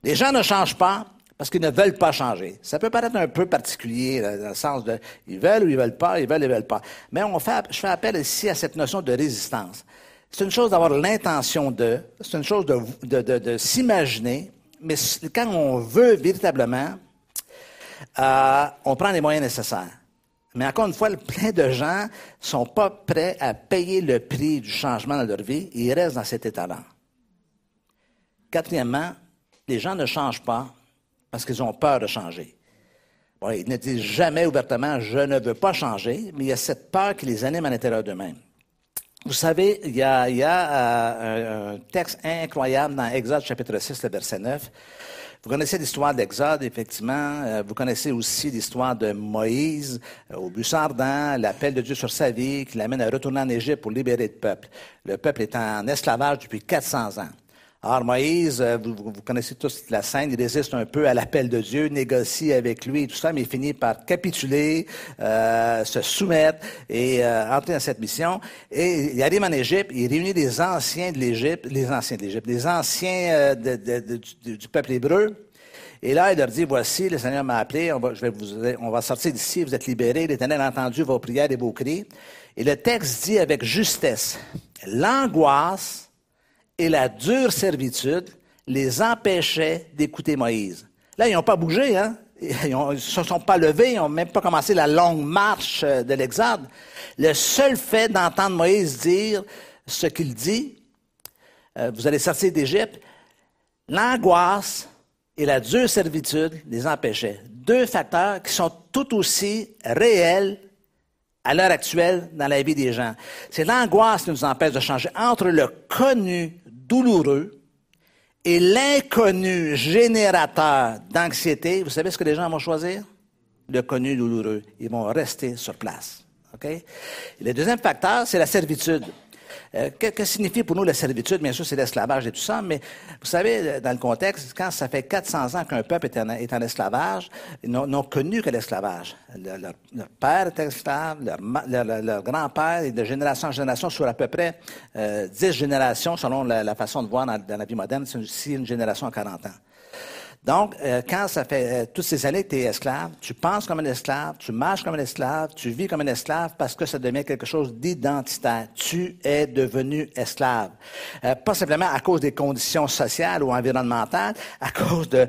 Les 0.03 0.15
gens 0.15 0.33
ne 0.33 0.43
changent 0.43 0.77
pas 0.77 1.07
parce 1.37 1.49
qu'ils 1.49 1.61
ne 1.63 1.71
veulent 1.71 1.97
pas 1.97 2.13
changer. 2.13 2.59
Ça 2.61 2.79
peut 2.79 2.91
paraître 2.91 3.17
un 3.17 3.29
peu 3.29 3.47
particulier, 3.47 4.21
dans 4.21 4.49
le 4.49 4.55
sens 4.55 4.85
de 4.85 4.99
ils 5.27 5.39
veulent 5.39 5.65
ou 5.65 5.69
ils 5.69 5.77
veulent 5.77 5.97
pas, 5.97 6.21
ils 6.21 6.29
veulent 6.29 6.43
ou 6.43 6.45
ils 6.45 6.51
veulent 6.51 6.67
pas. 6.67 6.83
Mais 7.13 7.23
on 7.23 7.39
fait, 7.39 7.65
je 7.71 7.79
fais 7.79 7.89
appel 7.89 8.17
ici 8.17 8.49
à 8.49 8.55
cette 8.55 8.77
notion 8.77 9.01
de 9.01 9.13
résistance. 9.13 9.85
C'est 10.31 10.45
une 10.45 10.51
chose 10.51 10.71
d'avoir 10.71 10.91
l'intention 10.91 11.71
de, 11.71 12.01
c'est 12.21 12.37
une 12.37 12.45
chose 12.45 12.67
de, 12.67 13.57
s'imaginer, 13.57 14.53
mais 14.81 14.95
quand 15.35 15.47
on 15.49 15.79
veut 15.79 16.15
véritablement, 16.15 16.91
euh, 18.19 18.67
on 18.85 18.95
prend 18.97 19.11
les 19.11 19.21
moyens 19.21 19.43
nécessaires. 19.43 19.99
Mais 20.55 20.67
encore 20.67 20.87
une 20.87 20.95
fois, 20.95 21.09
plein 21.11 21.53
de 21.53 21.71
gens 21.71 22.07
sont 22.39 22.67
pas 22.67 22.91
prêts 22.91 23.37
à 23.41 23.55
payer 23.55 24.01
le 24.01 24.19
prix 24.19 24.61
du 24.61 24.71
changement 24.71 25.17
dans 25.17 25.25
leur 25.25 25.43
vie 25.43 25.71
et 25.73 25.85
ils 25.85 25.93
restent 25.93 26.17
dans 26.17 26.25
cet 26.25 26.45
état-là. 26.45 26.81
Quatrièmement, 28.51 29.13
les 29.71 29.79
gens 29.79 29.95
ne 29.95 30.07
changent 30.07 30.43
pas 30.43 30.67
parce 31.31 31.45
qu'ils 31.45 31.63
ont 31.63 31.73
peur 31.73 32.01
de 32.01 32.07
changer. 32.07 32.57
Ils 33.43 33.69
ne 33.69 33.77
disent 33.77 34.03
jamais 34.03 34.45
ouvertement 34.45 35.01
je 35.01 35.19
ne 35.19 35.39
veux 35.39 35.55
pas 35.55 35.73
changer, 35.73 36.31
mais 36.35 36.45
il 36.45 36.49
y 36.49 36.53
a 36.53 36.57
cette 36.57 36.91
peur 36.91 37.17
qui 37.17 37.25
les 37.25 37.45
anime 37.45 37.65
à 37.65 37.71
l'intérieur 37.71 38.03
d'eux-mêmes. 38.03 38.37
Vous 39.25 39.35
savez, 39.35 39.81
il 39.85 39.95
y 39.97 40.03
a, 40.03 40.29
il 40.29 40.37
y 40.37 40.43
a 40.43 40.71
euh, 40.71 41.75
un, 41.75 41.79
texte 41.93 42.21
incroyable 42.25 42.95
dans 42.95 43.07
Exode 43.09 43.43
chapitre 43.43 43.79
6, 43.79 44.03
le 44.03 44.09
verset 44.09 44.39
9. 44.39 44.71
Vous 45.43 45.51
connaissez 45.51 45.79
l'histoire 45.79 46.15
d'Exode, 46.15 46.63
effectivement. 46.63 47.43
Euh, 47.45 47.63
vous 47.67 47.75
connaissez 47.75 48.13
aussi 48.13 48.51
l'histoire 48.51 48.97
de 48.97 49.13
Moïse 49.13 50.01
euh, 50.33 50.37
au 50.37 50.51
bus 50.51 50.73
ardent, 50.73 51.39
l'appel 51.39 51.75
de 51.75 51.83
Dieu 51.83 51.95
sur 51.95 52.11
sa 52.11 52.31
vie 52.31 52.65
qui 52.65 52.79
l'amène 52.79 53.03
à 53.03 53.11
retourner 53.11 53.41
en 53.41 53.49
Égypte 53.49 53.83
pour 53.83 53.91
libérer 53.91 54.27
le 54.27 54.41
peuple. 54.41 54.69
Le 55.05 55.17
peuple 55.19 55.43
est 55.43 55.55
en 55.55 55.87
esclavage 55.87 56.41
depuis 56.41 56.61
400 56.61 57.19
ans. 57.19 57.29
Alors 57.83 58.05
Moïse, 58.05 58.61
euh, 58.61 58.77
vous, 58.77 58.95
vous, 58.95 59.23
connaissez 59.25 59.55
tous 59.55 59.85
la 59.89 60.03
scène, 60.03 60.31
il 60.31 60.37
résiste 60.37 60.75
un 60.75 60.85
peu 60.85 61.09
à 61.09 61.15
l'appel 61.15 61.49
de 61.49 61.63
Dieu, 61.63 61.87
négocie 61.89 62.53
avec 62.53 62.85
lui 62.85 63.05
et 63.05 63.07
tout 63.07 63.17
ça, 63.17 63.33
mais 63.33 63.41
il 63.41 63.47
finit 63.47 63.73
par 63.73 64.05
capituler, 64.05 64.87
euh, 65.19 65.83
se 65.87 66.03
soumettre 66.03 66.59
et 66.91 67.25
euh, 67.25 67.51
entrer 67.51 67.73
dans 67.73 67.81
cette 67.81 67.99
mission. 67.99 68.39
Et 68.71 69.13
il 69.15 69.23
arrive 69.23 69.43
en 69.45 69.53
Égypte, 69.53 69.93
il 69.95 70.09
réunit 70.09 70.35
les 70.35 70.61
anciens 70.61 71.11
de 71.11 71.17
l'Égypte, 71.17 71.69
les 71.71 71.91
anciens 71.91 72.19
de 72.19 72.23
l'Égypte, 72.23 72.47
les 72.47 72.67
anciens 72.67 73.33
euh, 73.33 73.55
de, 73.55 74.19
du, 74.45 74.59
du, 74.59 74.69
peuple 74.69 74.93
hébreu. 74.93 75.49
Et 76.03 76.13
là, 76.13 76.33
il 76.33 76.39
leur 76.39 76.49
dit, 76.49 76.67
voici, 76.67 77.09
le 77.09 77.17
Seigneur 77.17 77.45
m'a 77.45 77.57
appelé, 77.57 77.95
on 77.95 77.99
va, 77.99 78.13
je 78.13 78.21
vais 78.21 78.31
vous, 78.31 78.63
on 78.79 78.91
va 78.91 79.01
sortir 79.01 79.33
d'ici, 79.33 79.65
vous 79.65 79.75
êtes 79.75 79.87
libérés, 79.87 80.27
l'Éternel 80.27 80.61
a 80.61 80.69
entendu 80.69 81.03
vos 81.03 81.19
prières 81.19 81.51
et 81.51 81.57
vos 81.57 81.73
cris. 81.73 82.05
Et 82.59 82.63
le 82.63 82.77
texte 82.77 83.25
dit 83.25 83.39
avec 83.39 83.65
justesse, 83.65 84.39
l'angoisse 84.87 86.10
et 86.81 86.89
la 86.89 87.11
dure 87.11 87.53
servitude 87.53 88.31
les 88.67 89.03
empêchait 89.03 89.91
d'écouter 89.93 90.35
Moïse. 90.35 90.89
Là, 91.19 91.29
ils 91.29 91.35
n'ont 91.35 91.43
pas 91.43 91.57
bougé, 91.57 91.95
hein? 91.95 92.17
Ils 92.41 92.75
ne 92.75 92.97
se 92.97 93.23
sont 93.23 93.39
pas 93.39 93.59
levés, 93.59 93.93
ils 93.93 93.97
n'ont 93.97 94.09
même 94.09 94.31
pas 94.31 94.41
commencé 94.41 94.73
la 94.73 94.87
longue 94.87 95.23
marche 95.23 95.85
de 95.85 96.15
l'Exode. 96.15 96.63
Le 97.19 97.35
seul 97.35 97.77
fait 97.77 98.11
d'entendre 98.11 98.57
Moïse 98.57 98.99
dire 98.99 99.43
ce 99.87 100.07
qu'il 100.07 100.35
dit, 100.35 100.83
euh, 101.77 101.91
vous 101.95 102.07
allez 102.07 102.19
sortir 102.19 102.51
d'Égypte, 102.51 102.99
l'angoisse 103.87 104.89
et 105.37 105.45
la 105.45 105.61
dure 105.61 105.91
servitude 105.91 106.63
les 106.67 106.87
empêchaient. 106.87 107.43
Deux 107.47 107.85
facteurs 107.85 108.43
qui 108.43 108.55
sont 108.55 108.73
tout 108.91 109.15
aussi 109.15 109.77
réels 109.85 110.59
à 111.45 111.53
l'heure 111.53 111.71
actuelle 111.71 112.31
dans 112.33 112.49
la 112.49 112.63
vie 112.63 112.75
des 112.75 112.95
gens. 112.95 113.15
C'est 113.51 113.65
l'angoisse 113.65 114.23
qui 114.23 114.31
nous 114.31 114.45
empêche 114.45 114.73
de 114.73 114.81
changer 114.81 115.11
entre 115.15 115.49
le 115.49 115.69
connu 115.89 116.59
douloureux 116.91 117.63
et 118.45 118.59
l'inconnu 118.59 119.77
générateur 119.77 120.99
d'anxiété, 121.11 121.83
vous 121.83 121.91
savez 121.91 122.11
ce 122.11 122.19
que 122.19 122.25
les 122.25 122.35
gens 122.35 122.51
vont 122.51 122.59
choisir? 122.59 123.05
Le 123.69 123.83
connu 123.83 124.17
douloureux. 124.17 124.63
Ils 124.81 124.91
vont 124.91 125.05
rester 125.05 125.57
sur 125.57 125.77
place. 125.77 126.25
OK? 126.53 126.65
Et 126.65 126.85
le 127.41 127.55
deuxième 127.55 127.79
facteur, 127.79 128.27
c'est 128.27 128.39
la 128.39 128.47
servitude. 128.47 129.05
Euh, 129.73 129.91
que, 129.97 130.09
que 130.09 130.25
signifie 130.25 130.65
pour 130.65 130.75
nous 130.75 130.83
la 130.83 130.93
servitude? 130.95 131.41
Bien 131.41 131.53
sûr, 131.53 131.65
c'est 131.65 131.77
l'esclavage 131.77 132.27
et 132.27 132.33
tout 132.33 132.41
ça, 132.41 132.61
mais 132.61 132.81
vous 133.21 133.27
savez, 133.27 133.81
dans 133.81 133.93
le 133.93 133.99
contexte, 133.99 134.53
quand 134.57 134.71
ça 134.73 134.89
fait 134.89 135.05
400 135.05 135.55
ans 135.55 135.65
qu'un 135.65 135.83
peuple 135.85 136.07
est 136.07 136.19
en, 136.19 136.29
est 136.31 136.53
en 136.53 136.61
esclavage, 136.61 137.31
ils 137.63 137.71
n'ont 137.71 138.03
connu 138.03 138.43
que 138.43 138.51
l'esclavage. 138.51 139.15
Leur, 139.39 139.59
leur- 139.59 140.09
père 140.19 140.49
était 140.49 140.65
esclave, 140.65 141.19
leur, 141.23 141.39
leur- 141.69 142.03
leur- 142.03 142.23
grand-père, 142.25 142.83
et 142.83 142.91
de 142.91 143.05
génération 143.05 143.47
en 143.49 143.53
génération, 143.53 143.89
sur 143.91 144.09
à 144.09 144.15
peu 144.15 144.27
près 144.27 144.59
euh, 144.97 145.29
10 145.29 145.53
générations, 145.53 146.17
selon 146.17 146.43
la, 146.43 146.65
la 146.65 146.75
façon 146.75 147.05
de 147.05 147.09
voir 147.09 147.27
dans, 147.27 147.39
dans 147.39 147.57
la 147.57 147.65
vie 147.65 147.77
moderne, 147.77 148.05
c'est 148.07 148.19
aussi 148.19 148.55
une 148.55 148.67
génération 148.67 149.07
à 149.07 149.13
40 149.13 149.47
ans. 149.47 149.51
Donc, 150.43 150.75
euh, 150.83 151.03
quand 151.07 151.29
ça 151.29 151.45
fait 151.45 151.83
euh, 151.83 151.87
toutes 151.93 152.05
ces 152.05 152.25
années 152.25 152.45
que 152.45 152.49
tu 152.49 152.57
es 152.57 152.63
esclave, 152.63 153.11
tu 153.21 153.35
penses 153.35 153.67
comme 153.67 153.81
un 153.81 153.85
esclave, 153.85 154.37
tu 154.39 154.53
marches 154.53 154.83
comme 154.83 154.95
un 154.95 154.99
esclave, 154.99 155.51
tu 155.55 155.69
vis 155.69 155.87
comme 155.87 156.01
un 156.01 156.07
esclave 156.07 156.55
parce 156.57 156.75
que 156.75 156.87
ça 156.87 156.99
devient 156.99 157.25
quelque 157.25 157.45
chose 157.45 157.75
d'identitaire. 157.75 158.69
Tu 158.75 159.19
es 159.23 159.47
devenu 159.47 160.09
esclave. 160.17 160.71
Euh, 161.25 161.35
pas 161.35 161.53
simplement 161.53 161.89
à 161.93 162.01
cause 162.01 162.21
des 162.21 162.33
conditions 162.33 162.89
sociales 162.89 163.43
ou 163.43 163.53
environnementales, 163.53 164.35
à 164.63 164.71
cause 164.71 165.11
de, 165.11 165.29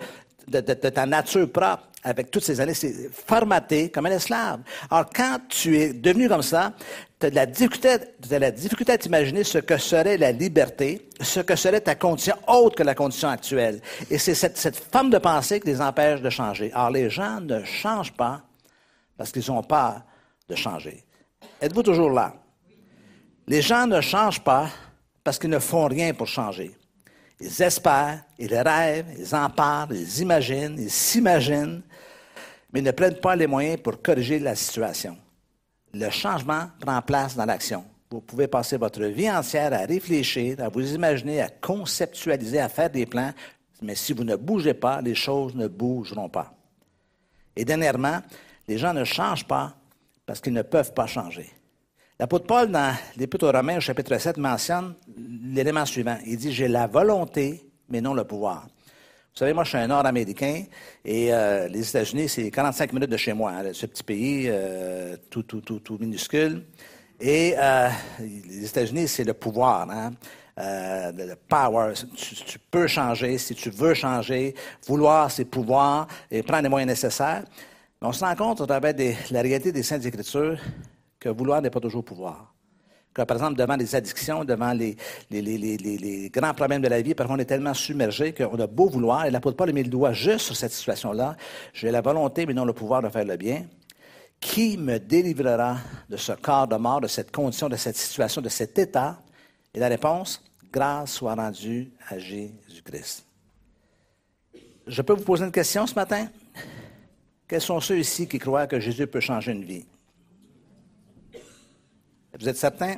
ta 0.49 1.05
nature 1.05 1.51
propre. 1.51 1.90
Avec 2.03 2.31
toutes 2.31 2.43
ces 2.43 2.59
années, 2.59 2.73
c'est 2.73 3.09
formaté 3.13 3.91
comme 3.91 4.07
un 4.07 4.11
esclave. 4.11 4.61
Alors, 4.89 5.05
quand 5.15 5.37
tu 5.47 5.77
es 5.77 5.93
devenu 5.93 6.27
comme 6.27 6.41
ça, 6.41 6.73
tu 7.19 7.27
as 7.27 7.29
de 7.29 7.35
la 7.35 7.45
difficulté, 7.45 8.91
à 8.91 8.97
t'imaginer 8.97 9.43
ce 9.43 9.59
que 9.59 9.77
serait 9.77 10.17
la 10.17 10.31
liberté, 10.31 11.07
ce 11.19 11.41
que 11.41 11.55
serait 11.55 11.81
ta 11.81 11.93
condition 11.93 12.35
autre 12.47 12.77
que 12.77 12.83
la 12.83 12.95
condition 12.95 13.29
actuelle. 13.29 13.81
Et 14.09 14.17
c'est 14.17 14.33
cette, 14.33 14.57
cette 14.57 14.77
forme 14.77 15.11
de 15.11 15.19
pensée 15.19 15.59
qui 15.59 15.67
les 15.67 15.79
empêche 15.79 16.21
de 16.21 16.29
changer. 16.31 16.71
Alors, 16.73 16.89
les 16.89 17.09
gens 17.09 17.39
ne 17.39 17.63
changent 17.63 18.13
pas 18.13 18.41
parce 19.15 19.31
qu'ils 19.31 19.51
ont 19.51 19.61
peur 19.61 20.01
de 20.49 20.55
changer. 20.55 21.03
Êtes-vous 21.61 21.83
toujours 21.83 22.09
là? 22.09 22.33
Les 23.47 23.61
gens 23.61 23.85
ne 23.85 24.01
changent 24.01 24.43
pas 24.43 24.69
parce 25.23 25.37
qu'ils 25.37 25.51
ne 25.51 25.59
font 25.59 25.85
rien 25.85 26.13
pour 26.13 26.27
changer. 26.27 26.75
Ils 27.39 27.61
espèrent, 27.61 28.23
ils 28.37 28.55
rêvent, 28.55 29.07
ils 29.17 29.35
en 29.35 29.49
parlent, 29.49 29.95
ils 29.95 30.19
imaginent, 30.21 30.75
ils 30.77 30.91
s'imaginent, 30.91 31.81
mais 32.73 32.81
ne 32.81 32.91
prennent 32.91 33.19
pas 33.19 33.35
les 33.35 33.47
moyens 33.47 33.81
pour 33.81 34.01
corriger 34.01 34.39
la 34.39 34.55
situation. 34.55 35.17
Le 35.93 36.09
changement 36.09 36.69
prend 36.79 37.01
place 37.01 37.35
dans 37.35 37.45
l'action. 37.45 37.83
Vous 38.09 38.21
pouvez 38.21 38.47
passer 38.47 38.77
votre 38.77 39.03
vie 39.03 39.29
entière 39.29 39.73
à 39.73 39.85
réfléchir, 39.85 40.59
à 40.59 40.69
vous 40.69 40.93
imaginer, 40.93 41.41
à 41.41 41.49
conceptualiser, 41.49 42.59
à 42.59 42.69
faire 42.69 42.89
des 42.89 43.05
plans, 43.05 43.31
mais 43.81 43.95
si 43.95 44.13
vous 44.13 44.23
ne 44.23 44.35
bougez 44.35 44.73
pas, 44.73 45.01
les 45.01 45.15
choses 45.15 45.55
ne 45.55 45.67
bougeront 45.67 46.29
pas. 46.29 46.53
Et 47.55 47.65
dernièrement, 47.65 48.19
les 48.67 48.77
gens 48.77 48.93
ne 48.93 49.03
changent 49.03 49.47
pas 49.47 49.75
parce 50.25 50.39
qu'ils 50.39 50.53
ne 50.53 50.61
peuvent 50.61 50.93
pas 50.93 51.07
changer. 51.07 51.49
L'apôtre 52.19 52.45
Paul, 52.45 52.69
dans 52.69 52.95
l'Épître 53.17 53.47
aux 53.47 53.51
Romains, 53.51 53.77
au 53.77 53.81
chapitre 53.81 54.17
7, 54.17 54.37
mentionne 54.37 54.93
l'élément 55.17 55.85
suivant. 55.85 56.17
Il 56.25 56.37
dit 56.37 56.51
J'ai 56.51 56.67
la 56.67 56.85
volonté, 56.85 57.67
mais 57.89 57.99
non 57.99 58.13
le 58.13 58.23
pouvoir. 58.23 58.67
Vous 59.33 59.37
savez, 59.39 59.53
moi, 59.53 59.63
je 59.63 59.69
suis 59.69 59.77
un 59.77 59.87
Nord-Américain 59.87 60.63
et 61.05 61.33
euh, 61.33 61.67
les 61.69 61.87
États-Unis, 61.87 62.27
c'est 62.27 62.51
45 62.51 62.91
minutes 62.93 63.09
de 63.09 63.17
chez 63.17 63.31
moi, 63.33 63.51
hein, 63.51 63.63
ce 63.71 63.85
petit 63.85 64.03
pays 64.03 64.45
euh, 64.49 65.15
tout, 65.29 65.43
tout, 65.43 65.61
tout, 65.61 65.79
tout 65.79 65.97
minuscule. 65.97 66.65
Et 67.19 67.53
euh, 67.57 67.87
les 68.19 68.65
États-Unis, 68.65 69.07
c'est 69.07 69.23
le 69.23 69.33
pouvoir. 69.33 69.89
Hein? 69.89 70.11
Euh, 70.59 71.11
le 71.13 71.35
power. 71.47 71.93
Tu, 72.15 72.35
tu 72.35 72.59
peux 72.59 72.87
changer 72.87 73.37
si 73.37 73.55
tu 73.55 73.69
veux 73.69 73.93
changer. 73.93 74.53
Vouloir, 74.85 75.31
c'est 75.31 75.45
pouvoir 75.45 76.07
et 76.29 76.43
prendre 76.43 76.63
les 76.63 76.69
moyens 76.69 76.89
nécessaires. 76.89 77.43
Mais 78.01 78.07
on 78.09 78.11
se 78.11 78.25
rend 78.25 78.35
compte, 78.35 78.59
à 78.61 78.67
travers 78.67 78.93
des- 78.93 79.15
la 79.31 79.41
réalité 79.41 79.71
des 79.71 79.83
Saintes 79.83 80.05
Écritures, 80.05 80.59
que 81.19 81.29
vouloir 81.29 81.61
n'est 81.61 81.69
pas 81.69 81.79
toujours 81.79 82.03
pouvoir. 82.03 82.50
Que, 83.13 83.23
par 83.23 83.37
exemple, 83.37 83.57
devant 83.57 83.75
les 83.75 83.93
addictions, 83.93 84.45
devant 84.45 84.71
les, 84.71 84.95
grands 86.29 86.53
problèmes 86.53 86.81
de 86.81 86.87
la 86.87 87.01
vie, 87.01 87.13
parfois 87.13 87.35
on 87.35 87.39
est 87.39 87.45
tellement 87.45 87.73
submergé 87.73 88.33
qu'on 88.33 88.57
a 88.57 88.67
beau 88.67 88.87
vouloir, 88.87 89.25
et 89.25 89.31
l'apôtre 89.31 89.57
Paul 89.57 89.73
mis 89.73 89.83
le 89.83 89.89
doigt 89.89 90.13
juste 90.13 90.45
sur 90.45 90.55
cette 90.55 90.71
situation-là. 90.71 91.35
J'ai 91.73 91.91
la 91.91 92.01
volonté, 92.01 92.45
mais 92.45 92.53
non 92.53 92.63
le 92.63 92.73
pouvoir 92.73 93.01
de 93.01 93.09
faire 93.09 93.25
le 93.25 93.35
bien. 93.35 93.65
Qui 94.39 94.77
me 94.77 94.97
délivrera 94.97 95.77
de 96.09 96.17
ce 96.17 96.31
corps 96.31 96.67
de 96.67 96.75
mort, 96.77 97.01
de 97.01 97.07
cette 97.07 97.31
condition, 97.31 97.67
de 97.67 97.75
cette 97.75 97.97
situation, 97.97 98.41
de 98.41 98.49
cet 98.49 98.79
état? 98.79 99.19
Et 99.73 99.79
la 99.79 99.89
réponse, 99.89 100.41
grâce 100.71 101.11
soit 101.11 101.35
rendue 101.35 101.91
à 102.09 102.17
Jésus-Christ. 102.17 103.25
Je 104.87 105.01
peux 105.01 105.13
vous 105.13 105.23
poser 105.23 105.45
une 105.45 105.51
question 105.51 105.85
ce 105.85 105.93
matin? 105.93 106.27
Quels 107.47 107.61
sont 107.61 107.79
ceux 107.81 107.99
ici 107.99 108.27
qui 108.27 108.39
croient 108.39 108.67
que 108.67 108.79
Jésus 108.79 109.05
peut 109.05 109.19
changer 109.19 109.51
une 109.51 109.65
vie? 109.65 109.85
Vous 112.41 112.49
êtes 112.49 112.57
certains? 112.57 112.95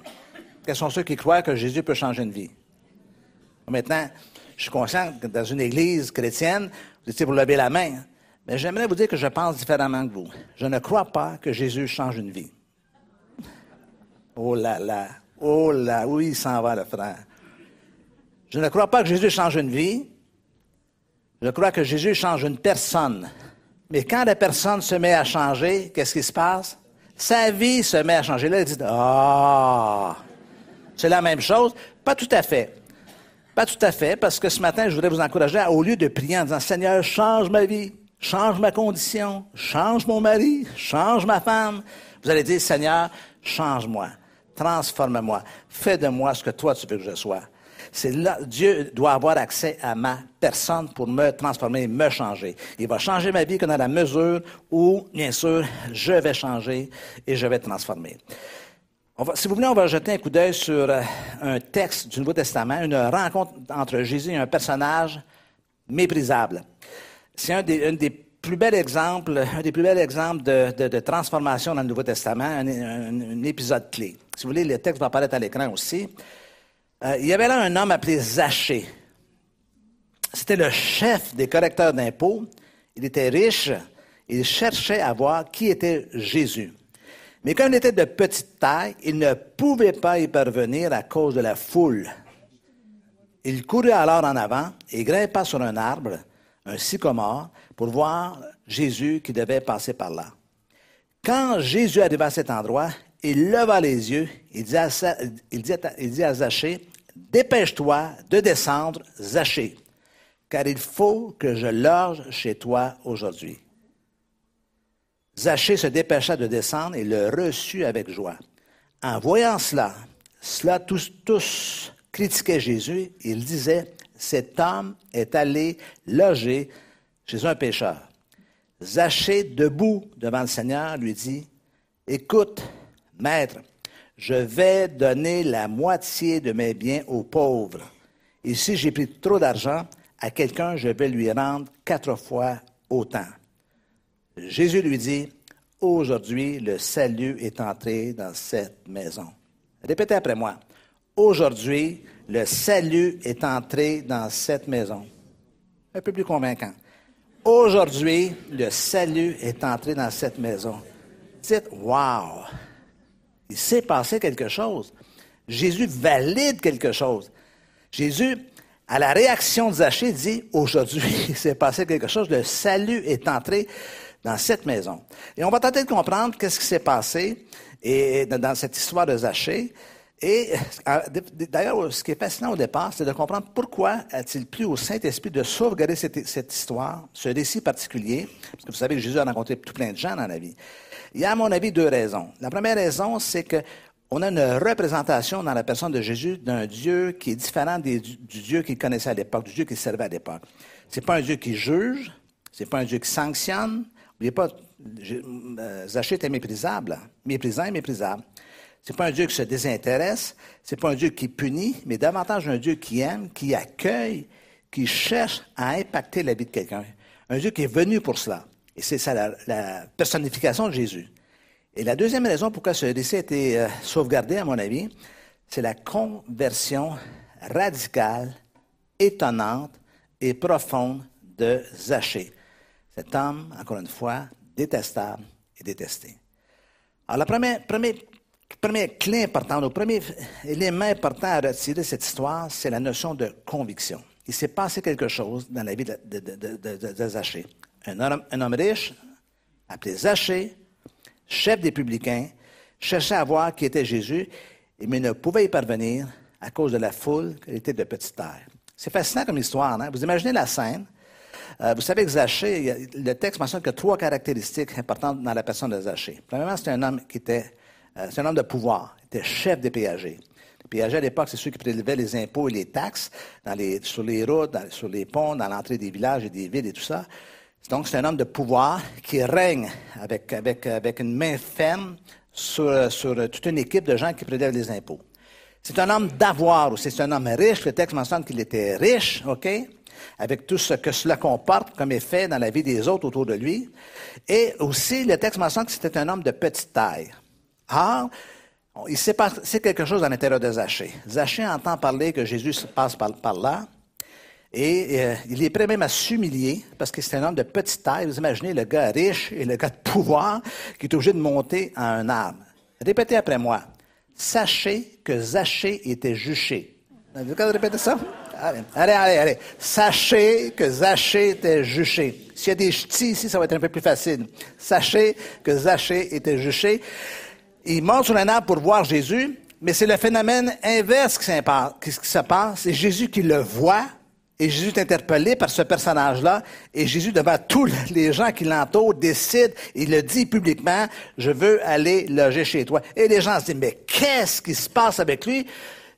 Quels 0.65 0.75
sont 0.75 0.89
ceux 0.89 1.03
qui 1.03 1.17
croient 1.17 1.41
que 1.41 1.53
Jésus 1.53 1.83
peut 1.83 1.93
changer 1.93 2.23
une 2.23 2.31
vie? 2.31 2.49
Maintenant, 3.67 4.09
je 4.55 4.63
suis 4.63 4.71
conscient 4.71 5.13
que 5.21 5.27
dans 5.27 5.43
une 5.43 5.59
église 5.59 6.11
chrétienne, 6.11 6.69
vous 7.03 7.11
étiez 7.11 7.25
pour 7.25 7.35
lever 7.35 7.57
la 7.57 7.69
main, 7.69 8.05
mais 8.47 8.57
j'aimerais 8.57 8.87
vous 8.87 8.95
dire 8.95 9.09
que 9.09 9.17
je 9.17 9.27
pense 9.27 9.57
différemment 9.57 10.07
que 10.07 10.13
vous. 10.13 10.27
Je 10.55 10.65
ne 10.65 10.79
crois 10.79 11.05
pas 11.05 11.37
que 11.37 11.51
Jésus 11.51 11.87
change 11.87 12.17
une 12.17 12.31
vie. 12.31 12.51
Oh 14.37 14.55
là 14.55 14.79
là, 14.79 15.09
oh 15.41 15.73
là, 15.73 16.07
oui, 16.07 16.27
il 16.27 16.35
s'en 16.35 16.61
va, 16.61 16.75
le 16.75 16.85
frère? 16.85 17.25
Je 18.49 18.59
ne 18.59 18.69
crois 18.69 18.89
pas 18.89 19.03
que 19.03 19.09
Jésus 19.09 19.29
change 19.29 19.55
une 19.55 19.69
vie. 19.69 20.09
Je 21.41 21.49
crois 21.49 21.71
que 21.71 21.83
Jésus 21.83 22.15
change 22.15 22.43
une 22.43 22.57
personne. 22.57 23.29
Mais 23.89 24.05
quand 24.05 24.23
la 24.23 24.35
personne 24.35 24.81
se 24.81 24.95
met 24.95 25.13
à 25.13 25.25
changer, 25.25 25.91
qu'est-ce 25.93 26.13
qui 26.13 26.23
se 26.23 26.31
passe? 26.31 26.79
Sa 27.15 27.51
vie 27.51 27.83
se 27.83 27.97
met 27.97 28.15
à 28.15 28.23
changer. 28.23 28.49
Là, 28.49 28.59
il 28.59 28.65
dit, 28.65 28.77
ah, 28.83 30.17
c'est 30.95 31.09
la 31.09 31.21
même 31.21 31.41
chose. 31.41 31.73
Pas 32.03 32.15
tout 32.15 32.27
à 32.31 32.41
fait. 32.41 32.75
Pas 33.55 33.65
tout 33.65 33.77
à 33.81 33.91
fait, 33.91 34.15
parce 34.15 34.39
que 34.39 34.49
ce 34.49 34.59
matin, 34.59 34.89
je 34.89 34.95
voudrais 34.95 35.09
vous 35.09 35.19
encourager, 35.19 35.63
au 35.69 35.83
lieu 35.83 35.95
de 35.95 36.07
prier 36.07 36.39
en 36.39 36.43
disant, 36.43 36.59
Seigneur, 36.59 37.03
change 37.03 37.49
ma 37.51 37.65
vie, 37.65 37.93
change 38.19 38.59
ma 38.59 38.71
condition, 38.71 39.45
change 39.53 40.07
mon 40.07 40.19
mari, 40.19 40.65
change 40.75 41.25
ma 41.27 41.39
femme, 41.39 41.83
vous 42.23 42.29
allez 42.31 42.41
dire, 42.41 42.59
Seigneur, 42.59 43.11
change-moi, 43.43 44.07
transforme-moi, 44.55 45.43
fais 45.69 45.99
de 45.99 46.07
moi 46.07 46.33
ce 46.33 46.43
que 46.43 46.49
toi 46.49 46.73
tu 46.73 46.87
veux 46.87 46.97
que 46.97 47.03
je 47.03 47.13
sois. 47.13 47.43
C'est 47.95 48.11
là, 48.11 48.39
Dieu 48.41 48.91
doit 48.91 49.11
avoir 49.11 49.37
accès 49.37 49.77
à 49.79 49.93
ma 49.93 50.17
personne 50.39 50.89
pour 50.89 51.07
me 51.07 51.29
transformer, 51.29 51.87
me 51.87 52.09
changer. 52.09 52.55
Il 52.79 52.87
va 52.87 52.97
changer 52.97 53.31
ma 53.31 53.43
vie 53.43 53.59
que 53.59 53.67
dans 53.67 53.77
la 53.77 53.87
mesure 53.87 54.41
où, 54.71 55.05
bien 55.13 55.31
sûr, 55.31 55.63
je 55.91 56.13
vais 56.13 56.33
changer 56.33 56.89
et 57.27 57.35
je 57.35 57.45
vais 57.45 57.59
transformer. 57.59 58.17
Si 59.35 59.47
vous 59.47 59.53
voulez, 59.53 59.67
on 59.67 59.75
va 59.75 59.85
jeter 59.85 60.13
un 60.13 60.17
coup 60.17 60.31
d'œil 60.31 60.55
sur 60.55 60.89
euh, 60.89 61.01
un 61.39 61.59
texte 61.59 62.07
du 62.07 62.19
Nouveau 62.19 62.33
Testament, 62.33 62.81
une 62.81 62.95
rencontre 62.95 63.51
entre 63.69 64.01
Jésus 64.01 64.31
et 64.31 64.37
un 64.37 64.47
personnage 64.47 65.21
méprisable. 65.87 66.63
C'est 67.35 67.53
un 67.53 67.61
des, 67.61 68.09
plus 68.09 68.57
bels 68.57 68.73
exemples, 68.73 69.37
un 69.55 69.61
des 69.61 69.71
plus 69.71 69.83
bels 69.83 69.99
exemples 69.99 70.41
de, 70.41 70.99
transformation 70.99 71.75
dans 71.75 71.83
le 71.83 71.87
Nouveau 71.87 72.01
Testament, 72.01 72.43
un 72.43 73.43
épisode 73.43 73.91
clé. 73.91 74.17
Si 74.35 74.43
vous 74.43 74.49
voulez, 74.49 74.63
le 74.63 74.79
texte 74.79 74.99
va 74.99 75.05
apparaître 75.05 75.35
à 75.35 75.39
l'écran 75.39 75.71
aussi. 75.71 76.09
Euh, 77.03 77.17
il 77.19 77.25
y 77.25 77.33
avait 77.33 77.47
là 77.47 77.61
un 77.61 77.75
homme 77.75 77.91
appelé 77.91 78.17
Zachée. 78.17 78.87
C'était 80.33 80.55
le 80.55 80.69
chef 80.69 81.35
des 81.35 81.47
correcteurs 81.47 81.93
d'impôts. 81.93 82.45
Il 82.95 83.03
était 83.03 83.29
riche. 83.29 83.71
Il 84.29 84.45
cherchait 84.45 85.01
à 85.01 85.11
voir 85.13 85.51
qui 85.51 85.67
était 85.67 86.07
Jésus. 86.13 86.73
Mais 87.43 87.53
comme 87.53 87.73
il 87.73 87.75
était 87.75 87.91
de 87.91 88.05
petite 88.05 88.57
taille, 88.57 88.95
il 89.03 89.17
ne 89.17 89.33
pouvait 89.33 89.91
pas 89.91 90.17
y 90.17 90.29
parvenir 90.29 90.93
à 90.93 91.03
cause 91.03 91.35
de 91.35 91.41
la 91.41 91.55
foule. 91.55 92.09
Il 93.43 93.65
courut 93.65 93.91
alors 93.91 94.23
en 94.23 94.37
avant 94.37 94.69
et 94.89 95.03
grimpa 95.03 95.43
sur 95.43 95.61
un 95.61 95.75
arbre, 95.75 96.17
un 96.65 96.77
sycomore, 96.77 97.49
pour 97.75 97.87
voir 97.87 98.41
Jésus 98.65 99.19
qui 99.21 99.33
devait 99.33 99.59
passer 99.59 99.91
par 99.91 100.09
là. 100.09 100.27
Quand 101.25 101.59
Jésus 101.59 102.01
arriva 102.01 102.25
à 102.25 102.29
cet 102.29 102.49
endroit, 102.49 102.89
il 103.21 103.51
leva 103.51 103.81
les 103.81 104.11
yeux, 104.11 104.29
il 104.53 104.63
dit 104.63 104.77
à, 104.77 104.87
il 105.51 105.61
Dépêche-toi 107.33 108.11
de 108.29 108.39
descendre, 108.39 109.01
Zachée, 109.19 109.75
car 110.47 110.67
il 110.67 110.77
faut 110.77 111.35
que 111.39 111.55
je 111.55 111.65
loge 111.65 112.29
chez 112.29 112.53
toi 112.53 112.95
aujourd'hui. 113.05 113.57
Zachée 115.35 115.75
se 115.75 115.87
dépêcha 115.87 116.37
de 116.37 116.45
descendre 116.45 116.95
et 116.95 117.03
le 117.03 117.29
reçut 117.29 117.85
avec 117.85 118.07
joie. 118.07 118.37
En 119.01 119.19
voyant 119.19 119.57
cela, 119.57 119.95
cela 120.41 120.77
tous, 120.79 121.11
tous 121.25 121.91
critiquaient 122.11 122.59
Jésus. 122.59 123.11
Ils 123.23 123.43
disaient, 123.43 123.91
cet 124.15 124.59
homme 124.59 124.95
est 125.11 125.33
allé 125.33 125.79
loger 126.05 126.69
chez 127.25 127.43
un 127.47 127.55
pécheur. 127.55 127.97
Zachée, 128.79 129.43
debout 129.43 130.03
devant 130.17 130.41
le 130.41 130.47
Seigneur, 130.47 130.97
lui 130.97 131.15
dit, 131.15 131.47
Écoute, 132.05 132.61
maître, 133.17 133.55
je 134.17 134.33
vais 134.33 134.87
donner 134.87 135.43
la 135.43 135.67
moitié 135.67 136.39
de 136.39 136.51
mes 136.51 136.73
biens 136.73 137.03
aux 137.07 137.23
pauvres. 137.23 137.91
Et 138.43 138.53
si 138.53 138.75
j'ai 138.75 138.91
pris 138.91 139.07
trop 139.07 139.39
d'argent, 139.39 139.85
à 140.19 140.29
quelqu'un, 140.31 140.75
je 140.75 140.89
vais 140.89 141.09
lui 141.09 141.31
rendre 141.31 141.71
quatre 141.83 142.15
fois 142.15 142.59
autant. 142.89 143.25
Jésus 144.37 144.81
lui 144.81 144.97
dit, 144.97 145.29
Aujourd'hui, 145.83 146.59
le 146.59 146.77
salut 146.77 147.35
est 147.41 147.59
entré 147.59 148.13
dans 148.13 148.33
cette 148.33 148.87
maison. 148.87 149.27
Répétez 149.85 150.15
après 150.15 150.33
moi. 150.33 150.57
aujourd'hui, 151.17 152.03
le 152.29 152.45
salut 152.45 153.19
est 153.25 153.43
entré 153.43 154.01
dans 154.01 154.29
cette 154.29 154.69
maison. 154.69 155.05
Un 155.93 155.99
peu 155.99 156.13
plus 156.13 156.23
convaincant. 156.23 156.71
Aujourd'hui, 157.43 158.33
le 158.49 158.69
salut 158.69 159.35
est 159.41 159.61
entré 159.65 159.93
dans 159.93 160.09
cette 160.09 160.39
maison. 160.39 160.77
Dites, 161.41 161.67
wow! 161.73 162.45
Il 163.53 163.57
s'est 163.59 163.83
passé 163.83 164.19
quelque 164.19 164.47
chose. 164.47 164.91
Jésus 165.47 165.85
valide 165.85 166.59
quelque 166.59 166.91
chose. 166.91 167.31
Jésus, 167.91 168.35
à 168.87 168.97
la 168.97 169.13
réaction 169.13 169.69
de 169.69 169.75
Zachée, 169.75 170.11
dit, 170.11 170.45
aujourd'hui, 170.53 171.03
il 171.29 171.37
s'est 171.37 171.53
passé 171.53 171.85
quelque 171.85 172.07
chose. 172.07 172.27
Le 172.31 172.41
salut 172.41 173.03
est 173.05 173.27
entré 173.27 173.67
dans 174.23 174.37
cette 174.37 174.65
maison. 174.65 175.03
Et 175.37 175.43
on 175.43 175.51
va 175.51 175.59
tenter 175.59 175.83
de 175.83 175.87
comprendre 175.87 176.35
qu'est-ce 176.35 176.59
qui 176.59 176.65
s'est 176.65 176.79
passé 176.79 177.45
et, 177.83 178.25
dans 178.25 178.55
cette 178.55 178.75
histoire 178.75 179.05
de 179.05 179.17
Zachée. 179.17 179.71
Et 180.19 180.53
d'ailleurs, 181.47 181.93
ce 181.93 182.03
qui 182.03 182.09
est 182.09 182.19
fascinant 182.19 182.53
au 182.53 182.55
départ, 182.55 182.91
c'est 182.91 183.05
de 183.05 183.11
comprendre 183.11 183.45
pourquoi 183.53 183.99
a-t-il 184.11 184.47
plu 184.47 184.65
au 184.65 184.75
Saint-Esprit 184.75 185.29
de 185.29 185.43
sauvegarder 185.43 185.95
cette, 185.95 186.27
cette, 186.27 186.51
histoire, 186.51 187.07
ce 187.13 187.29
récit 187.29 187.61
particulier, 187.61 188.27
parce 188.51 188.63
que 188.63 188.71
vous 188.71 188.77
savez 188.77 188.95
que 188.95 189.01
Jésus 189.01 189.19
a 189.19 189.25
rencontré 189.25 189.57
tout 189.57 189.73
plein 189.73 189.91
de 189.91 189.97
gens 189.97 190.15
dans 190.15 190.25
la 190.25 190.39
vie. 190.39 190.55
Il 191.13 191.21
y 191.21 191.25
a, 191.25 191.31
à 191.31 191.35
mon 191.35 191.51
avis, 191.51 191.71
deux 191.71 191.87
raisons. 191.87 192.31
La 192.41 192.49
première 192.49 192.75
raison, 192.75 193.19
c'est 193.19 193.43
que 193.43 193.61
on 194.11 194.21
a 194.21 194.29
une 194.29 194.39
représentation 194.39 195.41
dans 195.41 195.53
la 195.53 195.63
personne 195.63 195.91
de 195.91 196.01
Jésus 196.01 196.37
d'un 196.37 196.67
Dieu 196.67 197.13
qui 197.13 197.31
est 197.31 197.35
différent 197.35 197.79
du 197.79 197.99
Dieu 197.99 198.61
qu'il 198.61 198.77
connaissait 198.77 199.09
à 199.09 199.13
l'époque, 199.15 199.45
du 199.45 199.53
Dieu 199.53 199.65
qu'il 199.65 199.77
servait 199.77 200.03
à 200.03 200.07
l'époque. 200.07 200.43
C'est 200.87 201.03
pas 201.03 201.15
un 201.15 201.21
Dieu 201.21 201.35
qui 201.35 201.55
juge, 201.55 202.11
c'est 202.51 202.69
pas 202.69 202.79
un 202.79 202.83
Dieu 202.83 202.99
qui 202.99 203.09
sanctionne, 203.09 203.85
N'oubliez 204.13 204.31
pas, 204.31 204.47
euh, 205.59 205.87
Zachée 205.87 206.15
était 206.15 206.29
méprisable, 206.29 206.97
méprisant 207.25 207.65
et 207.65 207.71
méprisable. 207.71 208.23
C'est 208.81 208.95
pas 208.95 209.07
un 209.07 209.11
Dieu 209.11 209.25
qui 209.25 209.35
se 209.35 209.41
désintéresse, 209.41 210.35
c'est 210.61 210.79
pas 210.79 210.91
un 210.91 210.95
Dieu 210.95 211.09
qui 211.09 211.27
punit, 211.27 211.75
mais 211.85 211.97
davantage 211.97 212.47
un 212.47 212.57
Dieu 212.57 212.75
qui 212.75 212.99
aime, 212.99 213.29
qui 213.31 213.55
accueille, 213.55 214.27
qui 214.69 214.85
cherche 214.87 215.41
à 215.55 215.71
impacter 215.71 216.23
la 216.23 216.33
vie 216.33 216.45
de 216.45 216.51
quelqu'un. 216.51 216.85
Un 217.29 217.37
Dieu 217.37 217.49
qui 217.49 217.63
est 217.63 217.73
venu 217.73 218.01
pour 218.01 218.17
cela. 218.17 218.45
Et 218.75 218.81
c'est 218.81 218.97
ça 218.97 219.13
la, 219.47 219.85
personnification 219.95 220.67
de 220.67 220.73
Jésus. 220.73 221.07
Et 221.75 221.83
la 221.83 221.95
deuxième 221.95 222.25
raison 222.25 222.51
pourquoi 222.51 222.73
ce 222.73 222.85
récit 222.85 223.15
a 223.15 223.19
été 223.19 223.59
euh, 223.59 223.67
sauvegardé, 223.81 224.37
à 224.37 224.45
mon 224.45 224.57
avis, 224.57 224.89
c'est 225.47 225.61
la 225.61 225.73
conversion 225.73 226.97
radicale, 227.41 228.33
étonnante 228.97 229.79
et 230.19 230.33
profonde 230.33 231.03
de 231.21 231.63
Zachée. 231.75 232.31
Cet 232.95 233.13
homme, 233.15 233.53
encore 233.59 233.77
une 233.77 233.87
fois, 233.87 234.27
détestable 234.55 235.23
et 235.59 235.63
détesté. 235.63 236.15
Alors, 237.07 237.19
la 237.19 237.25
première, 237.25 237.65
première, 237.65 238.97
clé 238.97 239.23
importante, 239.23 239.63
le 239.63 239.69
premier 239.69 239.99
élément 240.45 240.85
important 240.85 241.27
à 241.27 241.41
retirer 241.41 241.75
de 241.75 241.83
cette 241.83 242.05
histoire, 242.05 242.49
c'est 242.51 242.69
la 242.69 242.79
notion 242.79 243.13
de 243.13 243.33
conviction. 243.45 244.01
Il 244.27 244.33
s'est 244.33 244.47
passé 244.47 244.81
quelque 244.81 245.07
chose 245.07 245.49
dans 245.49 245.63
la 245.63 245.75
vie 245.75 245.83
de, 245.83 245.97
de, 246.05 247.07
Zachée. 247.09 247.45
Un 247.85 247.99
homme, 247.99 248.23
un 248.31 248.41
homme, 248.41 248.53
riche, 248.53 248.93
appelé 249.67 249.95
Zachée, 249.95 250.55
chef 251.27 251.59
des 251.59 251.71
publicains, 251.71 252.27
cherchait 252.79 253.15
à 253.15 253.23
voir 253.23 253.53
qui 253.53 253.65
était 253.65 253.83
Jésus, 253.83 254.27
mais 254.79 254.99
ne 254.99 255.11
pouvait 255.11 255.45
y 255.45 255.49
parvenir 255.49 256.07
à 256.39 256.49
cause 256.51 256.71
de 256.71 256.77
la 256.77 256.91
foule 256.91 257.35
qui 257.43 257.51
était 257.51 257.73
de 257.73 257.83
petite 257.83 258.15
taille. 258.15 258.45
C'est 258.75 258.91
fascinant 258.91 259.25
comme 259.25 259.37
histoire. 259.37 259.79
Hein? 259.81 259.89
Vous 259.91 260.03
imaginez 260.03 260.31
la 260.31 260.45
scène. 260.45 260.85
Euh, 261.61 261.73
vous 261.73 261.81
savez 261.81 262.03
que 262.03 262.11
Zachée, 262.11 262.87
le 262.95 263.13
texte 263.13 263.39
mentionne 263.39 263.61
que 263.61 263.69
trois 263.69 263.97
caractéristiques 263.97 264.77
importantes 264.77 265.21
dans 265.21 265.33
la 265.33 265.43
personne 265.43 265.71
de 265.71 265.79
Zachée. 265.79 266.21
Premièrement, 266.27 266.57
c'est 266.57 266.71
un 266.71 266.81
homme 266.81 267.01
qui 267.07 267.17
était, 267.17 267.53
euh, 267.97 268.07
c'est 268.09 268.21
un 268.21 268.25
homme 268.25 268.35
de 268.35 268.41
pouvoir, 268.41 268.95
il 269.01 269.05
était 269.07 269.23
chef 269.23 269.59
des 269.59 269.71
péagers. 269.71 270.19
Les 270.63 270.69
péagers, 270.69 270.97
à 270.97 271.01
l'époque, 271.01 271.29
c'est 271.29 271.37
ceux 271.37 271.51
qui 271.51 271.57
prélevaient 271.57 271.95
les 271.95 272.15
impôts 272.15 272.49
et 272.49 272.53
les 272.53 272.65
taxes 272.65 273.11
sur 273.83 274.03
les 274.03 274.23
routes, 274.23 274.55
sur 274.69 274.87
les 274.87 275.05
ponts, 275.05 275.35
dans 275.35 275.47
l'entrée 275.47 275.77
des 275.77 275.91
villages 275.91 276.25
et 276.25 276.29
des 276.29 276.47
villes 276.47 276.67
et 276.67 276.73
tout 276.73 276.81
ça. 276.81 277.05
Donc, 277.69 277.87
c'est 277.87 277.97
un 277.97 278.05
homme 278.05 278.17
de 278.17 278.23
pouvoir 278.23 278.81
qui 279.01 279.23
règne 279.23 279.71
avec, 279.99 280.33
avec, 280.33 280.99
une 280.99 281.15
main 281.15 281.37
ferme 281.37 281.95
sur, 282.31 282.91
sur 282.91 283.15
toute 283.29 283.45
une 283.45 283.57
équipe 283.57 283.85
de 283.85 283.95
gens 283.95 284.13
qui 284.13 284.25
prélèvent 284.25 284.53
les 284.53 284.69
impôts. 284.69 284.99
C'est 285.61 285.79
un 285.79 285.89
homme 285.89 286.09
d'avoir 286.11 286.71
aussi. 286.73 286.91
C'est 286.91 287.03
un 287.03 287.11
homme 287.11 287.27
riche. 287.27 287.63
Le 287.65 287.71
texte 287.71 287.95
mentionne 287.95 288.23
qu'il 288.25 288.39
était 288.39 288.75
riche, 288.75 289.23
OK? 289.25 289.47
avec 290.19 290.47
tout 290.47 290.57
ce 290.57 290.73
que 290.75 290.91
cela 290.91 291.17
comporte 291.17 291.75
comme 291.75 291.91
effet 291.91 292.27
dans 292.27 292.37
la 292.37 292.49
vie 292.49 292.63
des 292.63 292.87
autres 292.87 293.07
autour 293.07 293.25
de 293.25 293.33
lui. 293.33 293.69
Et 294.27 294.53
aussi, 294.59 295.05
le 295.05 295.17
texte 295.17 295.39
mentionne 295.39 295.65
que 295.65 295.71
c'était 295.71 295.97
un 295.97 296.09
homme 296.09 296.23
de 296.23 296.31
petite 296.31 296.73
taille. 296.73 297.11
Or, 297.69 298.09
il 298.87 298.97
s'est 298.97 299.13
passé 299.13 299.59
quelque 299.59 299.85
chose 299.85 300.03
à 300.03 300.09
l'intérieur 300.09 300.39
de 300.39 300.51
Zachée. 300.51 300.93
Zachée 301.07 301.45
entend 301.45 301.77
parler 301.77 302.11
que 302.11 302.25
Jésus 302.25 302.65
passe 302.73 302.95
par, 302.95 303.33
là. 303.33 303.67
Et 304.53 305.01
euh, 305.01 305.15
il 305.29 305.41
est 305.43 305.49
prêt 305.49 305.65
même 305.65 305.81
à 305.81 305.87
s'humilier 305.87 306.63
parce 306.77 306.91
que 306.91 307.01
c'est 307.01 307.17
un 307.17 307.23
homme 307.23 307.35
de 307.35 307.43
petite 307.43 307.81
taille. 307.81 308.05
Vous 308.05 308.17
imaginez 308.17 308.53
le 308.53 308.63
gars 308.65 308.91
riche 308.91 309.31
et 309.31 309.45
le 309.45 309.55
gars 309.55 309.69
de 309.69 309.89
pouvoir 309.89 310.41
qui 310.79 310.85
est 310.85 310.93
obligé 310.93 311.11
de 311.11 311.17
monter 311.17 311.73
à 311.75 311.95
un 311.95 312.07
arbre. 312.07 312.39
Répétez 312.85 313.15
après 313.15 313.37
moi. 313.37 313.63
Sachez 314.15 314.99
que 315.03 315.19
Zachée 315.19 315.89
était 315.89 316.13
juché. 316.13 316.77
Vous 317.15 317.19
avez 317.19 317.51
répéter 317.51 317.77
ça? 317.77 317.97
Allez, 318.39 318.61
allez, 318.75 319.17
allez, 319.17 319.37
Sachez 319.59 320.51
que 320.51 320.67
Zachée 320.67 321.29
était 321.29 321.63
juché. 321.63 322.27
S'il 322.33 322.49
y 322.49 322.51
a 322.51 322.55
des 322.55 322.71
ch'tis 322.71 323.11
ici, 323.11 323.29
ça 323.29 323.37
va 323.37 323.45
être 323.45 323.53
un 323.53 323.59
peu 323.59 323.69
plus 323.69 323.81
facile. 323.81 324.25
Sachez 324.57 325.15
que 325.43 325.55
Zachée 325.55 326.15
était 326.15 326.39
juché. 326.39 326.81
Il 327.65 327.83
monte 327.83 328.05
sur 328.05 328.17
un 328.17 328.27
arbre 328.27 328.47
pour 328.47 328.59
voir 328.59 328.83
Jésus, 328.83 329.37
mais 329.61 329.73
c'est 329.73 329.85
le 329.85 329.97
phénomène 329.97 330.57
inverse 330.63 331.19
qui 331.19 331.91
se 331.91 332.19
passe. 332.19 332.59
C'est 332.61 332.73
Jésus 332.73 333.09
qui 333.09 333.21
le 333.21 333.37
voit, 333.37 333.85
et 334.39 334.49
Jésus 334.49 334.69
est 334.69 334.79
interpellé 334.79 335.35
par 335.35 335.49
ce 335.49 335.61
personnage-là, 335.61 336.41
et 336.73 336.87
Jésus, 336.87 337.11
devant 337.11 337.37
tous 337.37 337.69
les 337.91 338.11
gens 338.11 338.31
qui 338.31 338.45
l'entourent, 338.45 338.93
décide, 338.93 339.53
il 339.75 339.91
le 339.91 340.01
dit 340.01 340.25
publiquement, 340.25 340.87
je 341.17 341.31
veux 341.31 341.65
aller 341.65 342.07
loger 342.07 342.43
chez 342.43 342.65
toi. 342.65 342.81
Et 342.95 343.07
les 343.07 343.21
gens 343.21 343.39
se 343.39 343.45
disent, 343.45 343.55
mais 343.55 343.79
qu'est-ce 343.85 344.41
qui 344.41 344.55
se 344.55 344.69
passe 344.69 344.99
avec 344.99 345.25
lui? 345.25 345.45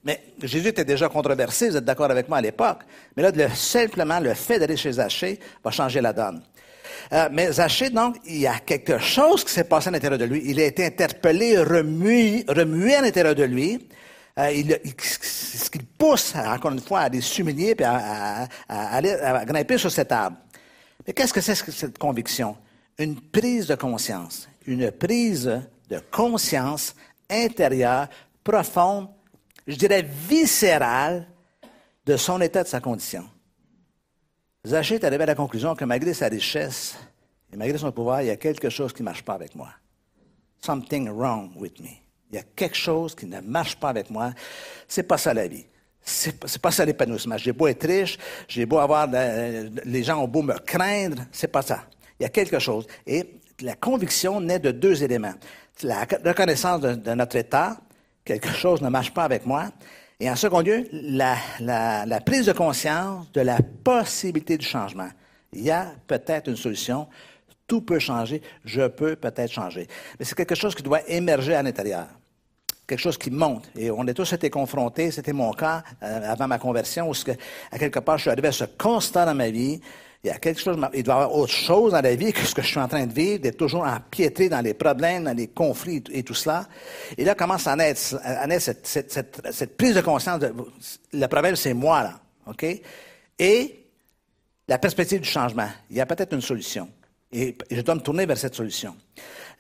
Mais 0.03 0.21
Jésus 0.43 0.67
était 0.67 0.86
déjà 0.86 1.09
controversé, 1.09 1.69
vous 1.69 1.77
êtes 1.77 1.86
d'accord 1.86 2.11
avec 2.11 2.29
moi 2.29 2.38
à 2.38 2.41
l'époque. 2.41 2.79
Mais 3.15 3.23
là, 3.23 3.31
simplement, 3.55 4.19
le 4.19 4.33
fait 4.33 4.59
d'aller 4.59 4.77
chez 4.77 4.91
Zachée 4.91 5.39
va 5.63 5.71
changer 5.71 6.01
la 6.01 6.13
donne. 6.13 6.43
Euh, 7.13 7.29
mais 7.31 7.51
Zachée, 7.53 7.89
donc, 7.89 8.17
il 8.25 8.38
y 8.38 8.47
a 8.47 8.59
quelque 8.59 8.99
chose 8.99 9.43
qui 9.43 9.51
s'est 9.51 9.63
passé 9.63 9.88
à 9.88 9.91
l'intérieur 9.91 10.19
de 10.19 10.25
lui. 10.25 10.43
Il 10.45 10.59
a 10.59 10.65
été 10.65 10.86
interpellé, 10.86 11.57
remué, 11.57 12.45
remué 12.47 12.95
à 12.95 13.01
l'intérieur 13.01 13.36
de 13.36 13.43
lui. 13.43 13.88
Euh, 14.38 14.51
il, 14.51 14.79
ce 15.01 15.69
qui 15.69 15.79
pousse, 15.79 16.36
encore 16.36 16.71
une 16.71 16.81
fois, 16.81 17.01
à 17.01 17.03
aller 17.03 17.21
s'humilier 17.21 17.75
et 17.77 17.83
à, 17.83 18.47
aller, 18.67 19.11
à 19.11 19.45
grimper 19.45 19.77
sur 19.77 19.91
cet 19.91 20.11
arbre. 20.11 20.38
Mais 21.07 21.13
qu'est-ce 21.13 21.33
que 21.33 21.41
c'est 21.41 21.55
cette 21.55 21.97
conviction? 21.97 22.57
Une 22.97 23.19
prise 23.19 23.67
de 23.67 23.75
conscience. 23.75 24.49
Une 24.65 24.91
prise 24.91 25.61
de 25.89 25.99
conscience 26.11 26.95
intérieure, 27.29 28.09
profonde, 28.43 29.07
je 29.67 29.75
dirais, 29.75 30.01
viscérale 30.01 31.27
de 32.05 32.17
son 32.17 32.41
état, 32.41 32.63
de 32.63 32.67
sa 32.67 32.81
condition. 32.81 33.23
Zachée 34.65 34.95
est 34.95 35.03
arrivé 35.03 35.23
à 35.23 35.27
la 35.27 35.36
conclusion 35.36 35.75
que 35.75 35.86
malgré 35.86 36.13
sa 36.13 36.27
richesse 36.27 36.95
et 37.53 37.55
malgré 37.55 37.77
son 37.77 37.91
pouvoir, 37.91 38.21
il 38.21 38.27
y 38.27 38.31
a 38.31 38.36
quelque 38.36 38.69
chose 38.69 38.91
qui 38.91 39.01
ne 39.01 39.05
marche 39.05 39.23
pas 39.23 39.33
avec 39.33 39.55
moi. 39.55 39.69
Something 40.61 41.09
wrong 41.09 41.51
with 41.55 41.79
me. 41.79 42.04
Il 42.36 42.39
y 42.39 42.41
a 42.41 42.47
quelque 42.53 42.75
chose 42.75 43.15
qui 43.15 43.27
ne 43.27 43.39
marche 43.39 43.77
pas 43.77 43.88
avec 43.88 44.09
moi. 44.09 44.33
C'est 44.89 45.03
pas 45.03 45.17
ça 45.17 45.33
la 45.33 45.47
vie. 45.47 45.65
C'est 46.03 46.61
pas 46.61 46.69
ça 46.69 46.83
l'épanouissement. 46.83 47.38
J'ai 47.38 47.53
beau 47.53 47.67
être 47.67 47.88
riche, 47.88 48.17
j'ai 48.49 48.65
beau 48.65 48.77
avoir, 48.77 49.07
les 49.07 50.03
gens 50.03 50.21
ont 50.21 50.27
beau 50.27 50.41
me 50.41 50.53
craindre, 50.59 51.23
c'est 51.31 51.47
pas 51.47 51.61
ça. 51.61 51.86
Il 52.19 52.23
y 52.23 52.25
a 52.25 52.29
quelque 52.29 52.59
chose. 52.59 52.88
Et 53.07 53.39
la 53.61 53.75
conviction 53.75 54.41
naît 54.41 54.59
de 54.59 54.71
deux 54.71 55.01
éléments. 55.01 55.33
La 55.81 56.01
reconnaissance 56.01 56.81
de 56.81 57.13
notre 57.13 57.38
état 57.38 57.77
quelque 58.25 58.49
chose 58.49 58.81
ne 58.81 58.89
marche 58.89 59.13
pas 59.13 59.23
avec 59.23 59.45
moi. 59.45 59.69
Et 60.19 60.29
en 60.29 60.36
second 60.36 60.59
lieu, 60.59 60.89
la, 60.91 61.38
la, 61.61 62.19
prise 62.19 62.47
de 62.47 62.53
conscience 62.53 63.31
de 63.31 63.41
la 63.41 63.59
possibilité 63.83 64.57
du 64.57 64.65
changement. 64.65 65.09
Il 65.53 65.63
y 65.63 65.71
a 65.71 65.93
peut-être 66.05 66.49
une 66.49 66.57
solution. 66.57 67.07
Tout 67.65 67.81
peut 67.81 67.99
changer. 67.99 68.41
Je 68.65 68.88
peux 68.88 69.15
peut-être 69.15 69.51
changer. 69.51 69.88
Mais 70.19 70.25
c'est 70.25 70.36
quelque 70.36 70.55
chose 70.55 70.75
qui 70.75 70.83
doit 70.83 71.07
émerger 71.09 71.55
à 71.55 71.63
l'intérieur. 71.63 72.07
Quelque 72.88 72.99
chose 72.99 73.17
qui 73.17 73.31
monte. 73.31 73.69
Et 73.75 73.89
on 73.89 74.07
a 74.07 74.13
tous 74.13 74.31
été 74.33 74.49
confrontés, 74.49 75.09
c'était 75.11 75.33
mon 75.33 75.51
cas 75.53 75.83
euh, 76.03 76.31
avant 76.31 76.47
ma 76.47 76.59
conversion, 76.59 77.09
où 77.09 77.13
à 77.71 77.79
quelque 77.79 77.99
part 77.99 78.17
je 78.17 78.23
suis 78.23 78.31
arrivé 78.31 78.49
à 78.49 78.51
ce 78.51 78.65
constat 78.65 79.25
dans 79.25 79.36
ma 79.36 79.49
vie 79.49 79.81
il 80.25 80.29
y 80.29 80.31
a 80.31 80.39
quelque 80.39 80.59
chose, 80.59 80.75
il 80.95 81.03
doit 81.03 81.13
y 81.13 81.17
avoir 81.17 81.36
autre 81.36 81.53
chose 81.53 81.91
dans 81.91 82.01
la 82.01 82.15
vie 82.15 82.33
que 82.33 82.39
ce 82.39 82.55
que 82.55 82.63
je 82.63 82.67
suis 82.67 82.79
en 82.79 82.88
train 82.88 83.05
de 83.05 83.13
vivre, 83.13 83.43
d'être 83.43 83.57
toujours 83.57 83.83
empiété 83.83 84.49
dans 84.49 84.61
les 84.61 84.73
problèmes, 84.73 85.25
dans 85.25 85.38
les 85.38 85.49
conflits 85.49 86.03
et 86.11 86.23
tout 86.23 86.33
cela. 86.33 86.67
Et 87.15 87.23
là 87.23 87.36
commence 87.36 87.67
à 87.67 87.75
naître, 87.75 87.99
cette, 88.59 88.88
cette, 88.88 89.77
prise 89.77 89.93
de 89.93 90.01
conscience. 90.01 90.39
De, 90.39 90.51
le 91.13 91.27
problème, 91.27 91.55
c'est 91.55 91.75
moi, 91.75 92.01
là. 92.01 92.19
OK? 92.47 92.65
Et 93.38 93.86
la 94.67 94.79
perspective 94.79 95.21
du 95.21 95.29
changement. 95.29 95.69
Il 95.91 95.97
y 95.97 96.01
a 96.01 96.07
peut-être 96.07 96.33
une 96.33 96.41
solution. 96.41 96.89
Et 97.31 97.55
je 97.69 97.81
dois 97.81 97.93
me 97.93 98.01
tourner 98.01 98.25
vers 98.25 98.38
cette 98.39 98.55
solution. 98.55 98.95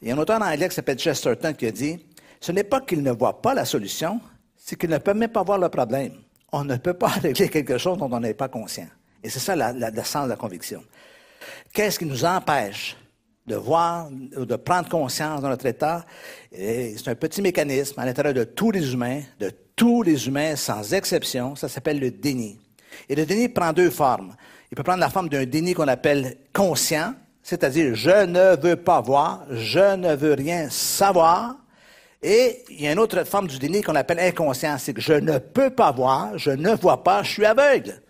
Il 0.01 0.07
y 0.07 0.11
a 0.11 0.15
un 0.15 0.17
auteur 0.17 0.41
anglais 0.41 0.67
qui 0.67 0.73
s'appelle 0.73 0.97
Chesterton 0.97 1.53
qui 1.53 1.67
a 1.67 1.71
dit, 1.71 1.99
ce 2.45 2.51
n'est 2.51 2.63
pas 2.63 2.81
qu'il 2.81 3.01
ne 3.01 3.11
voit 3.11 3.41
pas 3.41 3.55
la 3.55 3.65
solution, 3.65 4.21
c'est 4.55 4.75
qu'ils 4.75 4.91
ne 4.91 4.99
peuvent 4.99 5.17
même 5.17 5.31
pas 5.31 5.41
voir 5.41 5.57
le 5.57 5.67
problème. 5.67 6.11
On 6.51 6.63
ne 6.63 6.75
peut 6.75 6.93
pas 6.93 7.07
régler 7.23 7.49
quelque 7.49 7.79
chose 7.79 7.97
dont 7.97 8.09
on 8.11 8.19
n'est 8.19 8.35
pas 8.35 8.49
conscient. 8.49 8.85
Et 9.23 9.31
c'est 9.31 9.39
ça 9.39 9.55
la, 9.55 9.73
la, 9.73 9.89
le 9.89 10.03
sens 10.03 10.25
de 10.25 10.29
la 10.29 10.35
conviction. 10.35 10.83
Qu'est-ce 11.73 11.97
qui 11.97 12.05
nous 12.05 12.23
empêche 12.23 12.97
de 13.47 13.55
voir 13.55 14.09
ou 14.37 14.45
de 14.45 14.55
prendre 14.57 14.87
conscience 14.87 15.41
de 15.41 15.47
notre 15.47 15.65
état? 15.65 16.05
C'est 16.51 17.07
un 17.07 17.15
petit 17.15 17.41
mécanisme 17.41 17.99
à 17.99 18.05
l'intérieur 18.05 18.35
de 18.35 18.43
tous 18.43 18.69
les 18.69 18.93
humains, 18.93 19.21
de 19.39 19.51
tous 19.75 20.03
les 20.03 20.27
humains 20.27 20.55
sans 20.55 20.93
exception. 20.93 21.55
Ça 21.55 21.67
s'appelle 21.67 21.99
le 21.99 22.11
déni. 22.11 22.59
Et 23.09 23.15
le 23.15 23.25
déni 23.25 23.49
prend 23.49 23.73
deux 23.73 23.89
formes. 23.89 24.35
Il 24.71 24.75
peut 24.75 24.83
prendre 24.83 24.99
la 24.99 25.09
forme 25.09 25.29
d'un 25.29 25.45
déni 25.45 25.73
qu'on 25.73 25.87
appelle 25.87 26.37
conscient, 26.53 27.15
c'est-à-dire 27.41 27.95
je 27.95 28.25
ne 28.27 28.55
veux 28.55 28.75
pas 28.75 29.01
voir, 29.01 29.47
je 29.49 29.95
ne 29.95 30.13
veux 30.13 30.33
rien 30.33 30.69
savoir. 30.69 31.55
Et 32.27 32.63
il 32.71 32.81
y 32.81 32.87
a 32.87 32.91
une 32.91 32.97
autre 32.97 33.23
forme 33.23 33.45
du 33.45 33.59
déni 33.59 33.83
qu'on 33.83 33.93
appelle 33.93 34.17
inconscient, 34.17 34.79
c'est 34.79 34.95
que 34.95 35.01
je 35.01 35.13
ne 35.13 35.37
peux 35.37 35.69
pas 35.69 35.91
voir, 35.91 36.35
je 36.39 36.49
ne 36.49 36.71
vois 36.71 37.03
pas, 37.03 37.21
je 37.21 37.33
suis 37.33 37.45
aveugle. 37.45 38.01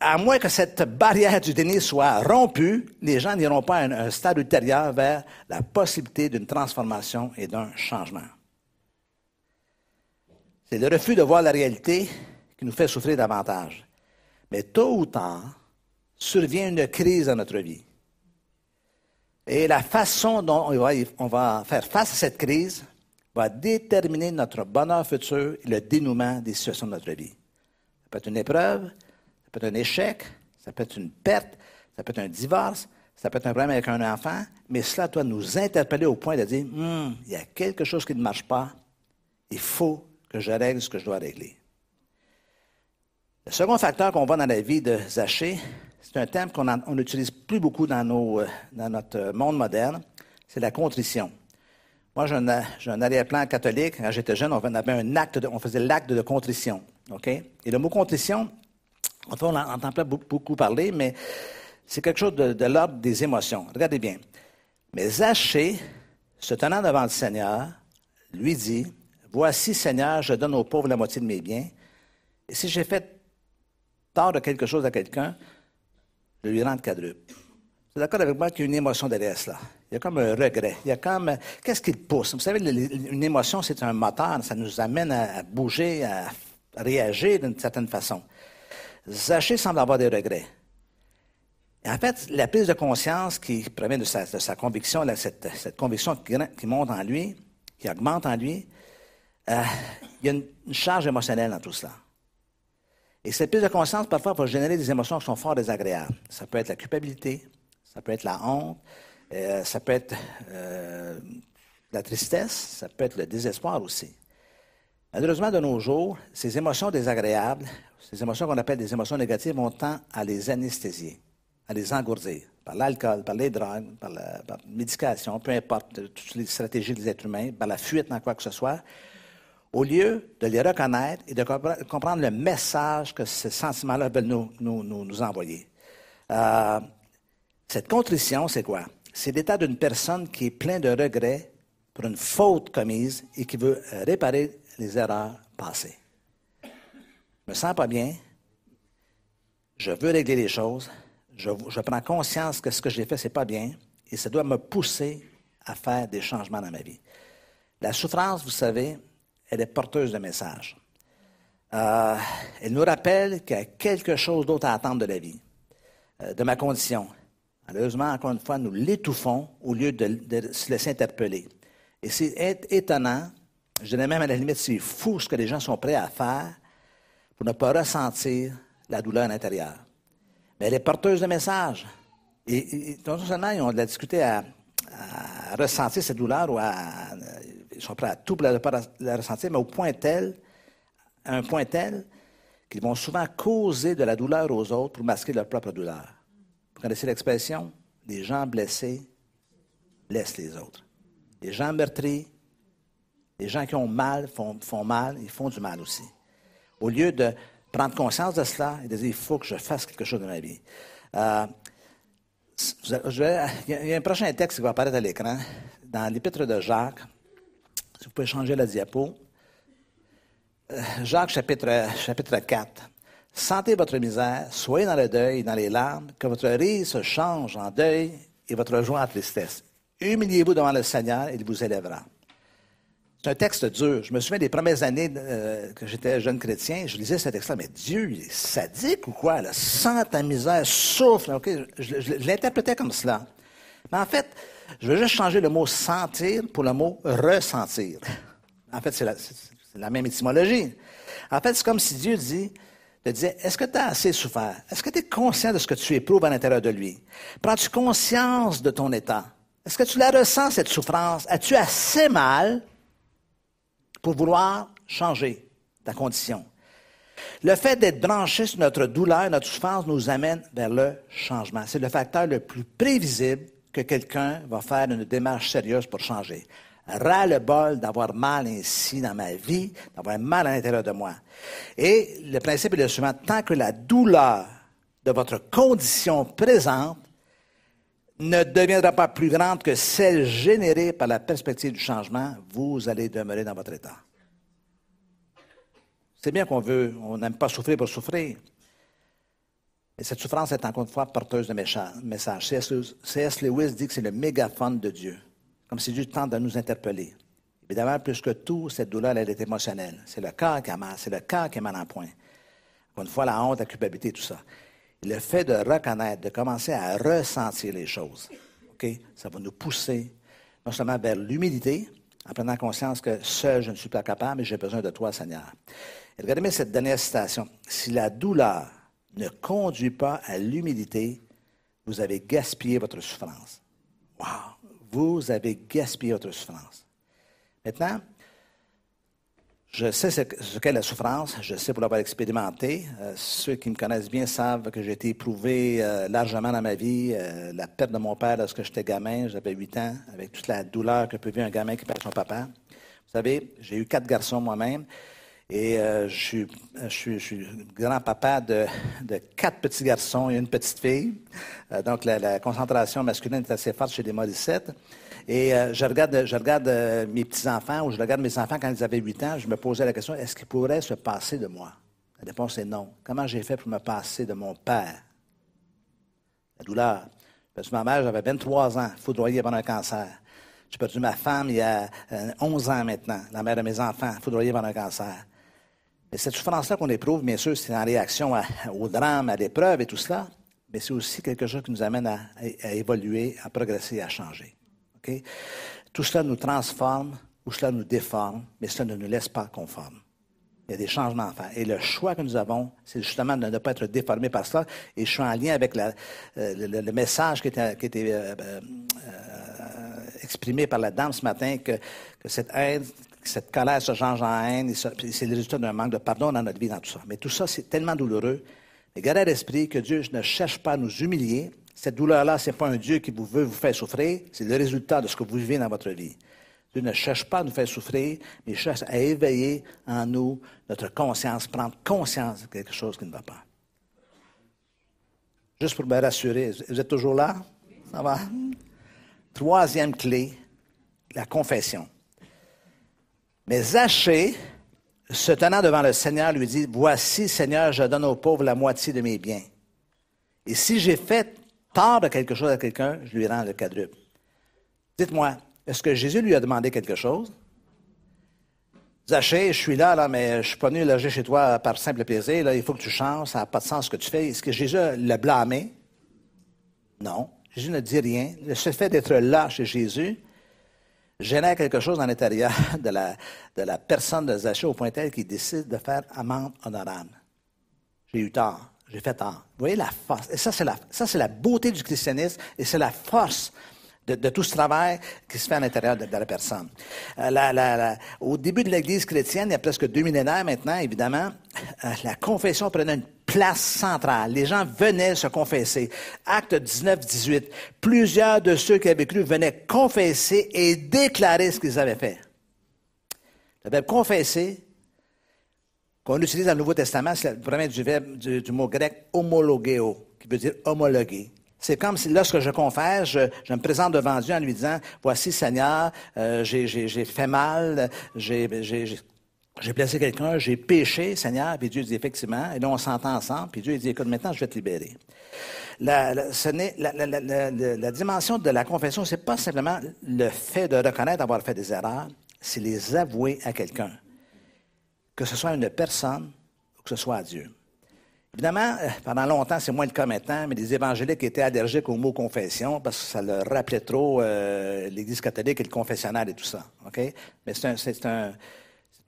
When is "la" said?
5.48-5.62, 11.42-11.52, 19.68-19.80, 44.46-44.60, 50.60-50.70, 70.88-70.96, 92.30-92.48, 106.68-106.76, 108.24-108.40, 111.92-112.02, 124.10-124.42, 127.68-127.76, 157.80-157.94, 165.06-165.18, 174.26-174.36, 178.90-179.00, 183.78-183.86, 189.00-189.16, 194.04-194.14, 218.56-218.66, 249.76-249.90, 259.98-260.10, 283.54-283.72, 291.08-291.20, 313.24-313.42, 313.58-313.64, 327.92-328.10, 340.72-340.82, 347.54-347.66, 350.46-350.62, 362.06-362.40, 369.84-369.92, 372.22-372.28, 376.58-376.64, 383.30-383.42, 410.78-410.90, 441.14-441.24, 448.44-448.54, 472.90-473.16, 473.62-473.78, 479.76-479.90, 480.64-480.76, 481.18-481.28, 482.78-482.90, 486.10-486.26, 492.02-492.14, 525.78-526.14, 528.50-528.64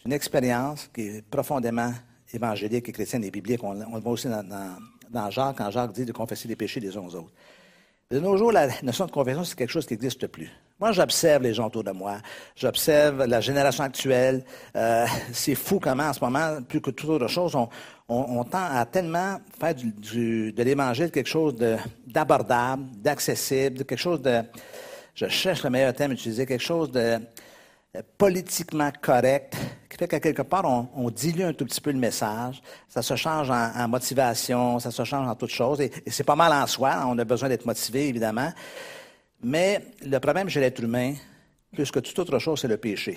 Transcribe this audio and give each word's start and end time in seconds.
une 0.04 0.12
expérience 0.12 0.90
qui 0.94 1.08
est 1.08 1.22
profondément 1.22 1.90
évangélique 2.34 2.86
et 2.90 2.92
chrétienne 2.92 3.24
et 3.24 3.30
biblique. 3.30 3.64
On, 3.64 3.72
le 3.72 4.00
voit 4.00 4.12
aussi 4.12 4.28
dans, 4.28 4.46
dans, 4.46 5.54
quand 5.54 5.70
Jacques 5.70 5.92
dit 5.92 6.04
de 6.04 6.12
confesser 6.12 6.46
les 6.46 6.56
péchés 6.56 6.80
des 6.80 6.94
uns 6.94 7.00
aux 7.00 7.14
autres. 7.14 7.32
De 8.10 8.20
nos 8.20 8.36
jours, 8.36 8.52
la 8.52 8.68
notion 8.82 9.06
de 9.06 9.10
confession, 9.10 9.42
c'est 9.42 9.56
quelque 9.56 9.70
chose 9.70 9.86
qui 9.86 9.94
n'existe 9.94 10.26
plus. 10.26 10.50
Moi, 10.78 10.92
j'observe 10.92 11.42
les 11.42 11.54
gens 11.54 11.68
autour 11.68 11.84
de 11.84 11.92
moi. 11.92 12.18
J'observe 12.56 13.24
la 13.24 13.40
génération 13.40 13.84
actuelle. 13.84 14.44
Euh, 14.76 15.06
c'est 15.32 15.54
fou 15.54 15.80
comment, 15.80 16.08
en 16.08 16.12
ce 16.12 16.20
moment, 16.20 16.60
plus 16.62 16.80
que 16.82 16.90
toute 16.90 17.08
autre 17.08 17.28
chose, 17.28 17.54
on, 17.54 17.68
on, 18.08 18.38
on 18.40 18.44
tend 18.44 18.64
à 18.70 18.84
tellement 18.86 19.38
faire 19.58 19.74
du, 19.74 19.90
du- 19.92 20.52
de 20.52 20.62
l'évangile 20.62 21.10
quelque 21.10 21.28
chose 21.28 21.54
d'abordable, 22.06 22.84
d'accessible, 22.96 23.84
quelque 23.84 23.98
chose 23.98 24.20
de... 24.22 24.42
Je 25.14 25.28
cherche 25.28 25.62
le 25.62 25.70
meilleur 25.70 25.94
thème 25.94 26.10
à 26.10 26.14
utiliser, 26.14 26.44
quelque 26.44 26.60
chose 26.62 26.90
de 26.90 27.18
euh, 27.96 28.02
politiquement 28.18 28.90
correct, 29.00 29.54
qui 29.88 29.96
fait 29.96 30.08
qu'à 30.08 30.18
quelque 30.18 30.42
part, 30.42 30.64
on, 30.64 30.88
on 30.96 31.08
dilue 31.10 31.42
un 31.44 31.52
tout 31.52 31.64
petit 31.64 31.80
peu 31.80 31.92
le 31.92 31.98
message. 31.98 32.60
Ça 32.88 33.00
se 33.00 33.14
change 33.14 33.48
en, 33.50 33.88
motivation, 33.88 34.80
ça 34.80 34.90
se 34.90 35.04
change 35.04 35.28
en 35.28 35.34
toutes 35.36 35.50
choses. 35.50 35.80
Et, 35.80 35.92
et 36.04 36.10
c'est 36.10 36.24
pas 36.24 36.34
mal 36.34 36.52
en 36.52 36.66
soi. 36.66 37.04
On 37.06 37.16
a 37.18 37.24
besoin 37.24 37.48
d'être 37.48 37.64
motivé, 37.64 38.08
évidemment. 38.08 38.52
Mais 39.42 39.84
le 40.04 40.18
problème 40.18 40.48
chez 40.48 40.58
l'être 40.58 40.82
humain, 40.82 41.14
plus 41.72 41.90
que 41.92 42.00
toute 42.00 42.18
autre 42.18 42.38
chose, 42.40 42.60
c'est 42.60 42.68
le 42.68 42.76
péché. 42.76 43.16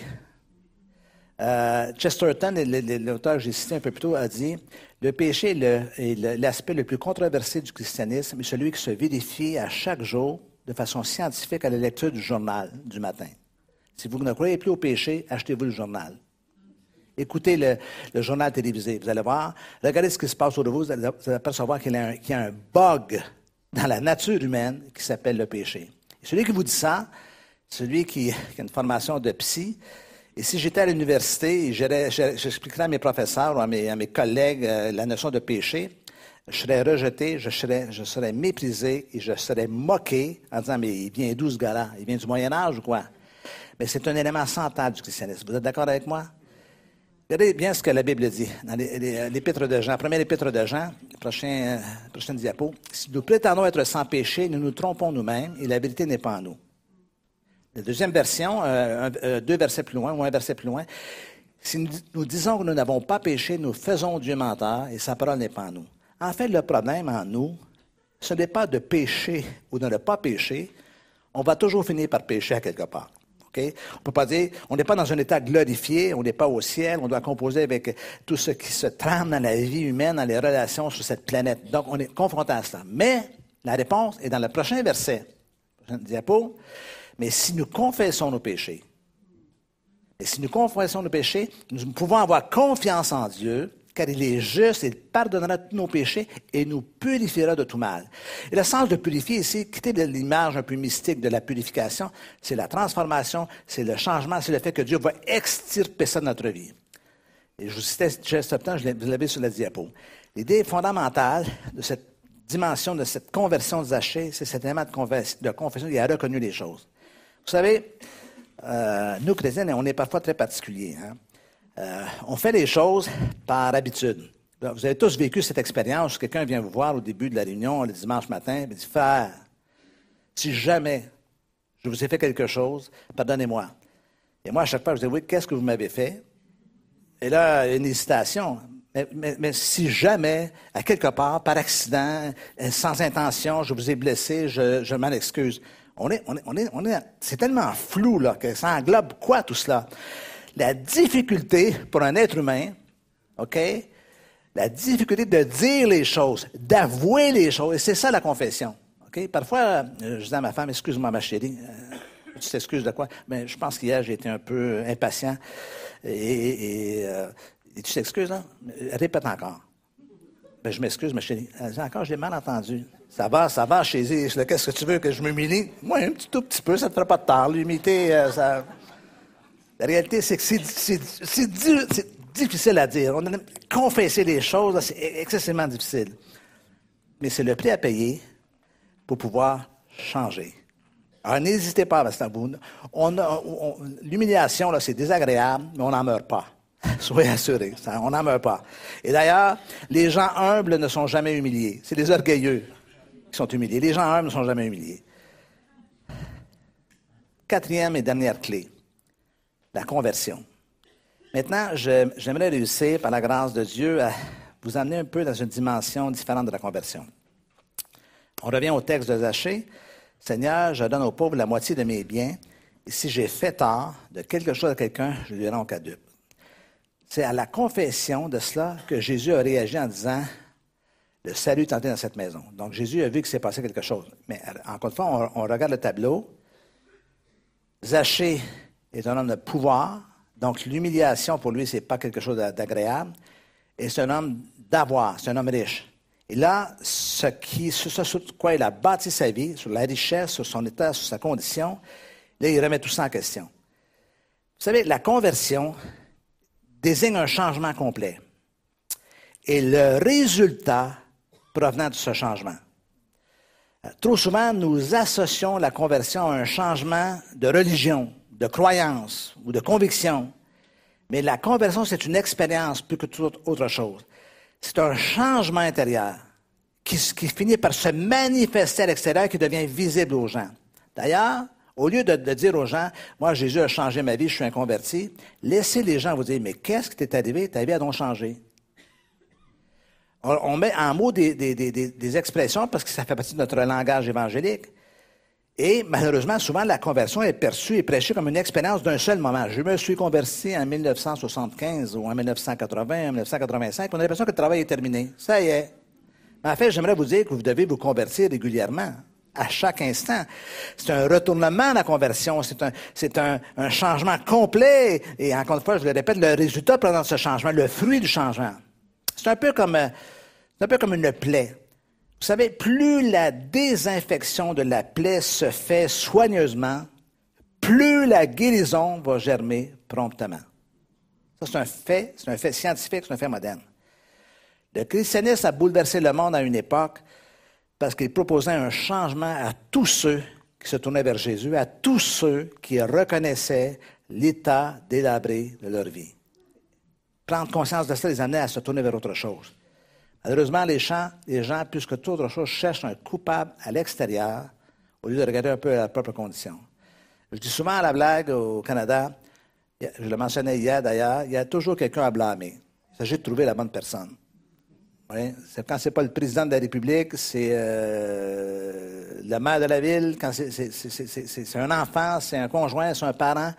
Euh, 1.40 1.94
Chesterton, 1.94 2.54
l'auteur 3.00 3.34
que 3.34 3.40
j'ai 3.40 3.52
cité 3.52 3.76
un 3.76 3.80
peu 3.80 3.92
plus 3.92 4.02
tôt, 4.02 4.16
a 4.16 4.28
dit 4.28 4.56
Le 5.02 5.12
péché 5.12 5.52
est 5.98 6.38
l'aspect 6.38 6.74
le 6.74 6.84
plus 6.84 6.98
controversé 6.98 7.62
du 7.62 7.72
christianisme, 7.72 8.40
est 8.40 8.44
celui 8.44 8.72
qui 8.72 8.82
se 8.82 8.92
vérifie 8.92 9.58
à 9.58 9.70
chaque 9.70 10.02
jour 10.02 10.40
de 10.66 10.74
façon 10.74 11.04
scientifique 11.04 11.64
à 11.64 11.70
la 11.70 11.78
lecture 11.78 12.12
du 12.12 12.22
journal 12.22 12.72
du 12.86 13.00
matin. 13.00 13.28
Si 13.96 14.08
vous 14.08 14.20
ne 14.20 14.34
croyez 14.34 14.58
plus 14.58 14.72
au 14.72 14.76
péché, 14.76 15.26
achetez-vous 15.30 15.66
le 15.66 15.72
journal. 15.72 16.18
Écoutez 17.16 17.58
le, 17.58 18.22
journal 18.22 18.52
télévisé. 18.52 19.00
Vous 19.00 19.10
allez 19.10 19.22
voir, 19.22 19.56
regardez 19.84 20.10
ce 20.10 20.20
qui 20.20 20.28
se 20.28 20.36
passe 20.36 20.54
autour 20.58 20.66
de 20.66 20.70
vous. 20.70 20.84
Vous 20.84 20.92
allez, 20.92 21.08
apercevoir 21.34 21.80
qu'il 21.80 21.94
y, 21.94 21.98
a 21.98 22.08
un- 22.08 22.18
qu'il 22.18 22.32
y 22.32 22.34
a 22.34 22.46
un 22.46 22.52
bug 22.74 23.20
dans 23.74 23.88
la 23.88 24.00
nature 24.00 24.42
humaine 24.42 24.84
qui 24.94 25.04
s'appelle 25.04 25.38
le 25.38 25.46
péché. 25.46 25.90
Et 26.22 26.26
celui 26.26 26.44
qui 26.44 26.52
vous 26.52 26.64
dit 26.64 26.72
ça, 26.72 27.10
celui 27.70 28.06
qui, 28.06 28.32
qui 28.54 28.62
a 28.62 28.64
une 28.64 28.70
formation 28.70 29.20
de 29.20 29.32
psy, 29.32 29.80
et 30.38 30.44
si 30.44 30.60
j'étais 30.60 30.82
à 30.82 30.86
l'université 30.86 31.68
et 31.68 31.74
j'expliquerais 31.74 32.84
à 32.84 32.88
mes 32.88 33.00
professeurs 33.00 33.56
ou 33.56 33.60
à 33.60 33.68
mes, 33.68 34.08
collègues 34.08 34.66
euh, 34.66 34.92
la 34.92 35.06
notion 35.06 35.32
de 35.32 35.40
péché, 35.40 35.98
je 36.48 36.58
serais 36.60 36.84
rejeté, 36.84 37.40
je 37.40 37.50
serais, 37.50 38.32
méprisé 38.32 39.08
et 39.14 39.20
je 39.20 39.36
serais 39.36 39.68
moqué 39.68 40.42
en 40.52 40.62
disant 40.62 40.78
Mais 40.78 40.96
il 40.96 41.12
vient 41.12 41.34
d'où 41.34 41.50
ce 41.50 41.58
gars-là? 41.58 41.90
Il 42.00 42.06
vient 42.06 42.18
du 42.18 42.28
Moyen-Âge 42.28 42.78
ou 42.78 42.82
quoi? 42.82 43.04
Mais 43.80 43.88
c'est 43.88 44.08
un 44.08 44.16
élément 44.16 44.46
central 44.46 44.94
du 44.94 45.02
christianisme. 45.02 45.44
Vous 45.50 45.56
êtes 45.56 45.64
d'accord 45.64 45.90
avec 45.90 46.06
moi? 46.06 46.24
Regardez 47.30 47.54
bien 47.54 47.74
ce 47.74 47.84
que 47.84 47.90
la 47.90 48.04
Bible 48.04 48.30
dit 48.30 48.48
dans 48.64 48.76
les- 48.76 49.30
l'épître 49.30 49.68
de 49.68 49.82
Jean, 49.82 49.98
première 49.98 50.22
épître 50.22 50.50
de 50.50 50.66
Jean, 50.66 50.94
prochain, 51.20 51.48
euh, 51.48 52.10
prochaine 52.12 52.38
diapo. 52.38 52.74
Si 52.92 53.12
nous 53.12 53.22
prétendons 53.24 53.66
être 53.66 53.84
sans 53.84 54.06
péché, 54.06 54.48
nous 54.48 54.60
nous 54.60 54.72
trompons 54.72 55.12
nous-mêmes 55.12 55.56
et 55.60 55.68
la 55.68 55.80
vérité 55.80 56.06
n'est 56.06 56.20
pas 56.20 56.38
en 56.38 56.42
nous. 56.44 56.58
La 57.78 57.84
deuxième 57.84 58.10
version, 58.10 58.64
euh, 58.64 59.08
euh, 59.24 59.40
deux 59.40 59.56
versets 59.56 59.84
plus 59.84 59.98
loin, 59.98 60.12
ou 60.12 60.24
un 60.24 60.32
verset 60.32 60.56
plus 60.56 60.66
loin. 60.66 60.84
Si 61.62 61.78
nous, 61.78 62.26
disons 62.26 62.58
que 62.58 62.64
nous 62.64 62.74
n'avons 62.74 63.00
pas 63.02 63.20
péché, 63.20 63.60
nous 63.60 63.72
faisons 63.72 64.18
Dieu 64.18 64.36
menteur 64.36 64.88
et 64.88 64.98
sa 64.98 65.16
parole 65.16 65.38
n'est 65.38 65.48
pas 65.48 65.68
en 65.68 65.72
nous. 65.74 65.86
En 66.20 66.34
fait, 66.34 66.48
le 66.48 66.64
problème 66.64 67.08
en 67.08 67.24
nous, 67.24 67.56
ce 68.20 68.34
n'est 68.34 68.48
pas 68.48 68.66
de 68.66 68.80
pécher 68.80 69.46
ou 69.72 69.78
de 69.78 69.88
ne 69.88 69.98
pas 69.98 70.18
pécher. 70.18 70.72
On 71.36 71.44
va 71.44 71.56
toujours 71.56 71.86
finir 71.86 72.10
par 72.10 72.24
pécher 72.24 72.56
à 72.56 72.62
quelque 72.62 72.82
part. 72.82 73.12
On 73.56 74.00
peut 74.04 74.12
pas 74.12 74.26
dire, 74.26 74.50
on 74.72 74.76
n'est 74.76 74.84
pas 74.84 74.96
dans 74.96 75.14
un 75.14 75.18
état 75.20 75.40
glorifié, 75.40 76.16
on 76.16 76.24
n'est 76.24 76.34
pas 76.34 76.48
au 76.48 76.62
ciel, 76.62 77.00
on 77.00 77.08
doit 77.08 77.22
composer 77.22 77.62
avec 77.62 77.96
tout 78.26 78.38
ce 78.38 78.52
qui 78.52 78.72
se 78.72 78.88
trame 78.88 79.30
dans 79.30 79.42
la 79.42 79.56
vie 79.56 79.82
humaine, 79.82 80.16
dans 80.16 80.26
les 80.26 80.38
relations 80.38 80.90
sur 80.90 81.04
cette 81.04 81.28
planète. 81.28 81.70
Donc, 81.70 81.86
on 81.88 82.00
est 82.00 82.12
confronté 82.12 82.54
à 82.54 82.64
cela. 82.64 82.82
Mais 82.88 83.30
la 83.64 83.76
réponse 83.76 84.18
est 84.24 84.30
dans 84.30 84.40
le 84.40 84.50
prochain 84.50 84.82
verset. 84.82 85.28
Prochaine 85.86 86.04
diapo. 86.04 86.56
Mais 87.20 87.30
si 87.30 87.54
nous 87.54 87.66
confessons 87.66 88.32
nos 88.32 88.40
péchés, 88.40 88.84
et 90.20 90.26
si 90.26 90.42
nous 90.42 90.50
confessons 90.50 91.02
nos 91.04 91.10
péchés, 91.10 91.50
nous 91.72 91.92
pouvons 91.92 92.18
avoir 92.18 92.50
confiance 92.50 93.12
en 93.12 93.28
Dieu, 93.28 93.72
car 93.94 94.08
il 94.10 94.22
est 94.22 94.40
juste, 94.40 94.84
il 94.84 94.96
pardonnera 94.96 95.58
tous 95.58 95.76
nos 95.76 95.88
péchés 95.88 96.28
et 96.54 96.66
nous 96.66 96.82
purifiera 96.82 97.56
de 97.56 97.64
tout 97.64 97.78
mal. 97.78 98.08
Et 98.52 98.56
le 98.56 98.64
sens 98.64 98.88
de 98.90 98.96
purifier 98.96 99.38
ici, 99.38 99.70
quitter 99.70 99.94
l'image 99.94 100.56
un 100.58 100.64
peu 100.64 100.76
mystique 100.76 101.20
de 101.20 101.30
la 101.30 101.42
purification, 101.42 102.12
c'est 102.42 102.56
la 102.56 102.68
transformation, 102.68 103.48
c'est 103.66 103.84
le 103.84 103.96
changement, 103.98 104.40
c'est 104.42 104.52
le 104.52 104.60
fait 104.60 104.72
que 104.72 104.84
Dieu 104.84 104.98
va 105.00 105.14
extirper 105.26 106.06
ça 106.06 106.20
de 106.20 106.26
notre 106.26 106.48
vie. 106.50 106.72
Et 107.60 107.70
je 107.70 107.74
vous 107.74 107.82
citais 107.82 108.10
Chesterton, 108.22 108.78
je 108.78 108.86
l'ai- 108.86 108.94
vous 108.94 109.08
l'avez 109.10 109.26
sur 109.28 109.42
la 109.42 109.50
diapo. 109.50 109.88
L'idée 110.36 110.64
fondamentale 110.64 111.46
de 111.74 111.82
cette 111.82 112.06
dimension, 112.48 112.94
de 112.94 113.04
cette 113.04 113.32
conversion 113.32 113.80
de 113.82 113.88
Zachée, 113.88 114.32
c'est 114.32 114.46
cet 114.46 114.64
élément 114.64 114.86
de, 114.86 114.92
confess- 114.92 115.42
de 115.42 115.50
confession, 115.52 115.88
il 115.88 115.98
a 115.98 116.06
reconnu 116.06 116.40
les 116.40 116.52
choses. 116.52 116.88
Vous 117.48 117.52
savez, 117.52 117.94
euh, 118.66 119.18
nous, 119.22 119.34
chrétiens, 119.34 119.70
on 119.70 119.86
est 119.86 119.94
parfois 119.94 120.20
très 120.20 120.34
particuliers. 120.34 120.98
hein. 121.02 121.16
Euh, 121.80 122.04
on 122.28 122.36
fait 122.36 122.52
les 122.52 122.66
choses 122.68 123.10
par 123.46 123.74
habitude. 123.74 124.30
Vous 124.60 124.86
avez 124.86 124.98
tous 124.98 125.18
vécu 125.18 125.42
cette 125.42 125.58
expérience. 125.58 126.18
Quelqu'un 126.18 126.44
vient 126.44 126.60
vous 126.60 126.70
voir 126.70 126.94
au 126.94 127.00
début 127.00 127.30
de 127.30 127.36
la 127.36 127.44
réunion 127.44 127.84
le 127.84 127.94
dimanche 127.94 128.28
matin 128.28 128.64
et 128.64 128.68
dit 128.68 128.86
Frère, 128.86 129.32
si 130.36 130.54
jamais 130.54 131.10
je 131.78 131.88
vous 131.88 132.04
ai 132.04 132.10
fait 132.10 132.18
quelque 132.18 132.48
chose, 132.48 132.92
pardonnez-moi. 133.16 133.70
Et 134.44 134.52
moi, 134.52 134.64
à 134.64 134.66
chaque 134.66 134.84
fois, 134.84 134.96
je 134.96 135.00
dis 135.00 135.06
Oui, 135.06 135.24
qu'est-ce 135.26 135.48
que 135.48 135.56
vous 135.56 135.62
m'avez 135.62 135.88
fait? 135.88 136.22
Et 137.22 137.30
là, 137.30 137.66
une 137.74 137.86
hésitation. 137.86 138.60
Mais, 139.14 139.54
si 139.54 139.90
jamais, 139.90 140.52
à 140.74 140.84
quelque 140.84 141.08
part, 141.08 141.42
par 141.44 141.56
accident, 141.56 142.34
euh, 142.60 142.72
sans 142.72 143.00
intention, 143.02 143.64
je 143.64 143.74
vous 143.74 143.90
ai 143.90 143.96
blessé, 143.96 144.50
je, 144.50 144.84
je 144.84 144.96
m'en 144.96 145.12
excuse. 145.12 145.62
On 146.00 146.10
est, 146.12 146.24
on 146.28 146.38
est, 146.38 146.44
on 146.46 146.56
est, 146.56 146.70
on 146.74 146.86
est, 146.86 147.00
c'est 147.20 147.38
tellement 147.38 147.72
flou 147.74 148.20
là, 148.20 148.36
que 148.36 148.54
ça 148.54 148.76
englobe 148.78 149.14
quoi 149.20 149.44
tout 149.44 149.56
cela? 149.56 149.88
La 150.56 150.74
difficulté 150.74 151.74
pour 151.92 152.02
un 152.04 152.16
être 152.16 152.38
humain, 152.38 152.70
OK? 153.38 153.58
La 154.56 154.70
difficulté 154.70 155.26
de 155.26 155.44
dire 155.44 155.88
les 155.88 156.04
choses, 156.04 156.48
d'avouer 156.58 157.32
les 157.32 157.52
choses, 157.52 157.76
et 157.76 157.80
c'est 157.80 157.96
ça 157.96 158.10
la 158.12 158.22
confession. 158.22 158.76
OK? 159.06 159.28
Parfois, 159.28 159.86
euh, 160.02 160.20
je 160.20 160.28
dis 160.28 160.36
à 160.36 160.42
ma 160.42 160.52
femme, 160.52 160.70
excuse-moi 160.70 161.12
ma 161.12 161.20
chérie, 161.20 161.58
euh, 161.62 161.96
tu 162.40 162.50
t'excuses 162.50 162.84
de 162.84 162.92
quoi? 162.92 163.08
Mais 163.28 163.48
je 163.48 163.58
pense 163.58 163.78
qu'hier, 163.78 164.04
j'ai 164.04 164.14
été 164.14 164.30
un 164.30 164.40
peu 164.40 164.84
impatient. 164.88 165.38
Et, 166.04 167.00
et, 167.00 167.06
euh, 167.06 167.30
et 167.76 167.82
tu 167.82 167.94
t'excuses, 167.94 168.30
là? 168.30 168.44
Répète 168.94 169.26
encore. 169.26 169.62
Ben, 170.68 170.74
je 170.74 170.82
m'excuse, 170.82 171.14
ma 171.14 171.22
chérie. 171.22 171.48
Elle 171.62 171.72
dit, 171.72 171.80
encore, 171.80 172.04
je 172.04 172.10
l'ai 172.10 172.18
mal 172.18 172.34
entendu. 172.34 172.84
Ça 173.10 173.30
va, 173.30 173.48
ça 173.48 173.64
va. 173.64 173.84
Je 173.84 174.00
dis, 174.00 174.46
Qu'est-ce 174.46 174.70
que 174.70 174.76
tu 174.76 174.84
veux 174.84 175.00
que 175.00 175.12
je 175.12 175.24
m'humilie? 175.24 175.72
Moi, 175.82 176.00
un 176.00 176.12
petit 176.12 176.28
tout 176.28 176.42
petit 176.42 176.62
peu, 176.62 176.76
ça 176.76 176.88
ne 176.88 176.90
te 176.90 176.96
fera 176.96 177.06
pas 177.06 177.16
de 177.16 177.24
tard. 177.24 177.48
L'humilité, 177.48 178.14
euh, 178.14 178.30
ça. 178.30 178.66
La 179.80 179.86
réalité, 179.86 180.20
c'est 180.20 180.36
que 180.36 180.44
c'est, 180.44 181.48
difficile 182.34 182.78
à 182.80 182.86
dire. 182.86 183.16
On 183.16 183.24
confesser 183.74 184.26
les 184.26 184.42
choses, 184.42 184.78
c'est 184.82 185.22
excessivement 185.22 185.70
difficile. 185.70 186.14
Mais 187.22 187.30
c'est 187.30 187.44
le 187.44 187.56
prix 187.56 187.72
à 187.72 187.78
payer 187.78 188.22
pour 189.06 189.18
pouvoir 189.18 189.70
changer. 189.98 190.54
Alors, 191.24 191.40
n'hésitez 191.40 191.86
pas 191.86 192.02
à. 192.02 192.12
On 192.92 193.16
l'humiliation, 194.02 194.78
c'est 194.82 194.94
désagréable, 194.94 195.64
mais 195.78 195.84
on 195.84 195.92
n'en 195.92 196.04
meurt 196.04 196.28
pas. 196.28 196.57
Soyez 197.00 197.30
assurés, 197.30 197.74
on 198.02 198.12
n'en 198.12 198.24
meurt 198.24 198.44
pas. 198.44 198.64
Et 199.04 199.12
d'ailleurs, 199.12 199.58
les 199.90 200.10
gens 200.10 200.30
humbles 200.36 200.78
ne 200.78 200.88
sont 200.88 201.08
jamais 201.08 201.38
humiliés. 201.38 201.82
C'est 201.84 201.96
les 201.96 202.12
orgueilleux 202.12 202.66
qui 203.32 203.38
sont 203.38 203.48
humiliés. 203.48 203.80
Les 203.80 203.94
gens 203.94 204.02
humbles 204.02 204.28
ne 204.28 204.34
sont 204.34 204.44
jamais 204.44 204.68
humiliés. 204.68 205.04
Quatrième 207.48 207.96
et 207.96 208.02
dernière 208.02 208.40
clé, 208.42 208.68
la 209.74 209.84
conversion. 209.84 210.44
Maintenant, 211.34 211.70
j'aimerais 211.74 212.50
réussir, 212.50 213.00
par 213.00 213.12
la 213.12 213.22
grâce 213.22 213.54
de 213.54 213.64
Dieu, 213.64 214.02
à 214.02 214.12
vous 214.62 214.76
amener 214.76 214.98
un 214.98 215.06
peu 215.06 215.24
dans 215.24 215.34
une 215.34 215.48
dimension 215.48 216.12
différente 216.12 216.46
de 216.46 216.52
la 216.52 216.60
conversion. 216.60 217.06
On 218.44 218.48
revient 218.48 218.70
au 218.70 218.82
texte 218.82 219.10
de 219.10 219.18
Zachée. 219.18 219.68
Seigneur, 220.20 220.74
je 220.74 220.84
donne 220.86 221.04
aux 221.04 221.12
pauvres 221.12 221.36
la 221.36 221.46
moitié 221.46 221.76
de 221.76 221.84
mes 221.84 222.04
biens, 222.04 222.36
et 222.86 222.92
si 222.92 223.10
j'ai 223.10 223.28
fait 223.28 223.54
tort 223.54 223.94
de 224.12 224.22
quelque 224.22 224.54
chose 224.54 224.72
à 224.72 224.76
quelqu'un, 224.76 225.16
je 225.28 225.36
lui 225.36 225.48
rends 225.48 225.66
caduc. 225.66 226.00
C'est 227.08 227.24
à 227.24 227.32
la 227.32 227.46
confession 227.46 228.28
de 228.28 228.38
cela 228.38 228.78
que 228.86 229.00
Jésus 229.00 229.34
a 229.34 229.42
réagi 229.42 229.80
en 229.80 229.88
disant 229.88 230.24
Le 231.24 231.34
salut 231.34 231.62
est 231.64 231.74
entré 231.74 231.90
dans 231.90 231.98
cette 231.98 232.18
maison. 232.18 232.44
Donc 232.54 232.74
Jésus 232.74 233.02
a 233.02 233.08
vu 233.08 233.22
qu'il 233.22 233.28
s'est 233.28 233.40
passé 233.40 233.62
quelque 233.62 233.82
chose. 233.82 234.06
Mais 234.28 234.42
encore 234.68 234.90
une 234.90 234.96
fois, 234.96 235.32
on, 235.36 235.44
regarde 235.44 235.72
le 235.72 235.78
tableau. 235.78 236.30
Zachée 237.84 238.42
est 238.92 239.08
un 239.08 239.18
homme 239.18 239.28
de 239.28 239.36
pouvoir, 239.36 240.02
donc 240.36 240.66
l'humiliation 240.66 241.38
pour 241.38 241.52
lui, 241.52 241.66
ce 241.66 241.78
n'est 241.78 241.82
pas 241.82 241.98
quelque 241.98 242.20
chose 242.20 242.38
d'agréable. 242.38 243.14
Et 243.78 243.88
c'est 243.88 244.02
un 244.02 244.10
homme 244.10 244.42
d'avoir, 244.70 245.20
c'est 245.20 245.30
un 245.30 245.38
homme 245.38 245.50
riche. 245.50 245.88
Et 246.30 246.36
là, 246.36 246.76
ce, 246.82 247.28
qui, 247.28 247.72
ce 247.72 248.04
sur 248.04 248.20
quoi 248.38 248.54
il 248.56 248.64
a 248.64 248.72
bâti 248.72 249.10
sa 249.12 249.32
vie, 249.32 249.56
sur 249.56 249.70
la 249.70 249.82
richesse, 249.82 250.32
sur 250.32 250.46
son 250.46 250.66
état, 250.66 250.92
sur 250.92 251.06
sa 251.06 251.20
condition, 251.20 251.80
là, 252.42 252.50
il 252.50 252.62
remet 252.62 252.80
tout 252.80 252.90
ça 252.90 253.06
en 253.06 253.10
question. 253.10 253.44
Vous 253.44 254.64
savez, 254.64 254.84
la 254.84 255.00
conversion 255.00 255.74
désigne 256.88 257.18
un 257.18 257.28
changement 257.28 257.74
complet. 257.74 258.20
Et 259.46 259.62
le 259.62 259.98
résultat 260.02 260.98
provenant 261.54 261.90
de 261.90 261.96
ce 261.96 262.14
changement. 262.14 262.56
Trop 264.00 264.16
souvent, 264.16 264.54
nous 264.54 264.96
associons 264.96 265.58
la 265.58 265.72
conversion 265.72 266.30
à 266.30 266.36
un 266.36 266.46
changement 266.46 267.20
de 267.36 267.48
religion, 267.48 268.14
de 268.32 268.48
croyance 268.48 269.36
ou 269.44 269.52
de 269.52 269.60
conviction. 269.60 270.32
Mais 271.10 271.22
la 271.22 271.38
conversion, 271.38 271.84
c'est 271.84 272.06
une 272.06 272.16
expérience 272.16 272.82
plus 272.82 272.98
que 272.98 273.06
toute 273.06 273.40
autre 273.46 273.68
chose. 273.68 274.06
C'est 274.62 274.80
un 274.80 274.96
changement 274.96 275.62
intérieur 275.62 276.16
qui, 276.84 276.98
qui, 276.98 277.28
finit 277.28 277.58
par 277.58 277.74
se 277.74 277.90
manifester 277.90 278.84
à 278.84 278.86
l'extérieur, 278.88 279.28
qui 279.28 279.38
devient 279.38 279.66
visible 279.66 280.16
aux 280.16 280.28
gens. 280.28 280.50
D'ailleurs, 280.96 281.46
au 281.78 281.90
lieu 281.90 282.04
de, 282.04 282.34
dire 282.34 282.56
aux 282.56 282.66
gens, 282.66 282.90
moi, 283.20 283.34
Jésus 283.36 283.62
a 283.62 283.68
changé 283.68 284.02
ma 284.02 284.16
vie, 284.16 284.28
je 284.28 284.36
suis 284.36 284.44
un 284.44 284.52
converti, 284.52 285.14
laissez 285.44 285.84
les 285.84 286.00
gens 286.00 286.16
vous 286.16 286.24
dire, 286.24 286.40
mais 286.42 286.54
qu'est-ce 286.54 286.90
qui 286.90 286.96
t'est 286.98 287.16
arrivé? 287.16 287.48
Ta 287.48 287.64
vie 287.64 287.74
a 287.74 287.80
donc 287.80 287.94
changé. 287.94 288.38
On, 290.24 290.58
met 290.58 290.74
en 290.76 290.94
mots 290.94 291.12
des, 291.12 292.18
expressions 292.18 292.68
parce 292.68 292.84
que 292.84 292.90
ça 292.90 293.06
fait 293.06 293.16
partie 293.16 293.34
de 293.34 293.38
notre 293.38 293.56
langage 293.56 294.10
évangélique. 294.10 294.66
Et 295.60 295.84
malheureusement, 295.88 296.38
souvent, 296.38 296.64
la 296.64 296.78
conversion 296.78 297.22
est 297.22 297.34
perçue 297.34 297.78
et 297.78 297.84
prêchée 297.84 298.14
comme 298.14 298.28
une 298.28 298.38
expérience 298.38 298.84
d'un 298.84 298.98
seul 298.98 299.20
moment. 299.20 299.48
Je 299.50 299.62
me 299.62 299.78
suis 299.78 299.96
converti 299.96 300.56
en 300.58 300.66
1975 300.66 301.96
ou 301.96 302.06
en 302.06 302.14
1980, 302.14 302.96
en 302.96 303.12
1985. 303.12 303.90
On 303.94 303.98
a 303.98 304.02
l'impression 304.02 304.26
que 304.26 304.32
le 304.32 304.36
travail 304.36 304.62
est 304.62 304.66
terminé. 304.66 305.12
Ça 305.18 305.40
y 305.40 305.48
est. 305.48 305.74
Mais 306.44 306.50
en 306.52 306.56
fait, 306.56 306.72
j'aimerais 306.72 306.94
vous 306.94 307.06
dire 307.06 307.26
que 307.26 307.34
vous 307.34 307.42
devez 307.42 307.66
vous 307.66 307.78
convertir 307.78 308.30
régulièrement, 308.30 308.94
à 309.38 309.48
chaque 309.48 309.82
instant. 309.82 310.24
C'est 310.76 310.92
un 310.92 311.08
retournement, 311.08 311.74
la 311.74 311.84
conversion. 311.84 312.42
C'est 312.44 313.18
un, 313.18 313.40
changement 313.70 314.18
complet. 314.26 315.02
Et 315.20 315.36
encore 315.36 315.58
une 315.58 315.64
fois, 315.64 315.78
je 315.78 315.86
le 315.86 315.92
répète, 315.92 316.18
le 316.18 316.36
résultat 316.36 316.78
présent 316.78 317.02
de 317.02 317.06
ce 317.06 317.18
changement, 317.18 317.52
le 317.52 317.68
fruit 317.68 318.00
du 318.00 318.08
changement. 318.08 318.54
C'est 319.16 319.30
un 319.30 319.36
peu 319.36 319.54
comme, 319.54 319.78
c'est 320.58 320.66
un 320.66 320.68
peu 320.68 320.78
comme 320.78 320.94
une 320.94 321.12
plaie. 321.12 321.56
Vous 322.20 322.26
savez, 322.26 322.50
plus 322.50 323.10
la 323.10 323.32
désinfection 323.32 324.54
de 324.54 324.64
la 324.64 324.84
plaie 324.84 325.22
se 325.22 325.52
fait 325.52 325.88
soigneusement, 325.88 326.82
plus 327.62 328.08
la 328.08 328.26
guérison 328.26 329.00
va 329.02 329.20
germer 329.20 329.76
promptement. 329.88 330.40
Ça, 331.40 331.46
c'est 331.46 331.58
un 331.58 331.66
fait, 331.66 332.14
c'est 332.18 332.32
un 332.32 332.38
fait 332.38 332.52
scientifique, 332.52 333.04
c'est 333.08 333.14
un 333.14 333.18
fait 333.18 333.28
moderne. 333.28 333.62
Le 334.74 334.84
christianisme 334.84 335.46
a 335.46 335.52
bouleversé 335.52 336.00
le 336.00 336.12
monde 336.12 336.36
à 336.36 336.42
une 336.42 336.56
époque 336.56 337.00
parce 337.80 337.96
qu'il 337.96 338.12
proposait 338.12 338.52
un 338.52 338.70
changement 338.70 339.36
à 339.38 339.54
tous 339.72 339.86
ceux 339.86 340.24
qui 340.60 340.70
se 340.70 340.78
tournaient 340.78 341.04
vers 341.04 341.18
Jésus, 341.18 341.56
à 341.56 341.66
tous 341.66 342.00
ceux 342.00 342.50
qui 342.62 342.82
reconnaissaient 342.82 343.80
l'état 344.10 344.80
délabré 344.90 345.58
de 345.62 345.70
leur 345.70 345.86
vie. 345.86 346.14
Prendre 347.26 347.52
conscience 347.52 347.88
de 347.88 347.96
ça 347.96 348.08
les 348.08 348.22
amenait 348.22 348.40
à 348.40 348.48
se 348.48 348.60
tourner 348.60 348.82
vers 348.82 348.96
autre 348.96 349.14
chose. 349.14 349.54
Malheureusement, 350.24 350.66
les 350.66 350.80
gens, 350.80 351.10
les 351.28 351.44
plus 351.70 351.86
que 351.86 351.96
toute 351.96 352.20
autre 352.20 352.28
chose, 352.30 352.50
cherchent 352.50 352.86
un 352.86 352.96
coupable 352.96 353.54
à 353.62 353.72
l'extérieur 353.72 354.50
au 355.04 355.10
lieu 355.10 355.18
de 355.18 355.26
regarder 355.26 355.50
un 355.50 355.58
peu 355.58 355.72
à 355.72 355.76
leurs 355.76 355.92
propres 355.92 356.12
conditions. 356.12 356.60
Je 357.32 357.38
dis 357.38 357.50
souvent 357.50 357.72
à 357.72 357.82
la 357.82 357.94
blague 357.94 358.30
au 358.30 358.62
Canada, 358.62 359.12
je 359.80 360.10
le 360.10 360.18
mentionnais 360.18 360.58
hier 360.58 360.82
d'ailleurs, 360.82 361.24
il 361.24 361.32
y 361.32 361.38
a 361.38 361.46
toujours 361.46 361.76
quelqu'un 361.76 362.04
à 362.04 362.12
blâmer. 362.12 362.60
Il 362.94 362.98
s'agit 362.98 363.18
de 363.18 363.24
trouver 363.24 363.46
la 363.46 363.54
bonne 363.54 363.70
personne. 363.70 364.16
Oui, 365.10 365.34
quand 365.68 365.78
c'est 365.78 365.92
pas 365.92 366.04
le 366.04 366.12
président 366.12 366.46
de 366.46 366.52
la 366.52 366.60
République, 366.60 367.18
c'est 367.18 367.50
euh, 367.52 369.22
le 369.24 369.40
maire 369.40 369.60
de 369.60 369.66
la 369.66 369.80
ville, 369.80 370.18
quand 370.20 370.32
c'est 370.34 371.56
un 371.56 371.72
enfant, 371.72 372.20
c'est 372.20 372.38
un 372.38 372.50
conjoint, 372.50 372.94
c'est 372.94 373.06
un 373.06 373.14
parent. 373.14 373.54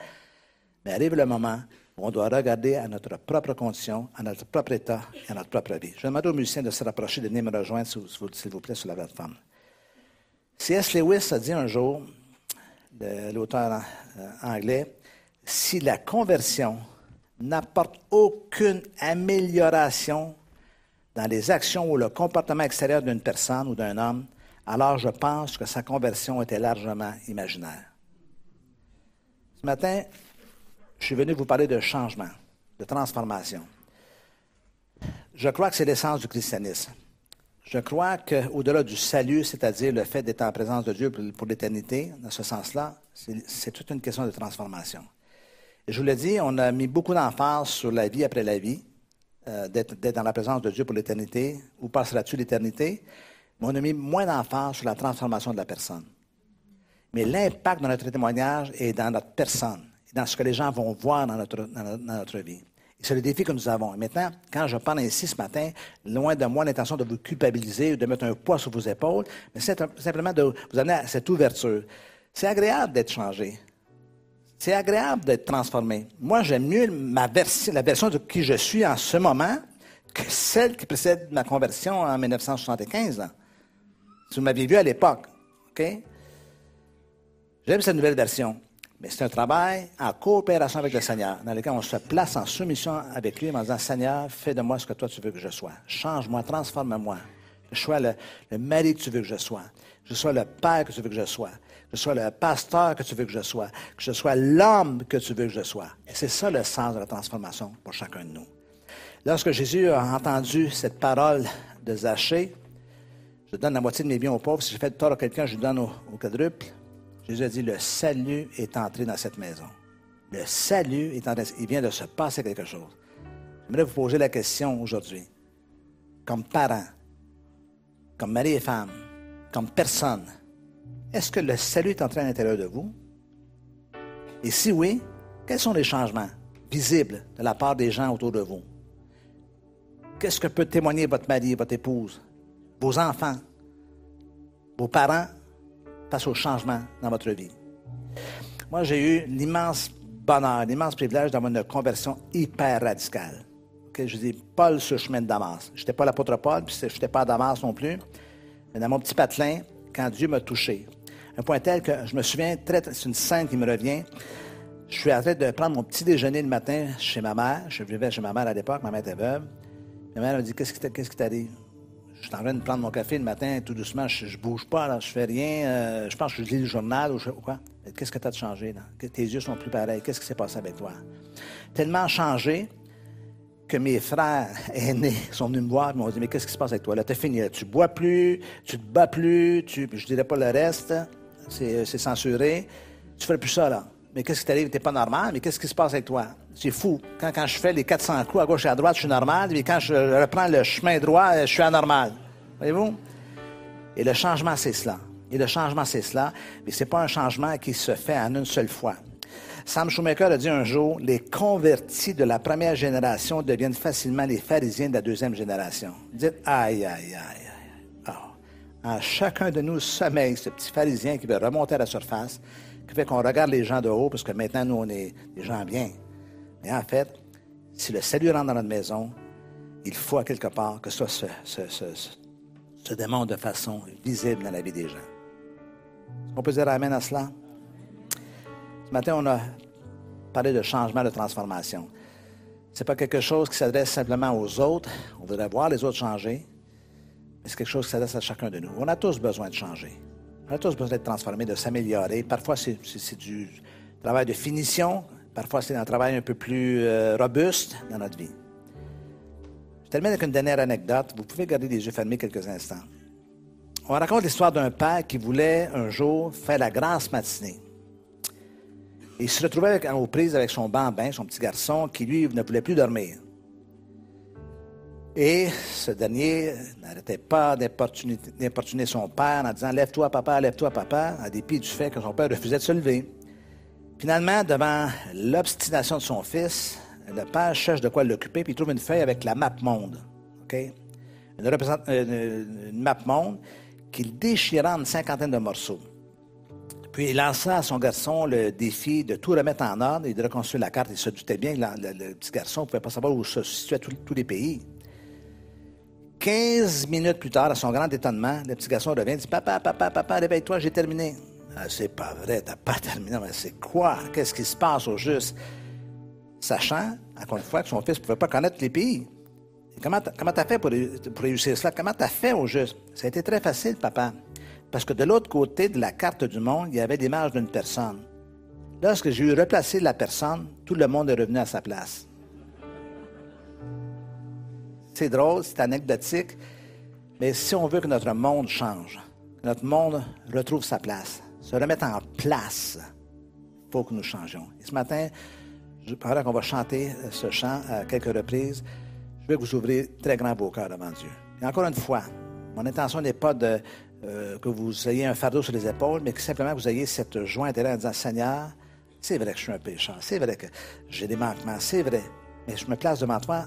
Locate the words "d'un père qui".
264.53-265.17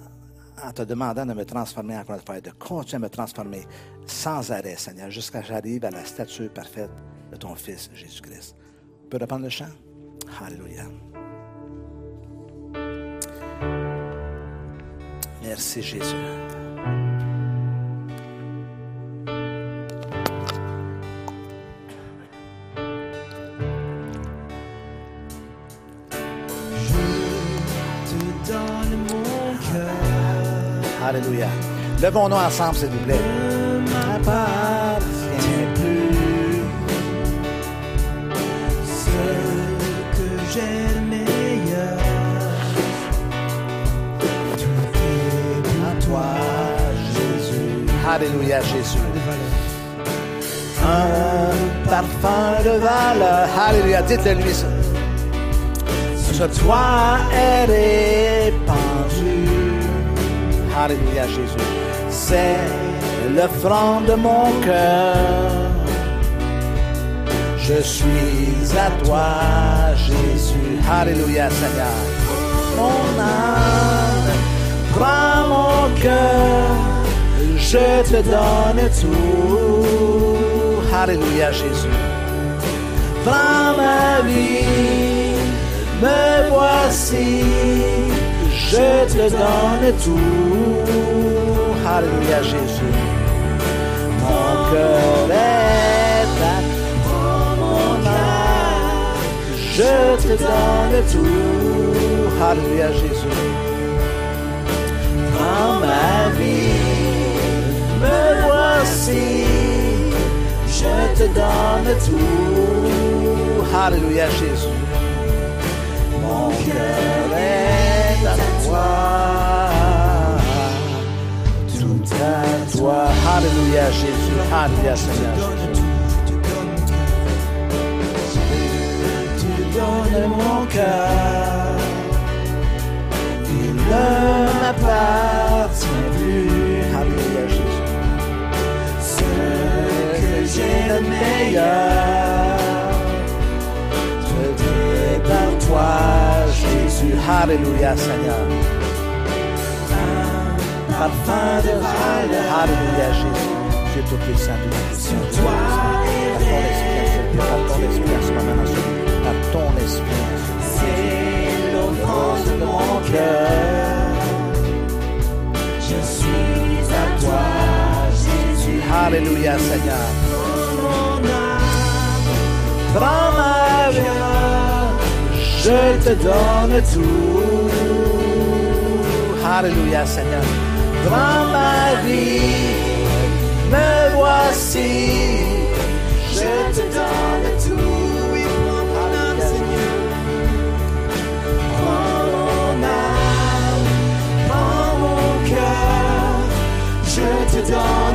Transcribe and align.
en 0.63 0.71
te 0.71 0.81
demandant 0.83 1.25
de 1.25 1.33
me 1.33 1.45
transformer 1.45 1.97
encore 1.97 2.15
une 2.15 2.21
fois, 2.21 2.41
de 2.41 2.51
continuer 2.51 2.97
à 2.97 2.99
me 2.99 3.09
transformer 3.09 3.65
sans 4.05 4.51
arrêt, 4.51 4.75
Seigneur, 4.77 5.09
jusqu'à 5.09 5.41
ce 5.41 5.47
que 5.47 5.53
j'arrive 5.53 5.85
à 5.85 5.91
la 5.91 6.05
stature 6.05 6.51
parfaite 6.51 6.91
de 7.31 7.38
ton 7.38 7.55
Fils 7.55 7.89
Jésus-Christ. 7.93 8.55
On 9.05 9.09
peut 9.09 9.17
reprendre 9.19 9.43
le 9.43 9.49
chant? 9.49 9.65
Alléluia. 10.43 10.83
Merci 15.43 15.81
Jésus. 15.81 16.70
Alléluia. 31.22 31.48
Levons-nous 32.02 32.35
ensemble, 32.35 32.76
s'il 32.76 32.89
vous 32.89 33.06
plaît. 33.06 33.19
Alléluia, 48.14 48.60
Jésus. 48.61 48.98
Un 50.84 51.89
parfum 51.89 52.61
de 52.64 52.72
valeur. 52.72 53.48
Alléluia. 53.57 54.02
Dites-le 54.02 54.34
lui. 54.34 54.53
Sur 56.34 56.49
toi 56.52 57.18
est 57.34 57.65
répandu. 57.65 59.70
Alléluia, 60.83 61.27
Jésus. 61.27 61.67
C'est 62.09 62.57
le 63.37 63.47
franc 63.59 64.01
de 64.01 64.15
mon 64.15 64.45
cœur. 64.65 65.69
Je 67.57 67.79
suis 67.83 68.77
à 68.85 68.89
toi, 69.03 69.27
Jésus. 70.07 70.71
Alléluia, 70.89 71.49
Seigneur. 71.51 72.01
Mon 72.77 73.21
âme, 73.21 74.31
prends 74.95 75.41
mon 75.53 76.01
cœur. 76.01 76.65
Je 77.59 77.87
te 78.11 78.19
donne 78.35 78.83
tout. 79.01 79.85
Alléluia, 81.01 81.51
Jésus. 81.51 81.97
Prends 83.23 83.77
ma 83.77 84.27
vie, 84.27 85.35
me 86.01 86.49
voici 86.49 87.43
je 88.72 89.06
te 89.14 89.30
donne 89.30 89.88
tout. 90.03 90.30
Alléluia 91.85 92.41
Jésus. 92.41 92.95
Mon 94.22 94.52
cœur 94.69 95.27
est 95.30 96.31
à 96.43 96.57
mon 97.60 97.95
âme. 98.07 99.19
Je 99.76 99.93
te 100.23 100.34
donne 100.48 100.98
tout. 101.11 102.43
Alléluia 102.49 102.89
Jésus. 102.93 103.39
Prends 105.34 105.73
ma 105.85 106.30
vie, 106.38 106.80
me 108.03 108.22
voici. 108.45 109.27
Je 110.80 110.93
te 111.18 111.26
donne 111.39 111.91
tout. 112.06 113.76
Alléluia 113.84 114.27
Jésus. 114.39 114.80
Mon 116.22 116.49
cœur 116.65 117.38
est 117.38 117.80
toi, 118.72 118.88
tout 121.80 122.15
à 122.15 122.77
toi. 122.77 123.03
Alléluia 123.35 123.91
Jésus, 123.91 124.39
Alléluia 124.53 124.95
Seigneur 124.95 125.35
Jésus. 125.61 125.89
Tu 129.39 129.53
donnes 129.76 130.30
mon 130.30 130.65
cœur, 130.68 131.77
il 133.49 133.73
ne 133.76 134.06
m'appartient 134.61 136.03
plus. 136.15 136.81
Alléluia 136.99 137.45
Jésus. 137.48 137.85
Ce 139.02 139.30
que 140.22 140.35
j'ai 140.53 140.77
de 140.91 140.99
meilleur, 141.10 141.65
je 144.22 144.41
t'ai 144.60 145.30
par 145.30 145.52
toi. 145.68 146.30
Alléluia, 147.39 147.95
Seigneur. 147.95 148.35
Parfum 150.99 151.61
de. 151.63 151.73
Alléluia, 152.61 153.07
Jésus. 153.13 153.51
Dieu 153.93 154.03
Tout-Puissant, 154.09 154.57
Dieu 154.61 154.71
Tout-Puissant. 154.71 155.47
Ton 156.47 156.57
esprit, 156.67 157.45
ton 157.67 157.79
esprit, 157.89 158.43
lieu. 158.67 158.83
Par 159.23 159.37
ton 159.53 159.69
esprit. 159.85 160.23
C'est 160.75 161.71
de 162.49 162.65
mon 162.65 162.99
cœur. 163.11 163.49
Je 165.79 165.99
suis 166.15 166.83
à 166.91 167.05
toi, 167.21 167.45
Jésus. 168.11 168.81
Alléluia, 169.05 169.53
Seigneur. 169.57 170.07
Ma 172.93 173.60
je 175.63 175.79
te 176.03 176.13
donne 176.27 176.81
tout. 176.91 177.69
Alléluia, 179.45 180.05
Seigneur. 180.05 180.45
Prends 181.05 181.45
ma 181.57 182.01
vie, 182.05 182.41
me 183.73 183.89
voici, 184.15 184.91
je 186.38 186.53
te 186.75 186.83
donne 186.97 187.49
tout. 187.65 187.91
Prends 191.77 192.25
mon 192.35 192.71
âme, 192.83 193.89
prends 194.47 194.93
mon 195.03 195.31
cœur, 195.49 196.33
je 197.15 197.29
te 197.51 197.61
donne 197.71 198.10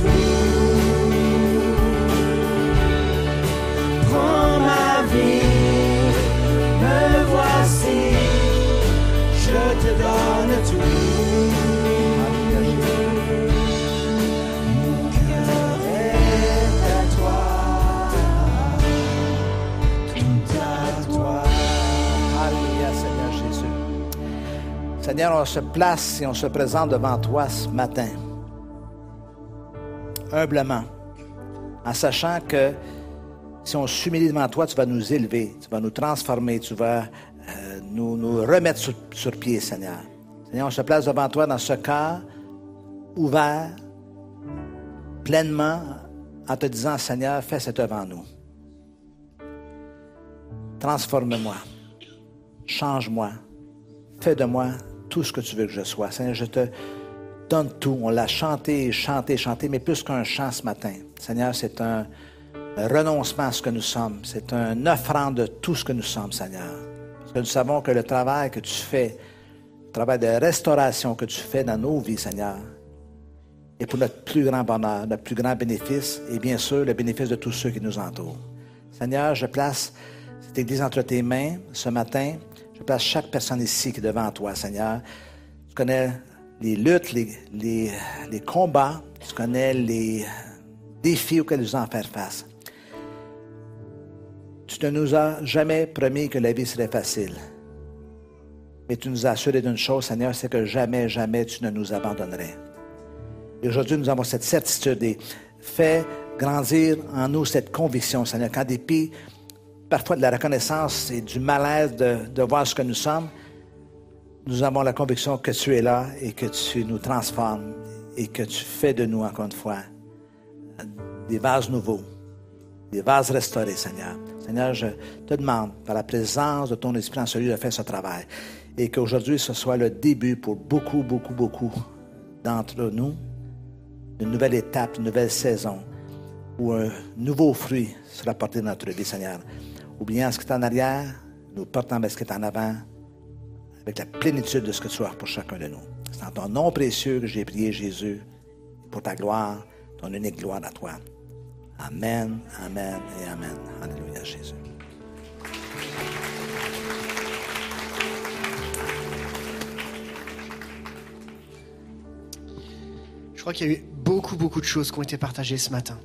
tout. 0.00 0.20
Prends 4.08 4.58
ma 4.60 5.02
vie, 5.12 5.44
me 6.82 7.24
voici, 7.32 8.00
je 9.44 9.60
te 9.82 9.90
donne 10.02 10.54
tout. 10.70 10.90
Est 15.92 16.84
à 16.86 17.02
toi, 17.16 17.40
tout 20.14 20.50
à 20.56 21.12
toi. 21.12 21.42
Alléluia, 22.42 22.90
Seigneur 22.94 23.32
Jésus. 23.32 23.74
Seigneur, 25.00 25.32
on 25.40 25.44
se 25.44 25.60
place 25.60 26.20
et 26.20 26.26
on 26.26 26.34
se 26.34 26.46
présente 26.46 26.90
devant 26.90 27.18
toi 27.18 27.48
ce 27.48 27.68
matin, 27.68 28.08
humblement, 30.32 30.84
en 31.84 31.94
sachant 31.94 32.38
que 32.46 32.72
si 33.64 33.76
on 33.76 33.86
s'humilie 33.86 34.28
devant 34.28 34.48
toi, 34.48 34.66
tu 34.66 34.74
vas 34.74 34.86
nous 34.86 35.12
élever, 35.12 35.54
tu 35.60 35.68
vas 35.68 35.80
nous 35.80 35.90
transformer, 35.90 36.60
tu 36.60 36.74
vas 36.74 37.02
euh, 37.02 37.80
nous, 37.90 38.42
remettre 38.42 38.78
sur, 38.78 38.94
sur 39.12 39.32
pied, 39.32 39.60
Seigneur. 39.60 39.98
Seigneur, 40.50 40.66
on 40.66 40.70
se 40.70 40.82
place 40.82 41.04
devant 41.04 41.28
toi 41.28 41.46
dans 41.46 41.58
ce 41.58 41.74
cœur 41.74 42.20
ouvert, 43.16 43.70
pleinement, 45.24 45.80
en 46.48 46.56
te 46.56 46.66
disant, 46.66 46.98
Seigneur, 46.98 47.42
fais 47.42 47.60
cette 47.60 47.78
œuvre 47.78 47.96
en 47.96 48.06
nous. 48.06 48.24
Transforme-moi. 50.78 51.56
Change-moi. 52.66 53.30
Fais 54.20 54.34
de 54.34 54.44
moi 54.44 54.68
tout 55.08 55.22
ce 55.22 55.32
que 55.32 55.40
tu 55.40 55.56
veux 55.56 55.66
que 55.66 55.72
je 55.72 55.82
sois. 55.82 56.10
Seigneur, 56.10 56.34
je 56.34 56.46
te 56.46 56.66
donne 57.50 57.70
tout. 57.78 57.98
On 58.00 58.10
l'a 58.10 58.26
chanté, 58.26 58.90
chanté, 58.92 59.36
chanté, 59.36 59.68
mais 59.68 59.80
plus 59.80 60.02
qu'un 60.02 60.24
chant 60.24 60.50
ce 60.50 60.62
matin. 60.62 60.94
Seigneur, 61.18 61.54
c'est 61.54 61.80
un 61.80 62.06
renoncement 62.76 63.48
à 63.48 63.52
ce 63.52 63.60
que 63.60 63.70
nous 63.70 63.82
sommes. 63.82 64.20
C'est 64.22 64.52
un 64.52 64.86
offrande 64.86 65.34
de 65.34 65.46
tout 65.46 65.74
ce 65.74 65.84
que 65.84 65.92
nous 65.92 66.02
sommes, 66.02 66.32
Seigneur. 66.32 66.72
Parce 67.18 67.32
que 67.32 67.38
nous 67.40 67.44
savons 67.44 67.82
que 67.82 67.90
le 67.90 68.04
travail 68.04 68.50
que 68.50 68.60
tu 68.60 68.72
fais, 68.72 69.18
le 69.86 69.92
travail 69.92 70.18
de 70.18 70.28
restauration 70.28 71.14
que 71.14 71.24
tu 71.24 71.40
fais 71.40 71.64
dans 71.64 71.76
nos 71.76 71.98
vies, 71.98 72.16
Seigneur, 72.16 72.56
est 73.80 73.86
pour 73.86 73.98
notre 73.98 74.22
plus 74.24 74.44
grand 74.44 74.62
bonheur, 74.62 75.06
notre 75.06 75.22
plus 75.22 75.34
grand 75.34 75.56
bénéfice 75.56 76.20
et 76.30 76.38
bien 76.38 76.58
sûr 76.58 76.84
le 76.84 76.92
bénéfice 76.92 77.28
de 77.28 77.36
tous 77.36 77.52
ceux 77.52 77.70
qui 77.70 77.80
nous 77.80 77.98
entourent. 77.98 78.38
Seigneur, 78.92 79.34
je 79.34 79.46
place 79.46 79.92
cette 80.40 80.58
Église 80.58 80.82
entre 80.82 81.02
tes 81.02 81.22
mains 81.22 81.56
ce 81.72 81.88
matin. 81.88 82.34
Je 82.76 82.82
place 82.82 83.02
chaque 83.02 83.30
personne 83.30 83.60
ici 83.60 83.92
qui 83.92 83.98
est 83.98 84.02
devant 84.02 84.30
toi, 84.30 84.54
Seigneur. 84.54 85.00
Tu 85.68 85.74
connais 85.74 86.12
les 86.60 86.76
luttes, 86.76 87.12
les, 87.12 88.40
combats, 88.46 89.02
tu 89.26 89.34
connais 89.34 89.74
les 89.74 90.24
défis 91.02 91.40
auxquels 91.40 91.60
nous 91.60 91.76
allons 91.76 91.86
faire 91.86 92.06
face. 92.06 92.46
Tu 94.66 94.84
ne 94.84 94.90
nous 94.90 95.14
as 95.14 95.44
jamais 95.44 95.86
promis 95.86 96.28
que 96.28 96.38
la 96.38 96.52
vie 96.52 96.66
serait 96.66 96.88
facile. 96.88 97.34
Mais 98.88 98.96
tu 98.96 99.08
nous 99.08 99.26
as 99.26 99.30
assuré 99.30 99.62
d'une 99.62 99.76
chose, 99.76 100.06
Seigneur, 100.06 100.34
c'est 100.34 100.50
que 100.50 100.64
jamais, 100.64 101.08
jamais 101.08 101.44
tu 101.44 101.64
ne 101.64 101.70
nous 101.70 101.92
abandonnerais. 101.92 102.56
Et 103.62 103.68
aujourd'hui, 103.68 103.96
nous 103.96 104.08
avons 104.08 104.24
cette 104.24 104.42
certitude 104.42 105.02
et 105.02 105.18
fais 105.60 106.04
grandir 106.38 106.96
en 107.14 107.28
nous 107.28 107.44
cette 107.44 107.72
conviction, 107.72 108.24
Seigneur, 108.24 108.50
qu'en 108.50 108.64
dépit 108.64 109.10
parfois 109.88 110.16
de 110.16 110.22
la 110.22 110.30
reconnaissance 110.30 111.10
et 111.10 111.20
du 111.20 111.40
malaise 111.40 111.96
de 111.96 112.42
voir 112.42 112.66
ce 112.66 112.74
que 112.74 112.82
nous 112.82 112.94
sommes, 112.94 113.28
nous 114.50 114.64
avons 114.64 114.82
la 114.82 114.92
conviction 114.92 115.38
que 115.38 115.52
tu 115.52 115.76
es 115.76 115.80
là 115.80 116.06
et 116.20 116.32
que 116.32 116.46
tu 116.46 116.84
nous 116.84 116.98
transformes 116.98 117.72
et 118.16 118.26
que 118.26 118.42
tu 118.42 118.64
fais 118.64 118.92
de 118.92 119.06
nous, 119.06 119.22
encore 119.22 119.44
une 119.44 119.52
fois, 119.52 119.78
des 121.28 121.38
vases 121.38 121.70
nouveaux, 121.70 122.00
des 122.90 123.00
vases 123.00 123.30
restaurés, 123.30 123.76
Seigneur. 123.76 124.16
Seigneur, 124.40 124.74
je 124.74 124.88
te 125.24 125.34
demande, 125.34 125.70
par 125.84 125.94
la 125.94 126.02
présence 126.02 126.70
de 126.70 126.74
ton 126.74 126.92
Esprit 126.96 127.20
en 127.20 127.26
celui 127.26 127.46
de 127.48 127.54
faire 127.54 127.72
ce 127.72 127.82
travail, 127.82 128.26
et 128.76 128.90
qu'aujourd'hui 128.90 129.38
ce 129.38 129.52
soit 129.52 129.76
le 129.76 129.88
début 129.88 130.34
pour 130.34 130.56
beaucoup, 130.56 131.04
beaucoup, 131.04 131.32
beaucoup 131.32 131.72
d'entre 132.42 132.90
nous, 132.90 133.14
d'une 134.18 134.32
nouvelle 134.32 134.54
étape, 134.54 134.98
une 134.98 135.04
nouvelle 135.04 135.30
saison, 135.30 135.78
où 136.58 136.72
un 136.72 136.90
nouveau 137.16 137.54
fruit 137.54 137.94
sera 138.04 138.34
porté 138.34 138.60
dans 138.60 138.70
notre 138.70 138.90
vie, 138.90 139.04
Seigneur. 139.04 139.38
Oubliant 140.00 140.32
ce 140.32 140.40
qui 140.40 140.44
est 140.44 140.52
en 140.52 140.62
arrière, 140.62 141.22
nous 141.54 141.66
portons 141.66 142.00
ce 142.08 142.16
qui 142.16 142.24
est 142.24 142.32
en 142.32 142.42
avant, 142.42 142.74
avec 143.82 143.98
la 143.98 144.06
plénitude 144.06 144.64
de 144.64 144.72
ce 144.72 144.80
que 144.80 144.88
tu 144.88 145.04
as 145.04 145.10
pour 145.10 145.28
chacun 145.28 145.58
de 145.58 145.66
nous. 145.66 145.80
C'est 146.12 146.24
en 146.24 146.30
ton 146.30 146.48
nom 146.48 146.70
précieux 146.70 147.20
que 147.20 147.26
j'ai 147.26 147.44
prié, 147.44 147.72
Jésus, 147.72 148.20
pour 148.90 149.02
ta 149.02 149.14
gloire, 149.14 149.66
ton 149.98 150.12
unique 150.12 150.38
gloire 150.38 150.60
à 150.62 150.70
toi. 150.70 150.92
Amen, 151.78 152.40
Amen 152.64 153.00
et 153.20 153.28
Amen. 153.28 153.56
Alléluia, 153.82 154.22
Jésus. 154.22 154.54
Je 163.34 163.40
crois 163.40 163.54
qu'il 163.54 163.66
y 163.68 163.70
a 163.70 163.72
eu 163.78 163.84
beaucoup, 164.04 164.36
beaucoup 164.36 164.60
de 164.60 164.66
choses 164.66 164.92
qui 164.92 164.98
ont 164.98 165.02
été 165.02 165.16
partagées 165.16 165.56
ce 165.56 165.70
matin. 165.70 165.98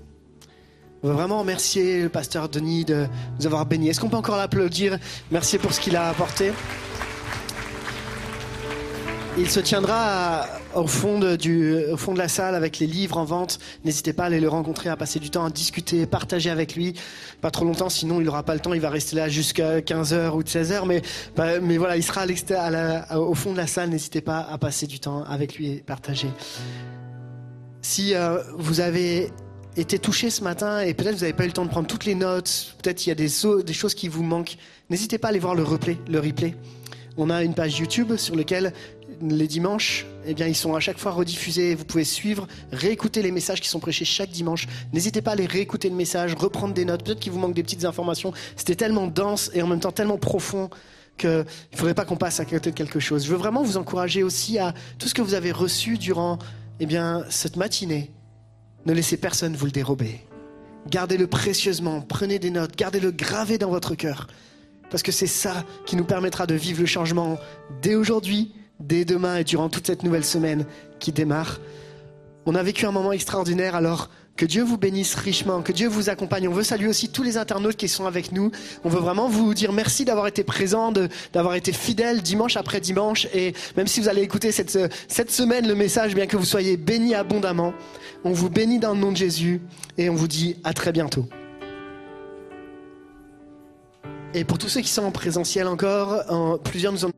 On 1.04 1.10
veut 1.10 1.14
vraiment 1.14 1.40
remercier 1.40 2.04
le 2.04 2.10
pasteur 2.10 2.48
Denis 2.48 2.86
de 2.86 3.08
nous 3.38 3.46
avoir 3.46 3.66
bénis. 3.66 3.90
Est-ce 3.90 4.00
qu'on 4.00 4.08
peut 4.08 4.16
encore 4.16 4.38
l'applaudir? 4.38 4.98
Merci 5.32 5.58
pour 5.58 5.74
ce 5.74 5.82
qu'il 5.82 5.98
a 5.98 6.08
apporté. 6.08 6.54
Il 9.38 9.50
se 9.50 9.60
tiendra 9.60 10.48
au, 10.76 10.88
fond 10.88 11.20
de, 11.20 12.18
la 12.18 12.28
salle 12.30 12.56
avec 12.56 12.80
les 12.80 12.88
livres 12.88 13.18
en 13.18 13.26
vente. 13.26 13.60
N'hésitez 13.84 14.14
pas 14.14 14.24
à 14.24 14.26
aller 14.28 14.40
le 14.40 14.48
rencontrer, 14.48 14.88
à 14.88 14.96
passer 14.96 15.20
du 15.20 15.30
temps, 15.30 15.44
à 15.44 15.50
discuter, 15.50 16.06
partager 16.06 16.50
avec 16.50 16.74
lui. 16.74 16.94
Pas 17.42 17.52
trop 17.52 17.66
longtemps, 17.66 17.90
sinon 17.90 18.22
il 18.22 18.26
n'aura 18.26 18.44
pas 18.44 18.54
le 18.54 18.62
temps. 18.62 18.74
Il 18.74 18.80
va 18.80 18.90
rester 18.90 19.18
là 19.18 19.28
jusqu'à 19.28 19.82
15h 19.82 20.32
ou 20.32 20.42
16h. 20.42 20.86
Mais, 20.88 21.02
bah, 21.36 21.60
mais 21.60 21.76
voilà, 21.78 21.98
il 21.98 22.04
sera 22.04 22.26
au 23.18 23.36
fond 23.36 23.52
de 23.52 23.58
la 23.58 23.68
salle. 23.68 23.90
N'hésitez 23.90 24.22
pas 24.22 24.40
à 24.40 24.58
passer 24.58 24.88
du 24.88 25.02
temps 25.02 25.26
avec 25.26 25.58
lui 25.58 25.68
et 25.68 25.84
partager. 25.86 26.30
Si 27.82 28.16
euh, 28.16 28.38
vous 28.58 28.80
avez 28.80 29.34
été 29.76 30.00
touché 30.00 30.30
ce 30.30 30.46
matin 30.46 30.80
et 30.80 30.94
peut-être 30.94 31.16
vous 31.16 31.22
n'avez 31.22 31.34
pas 31.34 31.44
eu 31.44 31.48
le 31.48 31.54
temps 31.54 31.66
de 31.66 31.70
prendre 31.70 31.88
toutes 31.88 32.06
les 32.06 32.16
notes, 32.16 32.78
peut-être 32.82 33.06
il 33.06 33.10
y 33.10 33.12
a 33.12 33.16
des, 33.16 33.28
des 33.66 33.74
choses 33.74 33.96
qui 33.96 34.08
vous 34.08 34.24
manquent, 34.24 34.56
n'hésitez 34.90 35.18
pas 35.18 35.28
à 35.28 35.32
aller 35.32 35.40
voir 35.40 35.56
le 35.56 35.64
replay. 35.64 35.98
Le 36.08 36.22
replay. 36.22 36.56
On 37.18 37.30
a 37.30 37.44
une 37.44 37.54
page 37.54 37.80
YouTube 37.80 38.18
sur 38.18 38.36
laquelle 38.36 38.74
les 39.22 39.48
dimanches, 39.48 40.06
eh 40.26 40.34
bien, 40.34 40.48
ils 40.48 40.56
sont 40.56 40.76
à 40.76 40.80
chaque 40.80 40.98
fois 40.98 41.12
rediffusés. 41.12 41.76
Vous 41.76 41.86
pouvez 41.86 42.04
suivre, 42.04 42.48
réécouter 42.72 43.22
les 43.22 43.32
messages 43.32 43.62
qui 43.62 43.70
sont 43.70 43.80
prêchés 43.80 44.06
chaque 44.06 44.30
dimanche. 44.30 44.68
N'hésitez 44.94 45.22
pas 45.22 45.32
à 45.32 45.34
aller 45.34 45.46
réécouter 45.46 45.90
le 45.90 45.96
message, 45.96 46.34
reprendre 46.36 46.74
des 46.74 46.86
notes. 46.86 47.04
Peut-être 47.04 47.20
qu'il 47.20 47.32
vous 47.32 47.40
manque 47.40 47.54
des 47.54 47.64
petites 47.64 47.86
informations. 47.86 48.34
C'était 48.56 48.76
tellement 48.76 49.08
dense 49.08 49.52
et 49.54 49.62
en 49.62 49.68
même 49.68 49.80
temps 49.80 49.92
tellement 49.92 50.18
profond 50.18 50.70
qu'il 51.18 51.30
ne 51.30 51.78
faudrait 51.78 51.94
pas 51.94 52.06
qu'on 52.06 52.18
passe 52.18 52.40
à 52.40 52.46
côté 52.46 52.72
de 52.72 52.76
quelque 52.76 53.00
chose. 53.00 53.26
Je 53.26 53.32
veux 53.32 53.38
vraiment 53.38 53.64
vous 53.64 53.78
encourager 53.78 54.24
aussi 54.24 54.60
à 54.60 54.74
tout 55.00 55.08
ce 55.08 55.14
que 55.14 55.22
vous 55.22 55.34
avez 55.34 55.52
reçu 55.52 55.98
durant 55.98 56.40
eh 56.80 56.86
bien, 56.86 57.24
cette 57.30 57.56
matinée. 57.56 58.12
Ne 58.86 58.94
laissez 58.94 59.18
personne 59.18 59.56
vous 59.56 59.66
le 59.66 59.72
dérober. 59.72 60.22
Gardez-le 60.90 61.26
précieusement, 61.26 62.02
prenez 62.02 62.38
des 62.38 62.52
notes, 62.52 62.76
gardez-le 62.76 63.12
gravé 63.12 63.58
dans 63.58 63.70
votre 63.70 63.96
cœur. 63.96 64.28
Parce 64.92 65.02
que 65.02 65.12
c'est 65.12 65.28
ça 65.28 65.64
qui 65.86 65.96
nous 65.96 66.04
permettra 66.04 66.46
de 66.46 66.54
vivre 66.54 66.82
le 66.82 66.86
changement 66.86 67.40
dès 67.82 67.96
aujourd'hui, 67.96 68.54
dès 68.80 69.06
demain 69.06 69.38
et 69.38 69.44
durant 69.44 69.70
toute 69.70 69.88
cette 69.88 70.04
nouvelle 70.04 70.26
semaine 70.26 70.66
qui 71.00 71.12
démarre. 71.12 71.60
On 72.46 72.56
a 72.56 72.64
vécu 72.64 72.86
un 72.86 72.92
moment 72.92 73.12
extraordinaire, 73.12 73.76
alors 73.76 74.10
que 74.38 74.46
Dieu 74.46 74.64
vous 74.64 74.78
bénisse 74.78 75.16
richement, 75.16 75.62
que 75.62 75.72
Dieu 75.72 75.88
vous 75.88 76.10
accompagne. 76.10 76.48
On 76.48 76.54
veut 76.54 76.64
saluer 76.64 76.90
aussi 76.90 77.10
tous 77.10 77.24
les 77.24 77.38
internautes 77.38 77.78
qui 77.78 77.88
sont 77.88 78.06
avec 78.06 78.32
nous. 78.32 78.52
On 78.84 78.90
veut 78.90 79.00
vraiment 79.00 79.30
vous 79.30 79.54
dire 79.54 79.72
merci 79.72 80.04
d'avoir 80.04 80.28
été 80.28 80.44
présents, 80.44 80.92
d'avoir 81.34 81.56
été 81.56 81.72
fidèles 81.72 82.22
dimanche 82.22 82.58
après 82.58 82.82
dimanche. 82.82 83.28
Et 83.34 83.54
même 83.78 83.88
si 83.88 84.02
vous 84.02 84.10
allez 84.10 84.22
écouter 84.22 84.52
cette, 84.52 84.78
cette 85.08 85.32
semaine 85.32 85.68
le 85.68 85.76
message, 85.76 86.16
bien 86.16 86.28
que 86.28 86.38
vous 86.38 86.46
soyez 86.46 86.76
bénis 86.76 87.16
abondamment, 87.16 87.74
on 88.24 88.32
vous 88.32 88.50
bénit 88.50 88.80
dans 88.80 88.94
le 88.94 89.00
nom 89.00 89.12
de 89.12 89.18
Jésus 89.18 89.62
et 89.98 90.10
on 90.10 90.16
vous 90.16 90.28
dit 90.28 90.58
à 90.64 90.74
très 90.74 90.92
bientôt. 90.92 91.28
Et 94.34 94.44
pour 94.44 94.58
tous 94.58 94.68
ceux 94.68 94.82
qui 94.82 94.90
sont 94.90 95.04
en 95.04 95.12
présentiel 95.12 95.66
encore, 95.66 96.24
en, 96.28 96.58
plusieurs 96.58 96.92
nous 96.92 97.06
ont 97.06 97.12